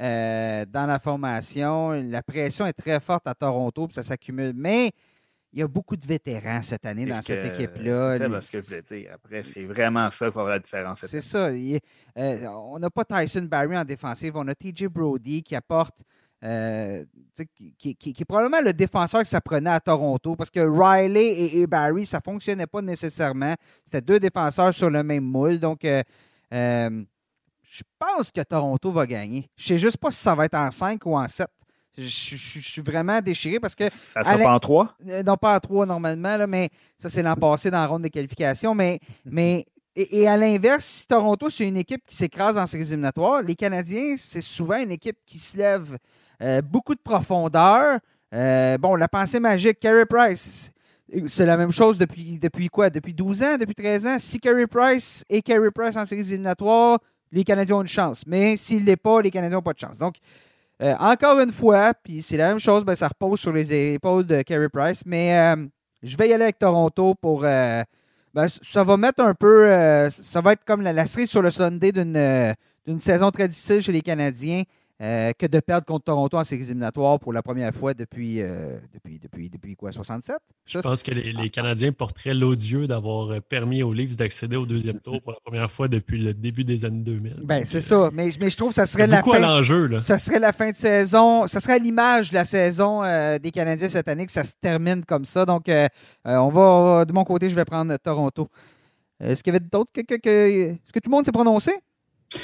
euh, 0.00 0.64
dans 0.66 0.86
la 0.86 0.98
formation. 0.98 1.90
La 1.90 2.22
pression 2.22 2.66
est 2.66 2.72
très 2.72 3.00
forte 3.00 3.26
à 3.26 3.34
Toronto, 3.34 3.86
puis 3.86 3.94
ça 3.94 4.02
s'accumule. 4.02 4.52
Mais 4.54 4.90
il 5.52 5.60
y 5.60 5.62
a 5.62 5.68
beaucoup 5.68 5.96
de 5.96 6.04
vétérans 6.04 6.62
cette 6.62 6.84
année 6.84 7.06
dans 7.06 7.22
cette 7.22 7.46
équipe-là. 7.46 8.18
C'est 8.18 8.40
ce 8.40 8.52
que 8.52 8.62
je 8.62 8.66
voulais 8.66 8.82
dire. 9.02 9.10
Après, 9.14 9.42
c'est 9.44 9.62
vraiment 9.62 10.10
ça 10.10 10.28
qui 10.30 10.34
va 10.34 10.42
faire 10.42 10.50
la 10.50 10.58
différence. 10.58 11.06
C'est 11.06 11.20
ça. 11.20 11.48
Euh, 11.48 12.46
on 12.48 12.78
n'a 12.78 12.90
pas 12.90 13.04
Tyson 13.04 13.42
Barry 13.42 13.76
en 13.76 13.84
défensive. 13.84 14.32
On 14.34 14.48
a 14.48 14.54
TJ 14.54 14.86
Brody 14.86 15.42
qui 15.42 15.54
apporte 15.54 16.02
qui, 17.78 17.96
est 18.04 18.24
probablement 18.26 18.60
le 18.60 18.74
défenseur 18.74 19.22
que 19.22 19.26
ça 19.26 19.40
prenait 19.40 19.70
à 19.70 19.80
Toronto 19.80 20.36
parce 20.36 20.50
que 20.50 20.60
Riley 20.60 21.56
et, 21.56 21.66
Barry, 21.66 22.04
ça 22.04 22.18
ne 22.18 22.22
fonctionnait 22.22 22.66
pas 22.66 22.82
nécessairement. 22.82 23.54
C'était 23.82 24.02
deux 24.02 24.20
défenseurs 24.20 24.74
sur 24.74 24.90
le 24.90 25.02
même 25.02 25.24
moule. 25.24 25.58
Donc, 25.58 25.86
je 27.74 27.82
pense 27.98 28.30
que 28.30 28.40
Toronto 28.40 28.92
va 28.92 29.04
gagner. 29.04 29.50
Je 29.56 29.64
ne 29.64 29.78
sais 29.78 29.82
juste 29.82 29.96
pas 29.96 30.12
si 30.12 30.22
ça 30.22 30.32
va 30.36 30.44
être 30.44 30.54
en 30.54 30.70
5 30.70 31.04
ou 31.06 31.18
en 31.18 31.26
7. 31.26 31.48
Je, 31.98 32.08
suis 32.08 32.82
vraiment 32.82 33.20
déchiré 33.20 33.58
parce 33.58 33.74
que. 33.74 33.90
Ça 33.90 34.20
ne 34.20 34.24
sera 34.24 34.38
pas 34.38 34.54
en 34.54 34.60
3 34.60 34.96
Non, 35.26 35.36
pas 35.36 35.56
en 35.56 35.58
3 35.58 35.86
normalement, 35.86 36.36
là, 36.36 36.46
mais 36.46 36.68
ça, 36.96 37.08
c'est 37.08 37.22
l'an 37.22 37.34
passé 37.34 37.70
dans 37.70 37.80
la 37.80 37.86
ronde 37.86 38.02
de 38.02 38.08
qualification. 38.08 38.76
Mais, 38.76 39.00
mais 39.24 39.64
et, 39.96 40.28
à 40.28 40.36
l'inverse, 40.36 40.84
si 40.84 41.06
Toronto, 41.08 41.50
c'est 41.50 41.66
une 41.66 41.76
équipe 41.76 42.04
qui 42.06 42.14
s'écrase 42.14 42.58
en 42.58 42.66
séries 42.66 42.86
éliminatoires, 42.86 43.42
les 43.42 43.56
Canadiens, 43.56 44.14
c'est 44.16 44.40
souvent 44.40 44.78
une 44.78 44.92
équipe 44.92 45.18
qui 45.26 45.38
se 45.38 45.56
lève 45.56 45.98
euh, 46.42 46.62
beaucoup 46.62 46.94
de 46.94 47.02
profondeur. 47.02 47.98
Euh, 48.32 48.78
bon, 48.78 48.94
la 48.94 49.08
pensée 49.08 49.40
magique, 49.40 49.80
Carey 49.80 50.06
Price, 50.06 50.70
c'est 51.26 51.46
la 51.46 51.56
même 51.56 51.72
chose 51.72 51.98
depuis, 51.98 52.38
depuis 52.38 52.68
quoi? 52.68 52.88
Depuis 52.90 53.14
12 53.14 53.42
ans, 53.42 53.56
depuis 53.58 53.74
13 53.74 54.06
ans? 54.06 54.16
Si 54.18 54.38
Carey 54.38 54.68
Price 54.68 55.24
et 55.28 55.42
Carey 55.42 55.70
Price 55.72 55.96
en 55.96 56.04
séries 56.04 56.28
éliminatoires, 56.28 56.98
les 57.34 57.44
Canadiens 57.44 57.76
ont 57.76 57.82
une 57.82 57.86
chance. 57.86 58.24
Mais 58.26 58.56
s'il 58.56 58.80
ne 58.80 58.86
l'est 58.86 58.96
pas, 58.96 59.20
les 59.20 59.30
Canadiens 59.30 59.58
n'ont 59.58 59.62
pas 59.62 59.74
de 59.74 59.78
chance. 59.78 59.98
Donc, 59.98 60.16
euh, 60.82 60.94
encore 60.98 61.38
une 61.40 61.52
fois, 61.52 61.92
puis 61.94 62.22
c'est 62.22 62.36
la 62.36 62.48
même 62.48 62.58
chose, 62.58 62.84
ben, 62.84 62.94
ça 62.94 63.08
repose 63.08 63.40
sur 63.40 63.52
les 63.52 63.94
épaules 63.94 64.24
de 64.24 64.42
Carey 64.42 64.68
Price. 64.68 65.02
Mais 65.04 65.54
je 66.02 66.16
vais 66.16 66.28
y 66.28 66.32
aller 66.32 66.44
avec 66.44 66.58
Toronto 66.58 67.14
pour 67.14 67.44
ben, 68.34 68.48
ça 68.48 68.82
va 68.82 68.96
mettre 68.96 69.22
un 69.22 69.32
peu. 69.32 69.68
Euh, 69.68 70.10
ça 70.10 70.40
va 70.40 70.52
être 70.52 70.64
comme 70.64 70.82
la, 70.82 71.06
cerise 71.06 71.30
sur 71.30 71.40
le 71.40 71.50
Sunday 71.50 71.92
euh, 71.96 72.52
d'une 72.84 72.98
saison 72.98 73.30
très 73.30 73.46
difficile 73.46 73.80
chez 73.80 73.92
les 73.92 74.00
Canadiens. 74.00 74.64
Euh, 75.02 75.32
que 75.36 75.46
de 75.46 75.58
perdre 75.58 75.84
contre 75.84 76.04
Toronto 76.04 76.36
en 76.36 76.44
séries 76.44 76.62
éliminatoires 76.62 77.18
pour 77.18 77.32
la 77.32 77.42
première 77.42 77.74
fois 77.74 77.94
depuis, 77.94 78.40
depuis, 78.92 79.18
depuis, 79.18 79.50
depuis 79.50 79.74
quoi, 79.74 79.90
67? 79.90 80.36
Je 80.66 80.78
pense 80.78 81.02
que 81.02 81.10
les, 81.10 81.50
Canadiens 81.50 81.90
porteraient 81.90 82.34
l'odieux 82.34 82.86
d'avoir 82.86 83.42
permis 83.42 83.82
aux 83.82 83.92
Leafs 83.92 84.16
d'accéder 84.16 84.54
au 84.54 84.66
deuxième 84.66 85.00
tour 85.00 85.20
pour 85.20 85.32
la 85.32 85.40
première 85.44 85.68
fois 85.68 85.88
depuis 85.88 86.22
le 86.22 86.32
début 86.32 86.62
des 86.62 86.84
années 86.84 87.02
2000. 87.02 87.40
Ben, 87.42 87.64
c'est 87.64 87.80
ça. 87.80 88.08
Mais, 88.12 88.30
mais, 88.40 88.50
je 88.50 88.56
trouve 88.56 88.68
que 88.68 88.76
ça 88.76 88.86
serait 88.86 89.08
la 89.08 89.20
fin. 89.20 89.40
l'enjeu, 89.40 89.98
Ça 89.98 90.16
serait 90.16 90.38
la 90.38 90.52
fin 90.52 90.70
de 90.70 90.76
saison. 90.76 91.48
Ça 91.48 91.58
serait 91.58 91.80
l'image 91.80 92.30
de 92.30 92.36
la 92.36 92.44
saison 92.44 93.02
des 93.38 93.50
Canadiens 93.50 93.88
cette 93.88 94.08
année 94.08 94.26
que 94.26 94.32
ça 94.32 94.44
se 94.44 94.52
termine 94.60 95.04
comme 95.04 95.24
ça. 95.24 95.44
Donc, 95.44 95.68
on 96.24 96.48
va, 96.50 97.04
de 97.04 97.12
mon 97.12 97.24
côté, 97.24 97.50
je 97.50 97.56
vais 97.56 97.64
prendre 97.64 97.96
Toronto. 97.96 98.48
Est-ce 99.20 99.42
qu'il 99.42 99.52
y 99.52 99.56
avait 99.56 99.64
d'autres 99.64 99.92
que, 99.92 100.00
Est-ce 100.00 100.92
que 100.92 100.98
tout 101.00 101.10
le 101.10 101.16
monde 101.16 101.24
s'est 101.24 101.32
prononcé? 101.32 101.72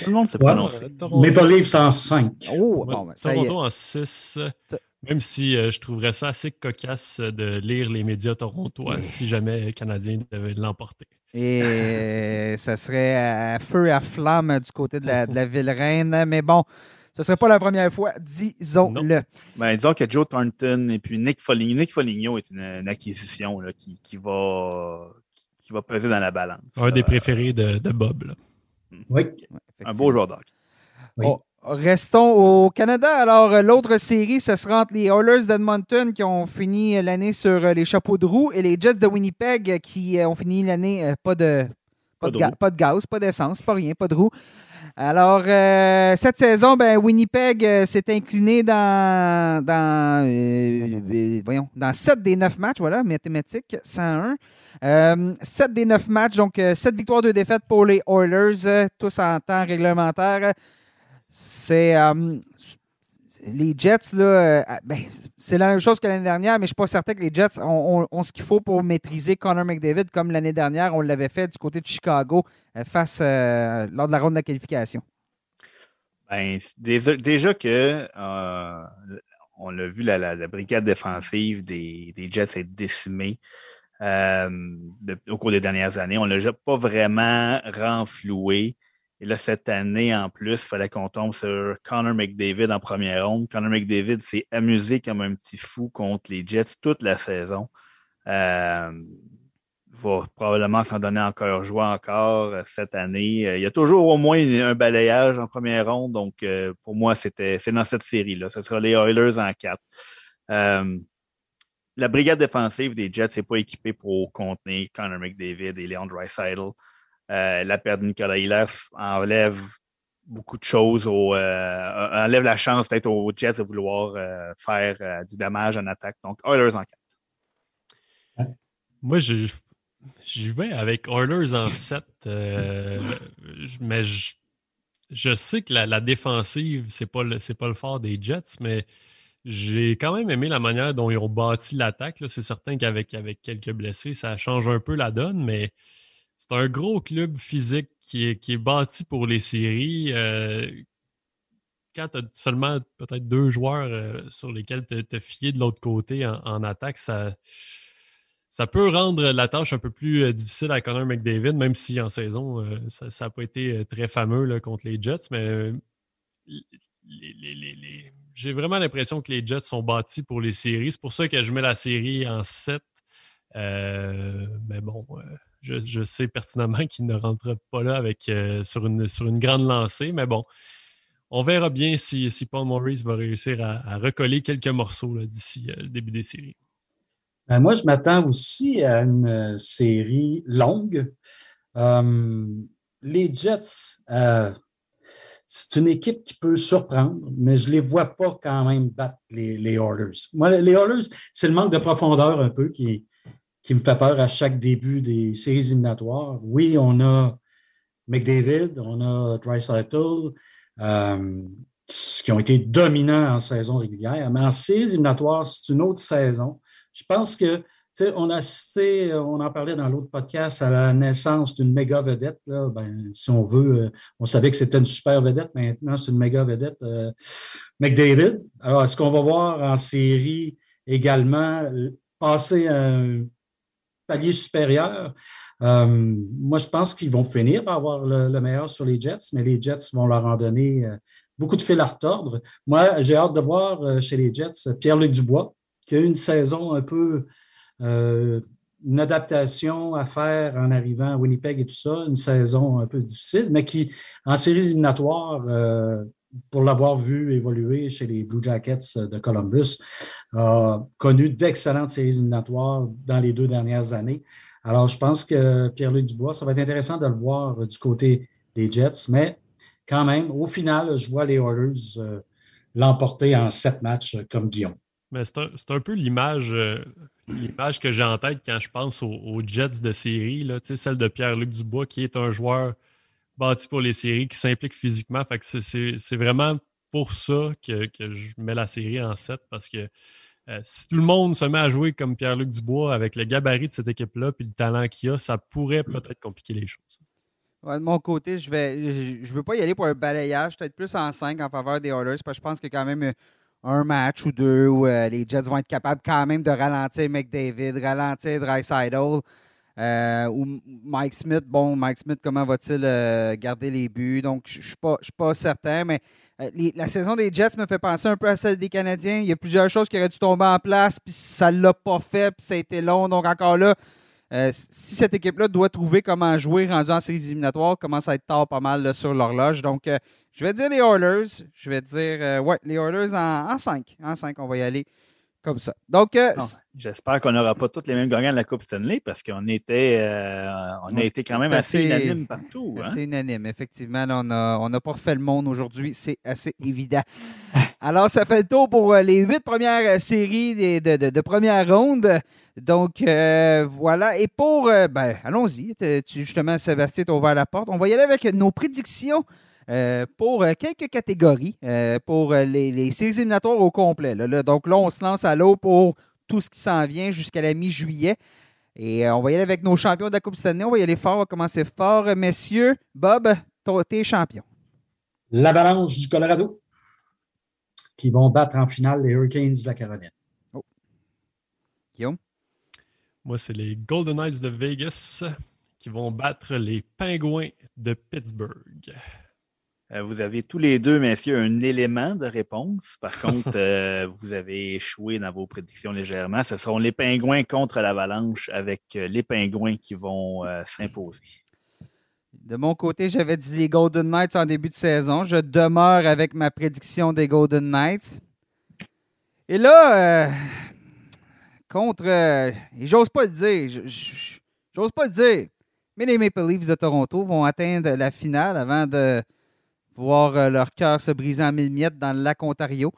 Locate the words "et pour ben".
354.18-355.16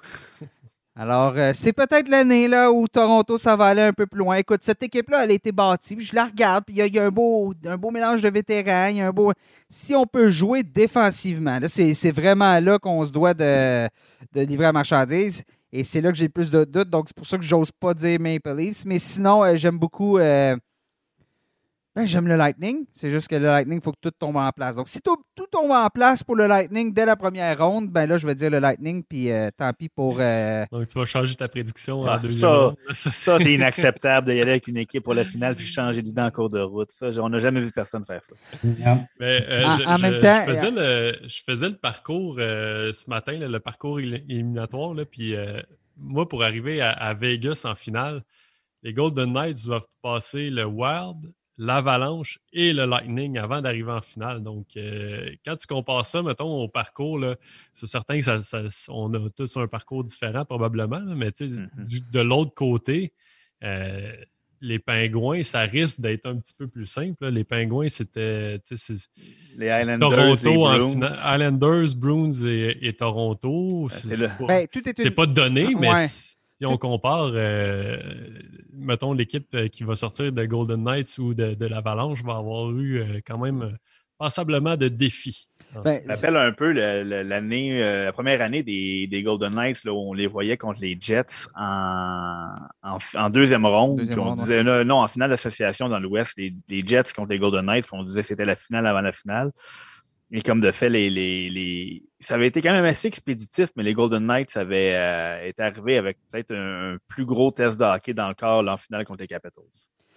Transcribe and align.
Alors, 0.95 1.33
euh, 1.37 1.53
c'est 1.55 1.73
peut-être 1.73 2.09
l'année 2.09 2.49
là 2.49 2.71
où 2.71 2.87
Toronto, 2.87 3.39
ça 3.39 3.57
va 3.57 3.67
aller 3.67 3.81
un 3.81 3.95
peu 3.95 4.07
plus 4.07 4.19
loin. 4.19 4.37
Écoute, 4.37 4.61
cette 4.63 4.83
équipe-là, 4.83 5.25
elle 5.25 5.31
a 5.31 5.35
été 5.35 5.51
bâtie. 5.51 5.97
je 5.99 6.15
la 6.15 6.27
regarde, 6.27 6.65
puis 6.67 6.77
il 6.77 6.95
y, 6.95 6.99
a, 6.99 7.05
un, 7.05 7.09
beau, 7.09 7.55
un 7.65 7.79
beau 7.79 7.91
mélange 7.91 8.21
de 8.21 8.29
vétérans. 8.29 8.89
Y 8.89 9.01
a 9.01 9.09
un 9.09 9.11
beau... 9.11 9.33
Si 9.71 9.95
on 9.95 10.07
peut 10.07 10.29
jouer 10.29 10.63
défensivement, 10.63 11.59
c'est 11.67 12.11
vraiment 12.11 12.61
là 12.61 12.79
qu'on 12.79 13.03
se 13.05 13.11
doit 13.11 13.33
de, 13.33 13.89
livrer 14.35 14.65
la 14.65 14.73
marchandise. 14.73 15.45
Et 15.73 15.83
c'est 15.83 16.03
là 16.03 16.13
que 16.13 16.19
j'ai 16.19 16.27
le 16.27 16.31
plus 16.31 16.51
de 16.51 16.65
doutes. 16.65 16.91
Donc, 16.91 17.07
c'est 17.09 17.17
pour 17.17 17.27
ça 17.27 17.39
que 17.39 17.45
j'ose 17.45 17.73
pas 17.73 17.95
dire 17.95 18.21
Maple 18.21 18.55
Leafs. 18.55 18.85
Mais 18.85 18.99
sinon, 18.99 19.43
euh, 19.43 19.57
j'aime 19.57 19.79
beaucoup 19.79 20.19
ben, 21.95 22.07
j'aime 22.07 22.27
le 22.27 22.37
Lightning. 22.37 22.87
C'est 22.95 23.11
juste 23.11 23.29
que 23.29 23.35
le 23.35 23.47
Lightning, 23.47 23.79
il 23.79 23.83
faut 23.83 23.93
que 23.93 24.01
tout 24.01 24.11
tombe 24.11 24.37
en 24.37 24.51
place. 24.51 24.77
Donc, 24.77 24.89
si 24.89 25.01
tout, 25.03 25.17
tombe 25.51 25.71
en 25.73 25.89
place 25.89 26.23
pour 26.23 26.37
le 26.37 26.47
Lightning 26.47 26.95
dès 26.95 27.05
la 27.05 27.17
première 27.17 27.59
ronde, 27.59 27.91
ben 27.91 28.07
là, 28.07 28.17
je 28.17 28.27
vais 28.27 28.35
dire 28.35 28.49
le 28.49 28.61
Lightning, 28.61 29.03
puis 29.03 29.31
euh, 29.31 29.51
tant 29.57 29.73
pis 29.75 29.91
pour. 29.91 30.17
Euh, 30.19 30.65
Donc, 30.73 30.89
tu 30.89 30.99
vas 30.99 31.05
changer 31.05 31.35
ta 31.35 31.49
prédiction 31.49 32.01
en 32.01 32.17
deuxième 32.17 32.51
ronde. 32.51 32.77
Ça, 32.95 33.39
c'est 33.39 33.53
inacceptable 33.55 34.27
d'y 34.27 34.41
aller 34.41 34.53
avec 34.53 34.69
une 34.69 34.79
équipe 34.79 35.05
pour 35.05 35.13
la 35.13 35.25
finale 35.25 35.55
puis 35.55 35.67
changer 35.67 36.01
d'idée 36.01 36.23
en 36.23 36.31
cours 36.31 36.49
de 36.49 36.61
route. 36.61 36.91
Ça, 36.91 37.11
on 37.19 37.29
n'a 37.29 37.41
jamais 37.41 37.61
vu 37.61 37.71
personne 37.73 38.05
faire 38.05 38.25
ça. 38.25 38.35
Mais, 39.21 39.45
euh, 39.49 39.65
en, 39.87 39.99
même 39.99 40.19
temps. 40.19 40.45
Je 40.47 40.51
faisais, 40.53 40.71
le, 40.71 41.13
je 41.29 41.43
faisais 41.45 41.69
le 41.69 41.77
parcours 41.77 42.37
ce 42.37 43.11
matin, 43.11 43.33
le 43.33 43.61
parcours 43.61 44.01
éliminatoire, 44.01 44.95
là, 44.95 45.05
puis 45.05 45.35
moi, 45.99 46.27
pour 46.27 46.43
arriver 46.43 46.81
à, 46.81 46.91
à 46.91 47.13
Vegas 47.13 47.63
en 47.67 47.75
finale, 47.75 48.23
les 48.83 48.95
Golden 48.95 49.33
Knights 49.33 49.67
doivent 49.67 49.87
passer 50.01 50.49
le 50.49 50.65
Wild, 50.65 51.33
l'Avalanche 51.59 52.39
et 52.53 52.73
le 52.73 52.87
Lightning 52.87 53.39
avant 53.39 53.61
d'arriver 53.61 53.93
en 53.93 54.01
finale. 54.01 54.43
Donc, 54.43 54.67
euh, 54.77 55.31
quand 55.45 55.57
tu 55.57 55.67
compares 55.67 56.07
ça, 56.07 56.23
mettons, 56.23 56.63
au 56.63 56.69
parcours, 56.69 57.21
c'est 57.73 57.87
certain 57.87 58.19
que 58.19 58.25
ça, 58.41 58.63
on 58.89 59.13
a 59.15 59.31
tous 59.31 59.57
un 59.57 59.67
parcours 59.67 60.05
différent 60.05 60.45
probablement, 60.45 61.03
mais 61.15 61.29
mm-hmm. 61.29 62.11
de 62.11 62.21
l'autre 62.21 62.55
côté, 62.55 63.13
euh, 63.63 64.13
les 64.63 64.79
pingouins, 64.79 65.43
ça 65.43 65.61
risque 65.63 66.01
d'être 66.01 66.27
un 66.27 66.37
petit 66.37 66.55
peu 66.57 66.67
plus 66.67 66.87
simple. 66.87 67.29
Les 67.29 67.43
pingouins, 67.43 67.89
c'était 67.89 68.61
les 69.57 69.67
Islanders, 69.67 69.99
Toronto 69.99 70.67
en 70.67 70.89
finale. 70.89 71.13
Islanders, 71.13 71.97
Bruins 71.97 72.47
et, 72.47 72.93
Toronto. 72.97 73.89
Ben, 74.47 74.67
c'est 74.97 75.11
pas, 75.11 75.27
donné, 75.27 75.75
mais 75.75 75.91
si 76.69 76.75
on 76.75 76.79
compare, 76.79 77.33
euh, 77.35 77.97
mettons, 78.73 79.13
l'équipe 79.13 79.47
euh, 79.55 79.69
qui 79.69 79.85
va 79.85 79.97
sortir 79.97 80.33
de 80.33 80.45
Golden 80.45 80.83
Knights 80.85 81.19
ou 81.19 81.35
de, 81.35 81.67
l'Avalanche 81.67 82.23
va 82.23 82.37
avoir 82.37 82.71
eu 82.71 83.01
euh, 83.01 83.21
quand 83.27 83.39
même 83.39 83.77
passablement 84.19 84.77
de 84.77 84.89
défis. 84.89 85.49
Ben, 85.85 86.01
ça 86.07 86.15
rappelle 86.15 86.37
un 86.37 86.53
peu 86.53 86.71
l'année, 86.73 87.83
euh, 87.83 88.05
la 88.05 88.13
première 88.13 88.43
année 88.43 88.63
des, 88.63 89.23
Golden 89.25 89.55
Knights, 89.55 89.85
là, 89.85 89.93
où 89.93 90.11
on 90.11 90.13
les 90.13 90.27
voyait 90.27 90.59
contre 90.59 90.81
les 90.83 90.99
Jets 91.01 91.49
en, 91.57 92.55
en, 92.83 93.31
deuxième 93.31 93.65
ronde. 93.65 94.03
on 94.19 94.35
disait, 94.37 94.63
non, 94.63 94.97
en 94.97 95.09
finale 95.09 95.31
d'association 95.31 95.89
dans 95.89 95.99
l'Ouest, 95.99 96.37
les, 96.37 96.87
Jets 96.87 97.15
contre 97.17 97.31
les 97.31 97.39
Golden 97.39 97.65
Knights, 97.65 97.87
on 97.93 98.05
disait 98.05 98.21
que 98.21 98.27
c'était 98.27 98.45
la 98.45 98.57
finale 98.57 98.87
avant 98.87 99.01
la 99.01 99.13
finale. 99.13 99.51
Et 100.35 100.41
comme 100.41 100.61
de 100.61 100.71
fait, 100.71 100.89
les, 100.89 101.11
les, 101.11 102.03
ça 102.19 102.35
avait 102.35 102.47
été 102.47 102.63
quand 102.63 102.73
même 102.73 102.87
assez 102.87 103.07
expéditif, 103.07 103.69
mais 103.77 103.83
les 103.83 103.93
Golden 103.93 104.25
Knights 104.25 104.57
avaient 104.57 104.95
euh, 104.95 105.47
été 105.47 105.63
arrivés 105.63 105.99
avec 105.99 106.17
peut-être 106.31 106.55
un, 106.55 106.97
plus 107.07 107.27
gros 107.27 107.51
test 107.51 107.79
de 107.79 107.85
hockey 107.85 108.15
dans 108.15 108.29
le 108.29 108.35
corps 108.35 108.67
en 108.67 108.77
finale 108.79 109.05
contre 109.05 109.21
les 109.21 109.27
Capitals. 109.27 109.65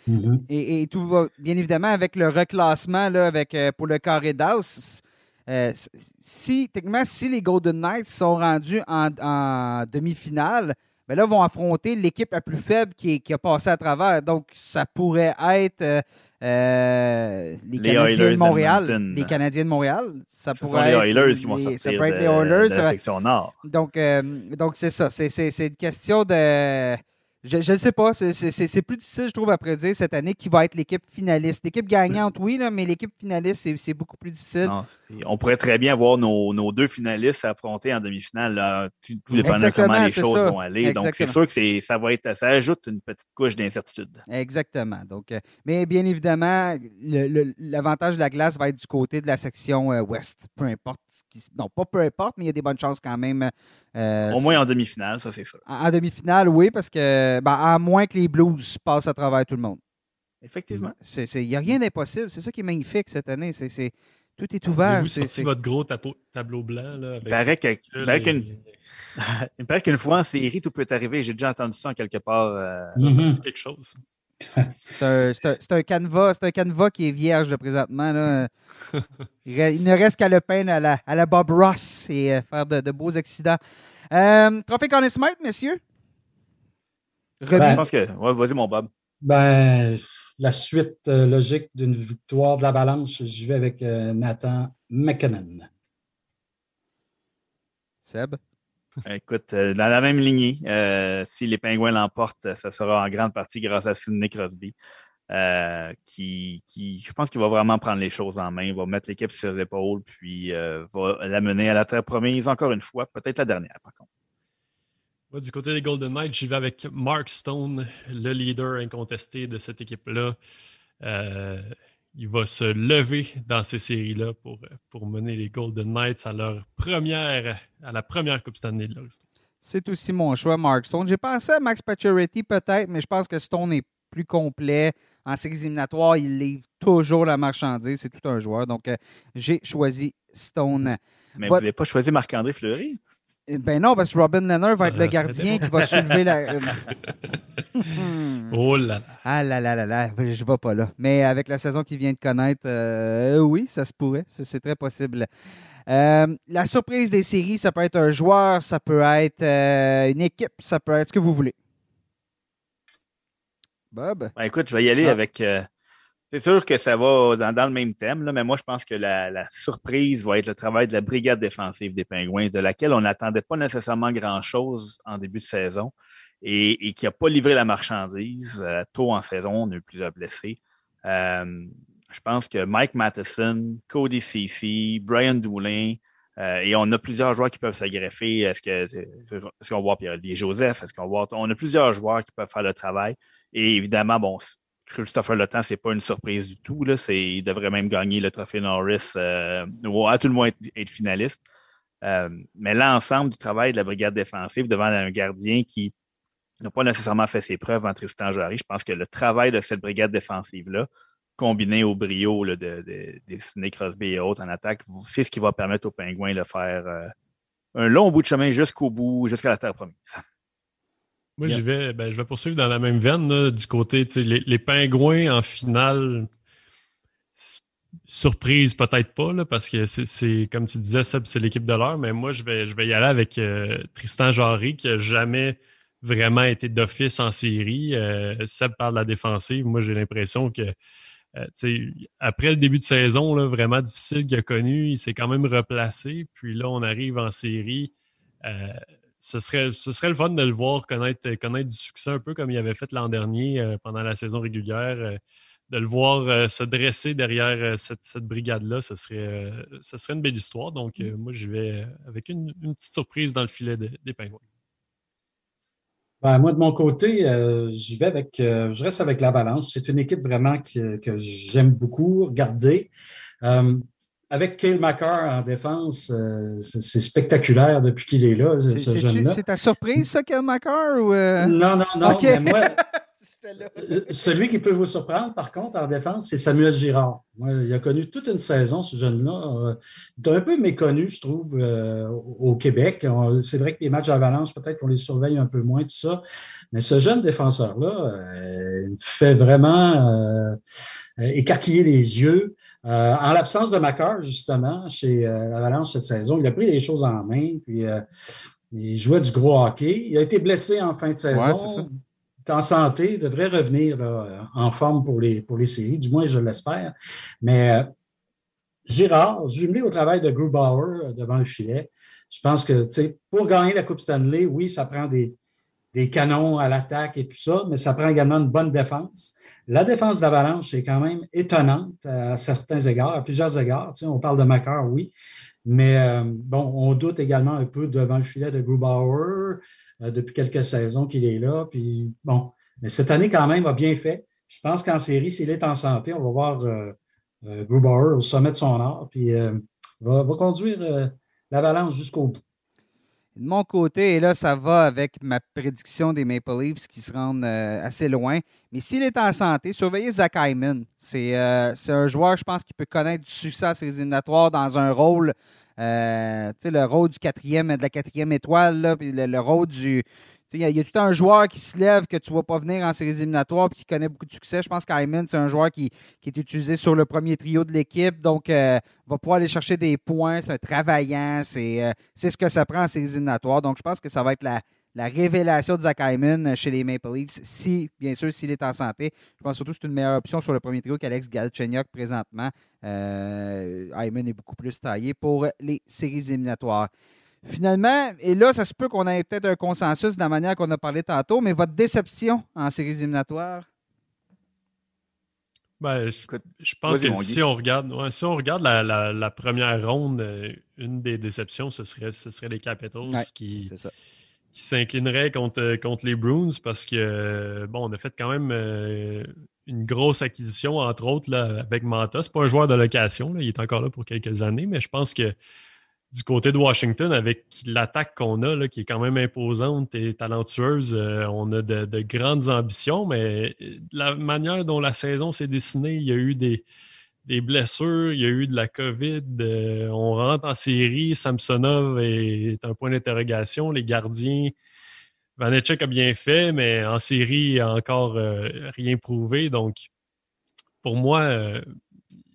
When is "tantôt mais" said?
401.03-401.53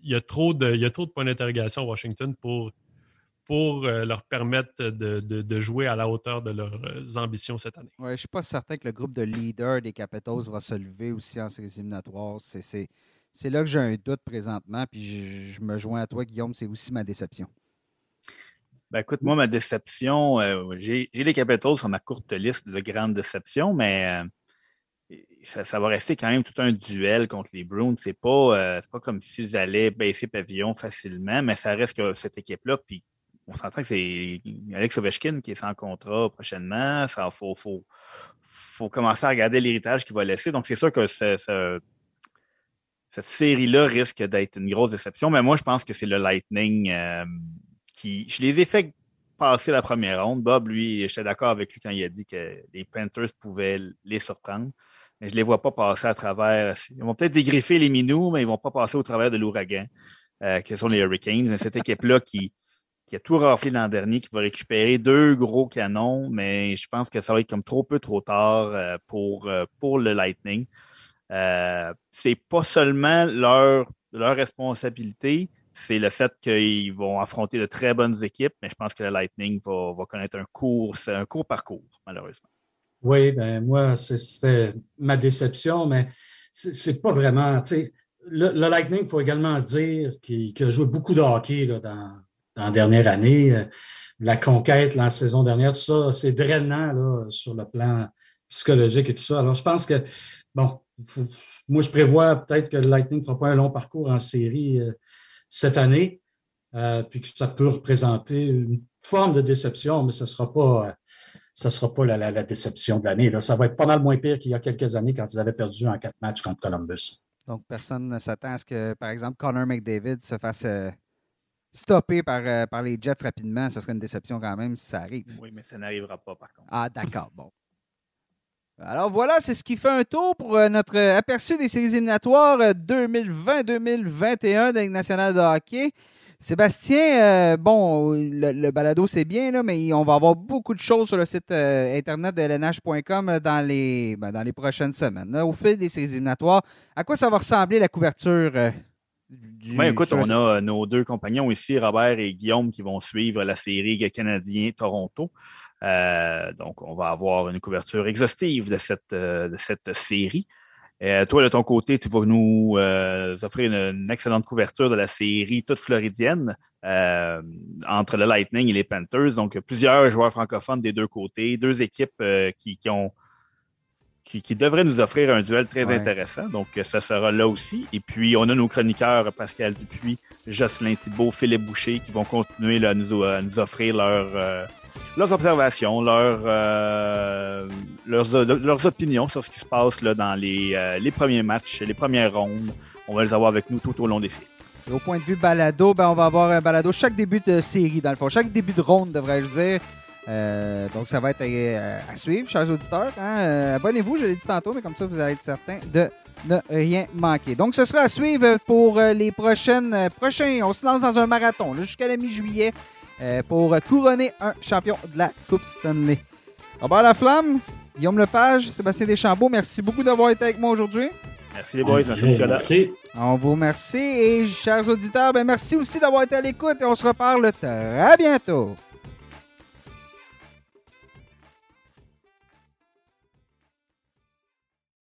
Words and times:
il 0.02 0.10
y 0.10 0.14
a 0.14 0.20
trop 0.20 0.52
de 0.52 1.04
points 1.06 1.24
d'interrogation 1.24 1.82
à 1.82 1.84
Washington 1.86 2.34
pour 2.34 2.72
pour 3.50 3.84
euh, 3.84 4.04
leur 4.04 4.22
permettre 4.22 4.90
de, 4.90 5.60
jouer 5.60 5.88
à 5.88 5.96
la 5.96 6.08
hauteur 6.08 6.40
de 6.40 6.52
leurs 6.52 6.80
euh, 6.84 7.16
ambitions 7.16 7.58
cette 7.58 7.76
année. 7.78 7.90
Ouais, 7.98 8.10
je 8.10 8.12
ne 8.12 8.16
suis 8.18 8.28
pas 8.28 8.42
certain 8.42 8.76
que 8.76 8.86
le 8.86 8.92
groupe 8.92 9.12
de 9.12 9.22
leaders 9.22 9.82
des 9.82 9.92
Capitals 9.92 10.48
va 10.48 10.60
se 10.60 10.76
lever 10.76 11.10
aussi 11.10 11.40
en 11.40 11.48
séries 11.48 11.72
éliminatoires. 11.74 12.38
C'est 12.40 13.50
là 13.50 13.60
que 13.62 13.66
j'ai 13.66 13.80
un 13.80 13.96
doute 13.96 14.20
présentement, 14.24 14.84
puis 14.88 15.50
je, 15.52 15.60
me 15.62 15.78
joins 15.78 16.00
à 16.00 16.06
toi, 16.06 16.24
Guillaume, 16.24 16.54
c'est 16.54 16.68
aussi 16.68 16.92
ma 16.92 17.02
déception. 17.02 17.48
Ben, 18.92 19.00
écoute, 19.00 19.20
moi, 19.20 19.34
ma 19.34 19.48
déception, 19.48 20.38
euh, 20.38 20.76
j'ai 20.76 21.10
les 21.12 21.34
Capitals 21.34 21.76
sur 21.76 21.88
ma 21.88 21.98
courte 21.98 22.32
liste 22.32 22.68
de 22.68 22.78
grandes 22.78 23.14
déceptions, 23.14 23.74
mais 23.74 24.22
ça, 25.42 25.80
va 25.80 25.88
rester 25.88 26.14
quand 26.14 26.30
même 26.30 26.44
tout 26.44 26.54
un 26.58 26.70
duel 26.70 27.26
contre 27.26 27.50
les 27.52 27.64
Bruins. 27.64 27.96
C'est 27.98 28.12
pas, 28.12 28.80
pas 28.92 29.00
comme 29.00 29.20
s'ils 29.20 29.56
allaient 29.56 29.90
baisser 29.90 30.28
pavillon 30.28 30.72
facilement, 30.72 31.42
mais 31.42 31.56
ça 31.56 31.74
reste 31.74 31.96
que 31.96 32.14
cette 32.14 32.38
équipe-là, 32.38 32.78
puis 32.86 33.02
on 33.50 33.56
s'entend 33.56 33.82
que 33.82 33.88
c'est 33.88 34.40
Alex 34.74 34.98
Ovechkin 34.98 35.40
qui 35.40 35.50
est 35.52 35.56
sans 35.56 35.74
contrat 35.74 36.30
prochainement. 36.30 37.04
Il 37.04 37.30
faut, 37.32 37.54
faut, 37.54 38.88
commencer 38.88 39.26
à 39.26 39.30
regarder 39.30 39.60
l'héritage 39.60 40.04
qu'il 40.04 40.14
va 40.14 40.24
laisser. 40.24 40.52
Donc, 40.52 40.66
c'est 40.66 40.76
sûr 40.76 40.92
que 40.92 41.06
cette 41.06 41.40
série-là 43.10 43.86
risque 43.86 44.22
d'être 44.22 44.56
une 44.56 44.70
grosse 44.70 44.92
déception. 44.92 45.30
Mais 45.30 45.42
moi, 45.42 45.56
je 45.56 45.62
pense 45.62 45.84
que 45.84 45.92
c'est 45.92 46.06
le 46.06 46.18
Lightning 46.18 46.90
euh, 46.90 47.24
qui. 47.92 48.28
Je 48.28 48.40
les 48.42 48.60
ai 48.60 48.64
fait 48.64 48.94
passer 49.36 49.72
la 49.72 49.82
première 49.82 50.24
ronde. 50.24 50.42
Bob, 50.42 50.68
lui, 50.68 51.08
j'étais 51.08 51.24
d'accord 51.24 51.48
avec 51.48 51.72
lui 51.72 51.80
quand 51.80 51.90
il 51.90 52.04
a 52.04 52.08
dit 52.08 52.26
que 52.26 52.62
les 52.72 52.84
Panthers 52.84 53.32
pouvaient 53.40 53.80
les 54.04 54.20
surprendre. 54.20 54.70
Mais 55.20 55.28
je 55.28 55.34
ne 55.34 55.36
les 55.36 55.42
vois 55.42 55.60
pas 55.60 55.72
passer 55.72 56.06
à 56.06 56.14
travers. 56.14 56.76
Ils 56.90 57.02
vont 57.02 57.14
peut-être 57.14 57.32
dégriffer 57.32 57.78
les 57.78 57.88
minous, 57.88 58.30
mais 58.30 58.42
ils 58.42 58.44
ne 58.44 58.50
vont 58.50 58.58
pas 58.58 58.70
passer 58.70 58.96
au 58.96 59.02
travers 59.02 59.30
de 59.30 59.36
l'ouragan, 59.36 59.86
euh, 60.42 60.60
qui 60.60 60.78
sont 60.78 60.86
les 60.86 60.98
Hurricanes. 60.98 61.56
Cette 61.56 61.76
équipe-là 61.76 62.20
qui, 62.20 62.52
qui 63.10 63.16
a 63.16 63.20
tout 63.20 63.38
raflé 63.38 63.72
l'an 63.72 63.88
dernier, 63.88 64.20
qui 64.20 64.28
va 64.30 64.38
récupérer 64.38 64.96
deux 64.96 65.34
gros 65.34 65.66
canons, 65.66 66.30
mais 66.30 66.76
je 66.76 66.86
pense 66.88 67.10
que 67.10 67.20
ça 67.20 67.34
va 67.34 67.40
être 67.40 67.50
comme 67.50 67.64
trop 67.64 67.82
peu 67.82 67.98
trop 67.98 68.20
tard 68.20 68.68
euh, 68.68 68.98
pour, 69.08 69.48
euh, 69.48 69.64
pour 69.80 69.98
le 69.98 70.12
Lightning. 70.12 70.66
Euh, 71.32 71.92
c'est 72.12 72.36
pas 72.36 72.62
seulement 72.62 73.24
leur, 73.24 73.90
leur 74.12 74.36
responsabilité, 74.36 75.50
c'est 75.72 75.98
le 75.98 76.08
fait 76.08 76.30
qu'ils 76.40 76.94
vont 76.94 77.18
affronter 77.18 77.58
de 77.58 77.66
très 77.66 77.94
bonnes 77.94 78.22
équipes, 78.22 78.54
mais 78.62 78.68
je 78.68 78.76
pense 78.76 78.94
que 78.94 79.02
le 79.02 79.10
Lightning 79.10 79.60
va, 79.64 80.04
connaître 80.08 80.38
un 80.38 80.46
court, 80.52 80.94
un 81.08 81.26
court 81.26 81.46
parcours, 81.46 82.00
malheureusement. 82.06 82.48
Oui, 83.02 83.32
ben 83.32 83.60
moi, 83.60 83.96
c'était 83.96 84.72
ma 84.98 85.16
déception, 85.16 85.84
mais 85.86 86.06
c'est 86.52 87.02
pas 87.02 87.12
vraiment. 87.12 87.60
Le, 88.28 88.52
le 88.52 88.68
Lightning, 88.68 89.00
il 89.02 89.08
faut 89.08 89.20
également 89.20 89.58
dire 89.58 90.12
qu'il 90.22 90.54
a 90.60 90.70
joué 90.70 90.86
beaucoup 90.86 91.14
de 91.14 91.20
hockey 91.20 91.66
là, 91.66 91.80
dans, 91.80 92.12
en 92.60 92.70
dernière 92.70 93.08
année. 93.08 93.54
Euh, 93.54 93.64
la 94.20 94.36
conquête 94.36 94.94
la 94.94 95.10
saison 95.10 95.42
dernière, 95.42 95.72
tout 95.72 95.80
ça, 95.80 96.12
c'est 96.12 96.32
drainant 96.32 96.92
là, 96.92 97.24
sur 97.30 97.54
le 97.54 97.64
plan 97.64 98.06
psychologique 98.48 99.08
et 99.08 99.14
tout 99.14 99.22
ça. 99.22 99.40
Alors, 99.40 99.54
je 99.54 99.62
pense 99.62 99.86
que, 99.86 100.02
bon, 100.54 100.78
moi, 101.68 101.82
je 101.82 101.88
prévois 101.88 102.36
peut-être 102.36 102.68
que 102.68 102.76
le 102.76 102.88
Lightning 102.88 103.20
ne 103.20 103.24
fera 103.24 103.38
pas 103.38 103.48
un 103.48 103.54
long 103.54 103.70
parcours 103.70 104.10
en 104.10 104.18
série 104.18 104.80
euh, 104.80 104.92
cette 105.48 105.78
année, 105.78 106.20
euh, 106.74 107.02
puis 107.02 107.20
que 107.20 107.28
ça 107.28 107.48
peut 107.48 107.68
représenter 107.68 108.46
une 108.46 108.82
forme 109.02 109.32
de 109.32 109.40
déception, 109.40 110.02
mais 110.02 110.12
ce 110.12 110.24
ne 110.24 110.28
sera 110.28 110.52
pas, 110.52 110.94
sera 111.54 111.94
pas 111.94 112.04
la, 112.04 112.42
déception 112.42 112.98
de 112.98 113.06
l'année. 113.06 113.40
Ça 113.40 113.56
va 113.56 113.66
être 113.66 113.76
pas 113.76 113.86
mal 113.86 114.02
moins 114.02 114.18
pire 114.18 114.38
qu'il 114.38 114.50
y 114.50 114.54
a 114.54 114.60
quelques 114.60 114.94
années 114.96 115.14
quand 115.14 115.32
ils 115.32 115.38
avaient 115.38 115.54
perdu 115.54 115.86
en 115.86 115.98
quatre 115.98 116.16
matchs 116.20 116.42
contre 116.42 116.60
Columbus. 116.60 117.18
Donc, 117.46 117.62
personne 117.66 118.08
ne 118.08 118.18
s'attend 118.18 118.52
à 118.52 118.58
ce 118.58 118.64
que, 118.64 118.94
par 118.94 119.08
exemple, 119.08 119.36
Connor 119.38 119.66
McDavid 119.66 120.22
se 120.22 120.36
fasse 120.38 120.66
stoppé 121.72 122.22
par, 122.22 122.40
euh, 122.44 122.66
par 122.66 122.82
les 122.82 122.98
Jets 123.00 123.22
rapidement. 123.22 123.70
Ce 123.70 123.80
serait 123.80 123.92
une 123.92 123.98
déception 123.98 124.40
quand 124.40 124.56
même 124.56 124.76
si 124.76 124.86
ça 124.86 125.00
arrive. 125.00 125.26
Oui, 125.40 125.50
mais 125.52 125.62
ça 125.62 125.78
n'arrivera 125.78 126.18
pas, 126.18 126.34
par 126.34 126.52
contre. 126.52 126.68
Ah, 126.70 126.88
d'accord. 126.88 127.30
Bon. 127.34 127.50
Alors 128.82 129.10
voilà, 129.10 129.36
c'est 129.40 129.54
ce 129.54 129.62
qui 129.62 129.76
fait 129.76 129.90
un 129.90 130.04
tour 130.04 130.34
pour 130.36 130.56
euh, 130.56 130.70
notre 130.70 130.98
aperçu 130.98 131.58
des 131.58 131.68
séries 131.68 131.88
éliminatoires 131.88 132.58
2020-2021 132.58 134.70
de 134.70 134.74
la 134.74 134.82
Ligue 134.82 134.90
nationale 134.90 135.34
de 135.34 135.40
hockey. 135.40 135.90
Sébastien, 136.38 137.20
euh, 137.20 137.56
bon, 137.58 138.14
le, 138.14 138.70
balado 138.70 139.06
c'est 139.06 139.26
bien, 139.26 139.50
là, 139.50 139.62
mais 139.62 139.92
on 139.92 140.02
va 140.02 140.14
avoir 140.14 140.34
beaucoup 140.34 140.72
de 140.72 140.80
choses 140.80 141.08
sur 141.08 141.18
le 141.18 141.26
site 141.26 141.50
euh, 141.50 141.98
internet 141.98 142.34
de 142.34 142.40
lnh.com 142.40 143.40
dans 143.44 143.66
les, 143.66 144.16
ben, 144.16 144.32
dans 144.32 144.42
les 144.42 144.54
prochaines 144.54 144.94
semaines. 144.94 145.36
au 145.36 145.52
fil 145.52 145.76
des 145.76 145.90
séries 145.90 146.12
éliminatoires, 146.12 146.62
à 146.96 147.04
quoi 147.04 147.16
ça 147.16 147.28
va 147.28 147.36
ressembler 147.36 147.78
la 147.78 147.88
couverture 147.88 148.72
du, 149.30 149.80
écoute, 149.82 150.12
on 150.12 150.28
a 150.28 150.60
nos 150.60 150.86
deux 150.86 151.04
compagnons 151.04 151.50
ici, 151.50 151.78
Robert 151.78 152.18
et 152.18 152.34
Guillaume, 152.34 152.70
qui 152.70 152.82
vont 152.82 153.00
suivre 153.00 153.44
la 153.44 153.54
série 153.54 154.10
Canadien-Toronto. 154.10 155.30
Euh, 155.82 156.52
donc, 156.54 156.82
on 156.82 156.94
va 156.94 157.10
avoir 157.10 157.48
une 157.48 157.60
couverture 157.60 158.06
exhaustive 158.06 158.70
de 158.70 158.76
cette, 158.76 159.12
euh, 159.12 159.48
de 159.48 159.56
cette 159.56 159.92
série. 159.94 160.46
Euh, 161.02 161.24
toi, 161.24 161.42
de 161.42 161.48
ton 161.48 161.62
côté, 161.62 161.98
tu 161.98 162.08
vas 162.08 162.26
nous 162.26 162.76
offrir 163.42 163.72
une, 163.72 164.10
excellente 164.10 164.44
couverture 164.44 164.90
de 164.90 164.96
la 164.96 165.06
série 165.06 165.62
toute 165.62 165.78
floridienne 165.78 166.56
entre 166.82 168.16
le 168.16 168.24
Lightning 168.24 168.68
et 168.68 168.72
les 168.72 168.84
Panthers. 168.84 169.34
Donc, 169.36 169.58
plusieurs 169.60 170.10
joueurs 170.10 170.32
francophones 170.32 170.80
des 170.80 170.92
deux 170.92 171.08
côtés, 171.08 171.56
deux 171.56 171.82
équipes 171.82 172.22
qui, 172.58 172.78
ont 172.88 173.12
qui, 174.38 174.54
devraient 174.54 174.84
nous 174.84 175.00
offrir 175.00 175.34
un 175.34 175.42
duel 175.42 175.66
très 175.66 175.84
intéressant. 175.84 176.48
Donc, 176.48 176.66
ça 176.82 177.00
sera 177.00 177.32
là 177.32 177.48
aussi. 177.48 177.86
Et 177.92 178.00
puis, 178.00 178.36
on 178.36 178.42
a 178.42 178.54
nos 178.54 178.68
chroniqueurs 178.68 179.32
Pascal 179.32 179.74
Dupuis, 179.74 180.18
Jocelyn 180.46 180.94
Thibault, 180.94 181.30
Philippe 181.30 181.66
Boucher 181.66 182.00
qui 182.04 182.12
vont 182.12 182.24
continuer 182.24 182.84
à, 182.86 182.94
nous, 182.94 183.22
à, 183.22 183.42
nous, 183.42 183.58
offrir 183.58 183.96
leur 183.96 184.68
leurs 185.16 185.32
observations, 185.32 186.04
euh, 186.06 187.68
leurs, 188.06 188.86
opinions 188.86 189.28
sur 189.28 189.44
ce 189.44 189.50
qui 189.50 189.58
se 189.58 189.66
passe 189.66 190.02
là, 190.02 190.14
dans 190.14 190.38
euh, 190.42 190.98
les, 190.98 191.10
premiers 191.10 191.42
matchs, 191.42 191.80
les 191.82 191.94
premières 191.94 192.32
rondes. 192.32 192.72
On 193.08 193.14
va 193.14 193.24
les 193.24 193.34
avoir 193.34 193.48
avec 193.48 193.70
nous 193.70 193.78
tout 193.78 193.94
au 194.02 194.06
long 194.06 194.20
des 194.20 194.28
séries. 194.28 194.46
au 194.90 194.98
point 194.98 195.18
de 195.18 195.24
vue 195.24 195.36
balado, 195.36 195.94
ben, 195.94 196.08
on 196.08 196.14
va 196.14 196.26
avoir 196.26 196.50
un 196.50 196.60
balado 196.60 196.92
chaque 196.92 197.14
début 197.14 197.40
de 197.44 197.60
série, 197.60 198.00
dans 198.00 198.10
le 198.10 198.16
fond, 198.16 198.28
chaque 198.28 198.52
début 198.52 198.72
de 198.72 198.80
ronde, 198.80 199.12
devrais-je 199.12 199.48
dire. 199.48 199.80
Euh, 200.28 200.88
donc, 200.94 201.08
ça 201.08 201.20
va 201.20 201.30
être 201.30 201.42
à, 201.42 202.16
suivre, 202.16 202.48
chers 202.48 202.70
auditeurs. 202.70 203.12
Hein. 203.18 203.74
Abonnez-vous, 203.76 204.16
je 204.18 204.26
l'ai 204.26 204.36
dit 204.36 204.46
tantôt, 204.46 204.72
mais 204.72 204.82
comme 204.82 204.96
ça, 204.96 205.06
vous 205.06 205.18
allez 205.18 205.32
être 205.32 205.44
certain 205.44 205.78
de 205.92 206.08
ne 206.48 206.58
rien 206.70 207.06
manquer. 207.14 207.54
Donc, 207.54 207.74
ce 207.74 207.84
sera 207.84 208.02
à 208.02 208.08
suivre 208.08 208.58
pour 208.66 209.00
les 209.00 209.32
prochaines, 209.32 210.08
prochains. 210.18 210.60
On 210.62 210.72
se 210.72 210.84
lance 210.84 211.02
dans 211.02 211.18
un 211.18 211.26
marathon 211.26 211.74
jusqu'à 211.74 212.08
la 212.08 212.16
mi-juillet. 212.16 212.72
Euh, 213.22 213.42
pour 213.46 213.76
couronner 213.86 214.32
un 214.40 214.54
champion 214.62 214.96
de 215.12 215.18
la 215.18 215.30
Coupe 215.48 215.62
Stanley. 215.62 216.18
Robert 216.80 217.02
Laflamme, 217.02 217.58
Guillaume 217.94 218.16
Lepage, 218.16 218.70
Sébastien 218.70 219.06
Deschambault, 219.06 219.50
merci 219.50 219.82
beaucoup 219.82 220.02
d'avoir 220.02 220.30
été 220.30 220.44
avec 220.44 220.58
moi 220.58 220.70
aujourd'hui. 220.70 221.10
Merci 221.52 221.76
les 221.76 221.84
boys, 221.84 222.00
merci. 222.48 222.90
On 223.14 223.36
vous 223.36 223.50
remercie 223.50 223.98
et 223.98 224.46
chers 224.46 224.88
auditeurs, 224.88 225.34
ben 225.34 225.44
merci 225.44 225.76
aussi 225.76 226.00
d'avoir 226.00 226.22
été 226.22 226.36
à 226.36 226.40
l'écoute 226.40 226.78
et 226.80 226.84
on 226.86 226.94
se 226.94 227.06
reparle 227.06 227.52
très 227.52 228.16
bientôt. 228.16 228.74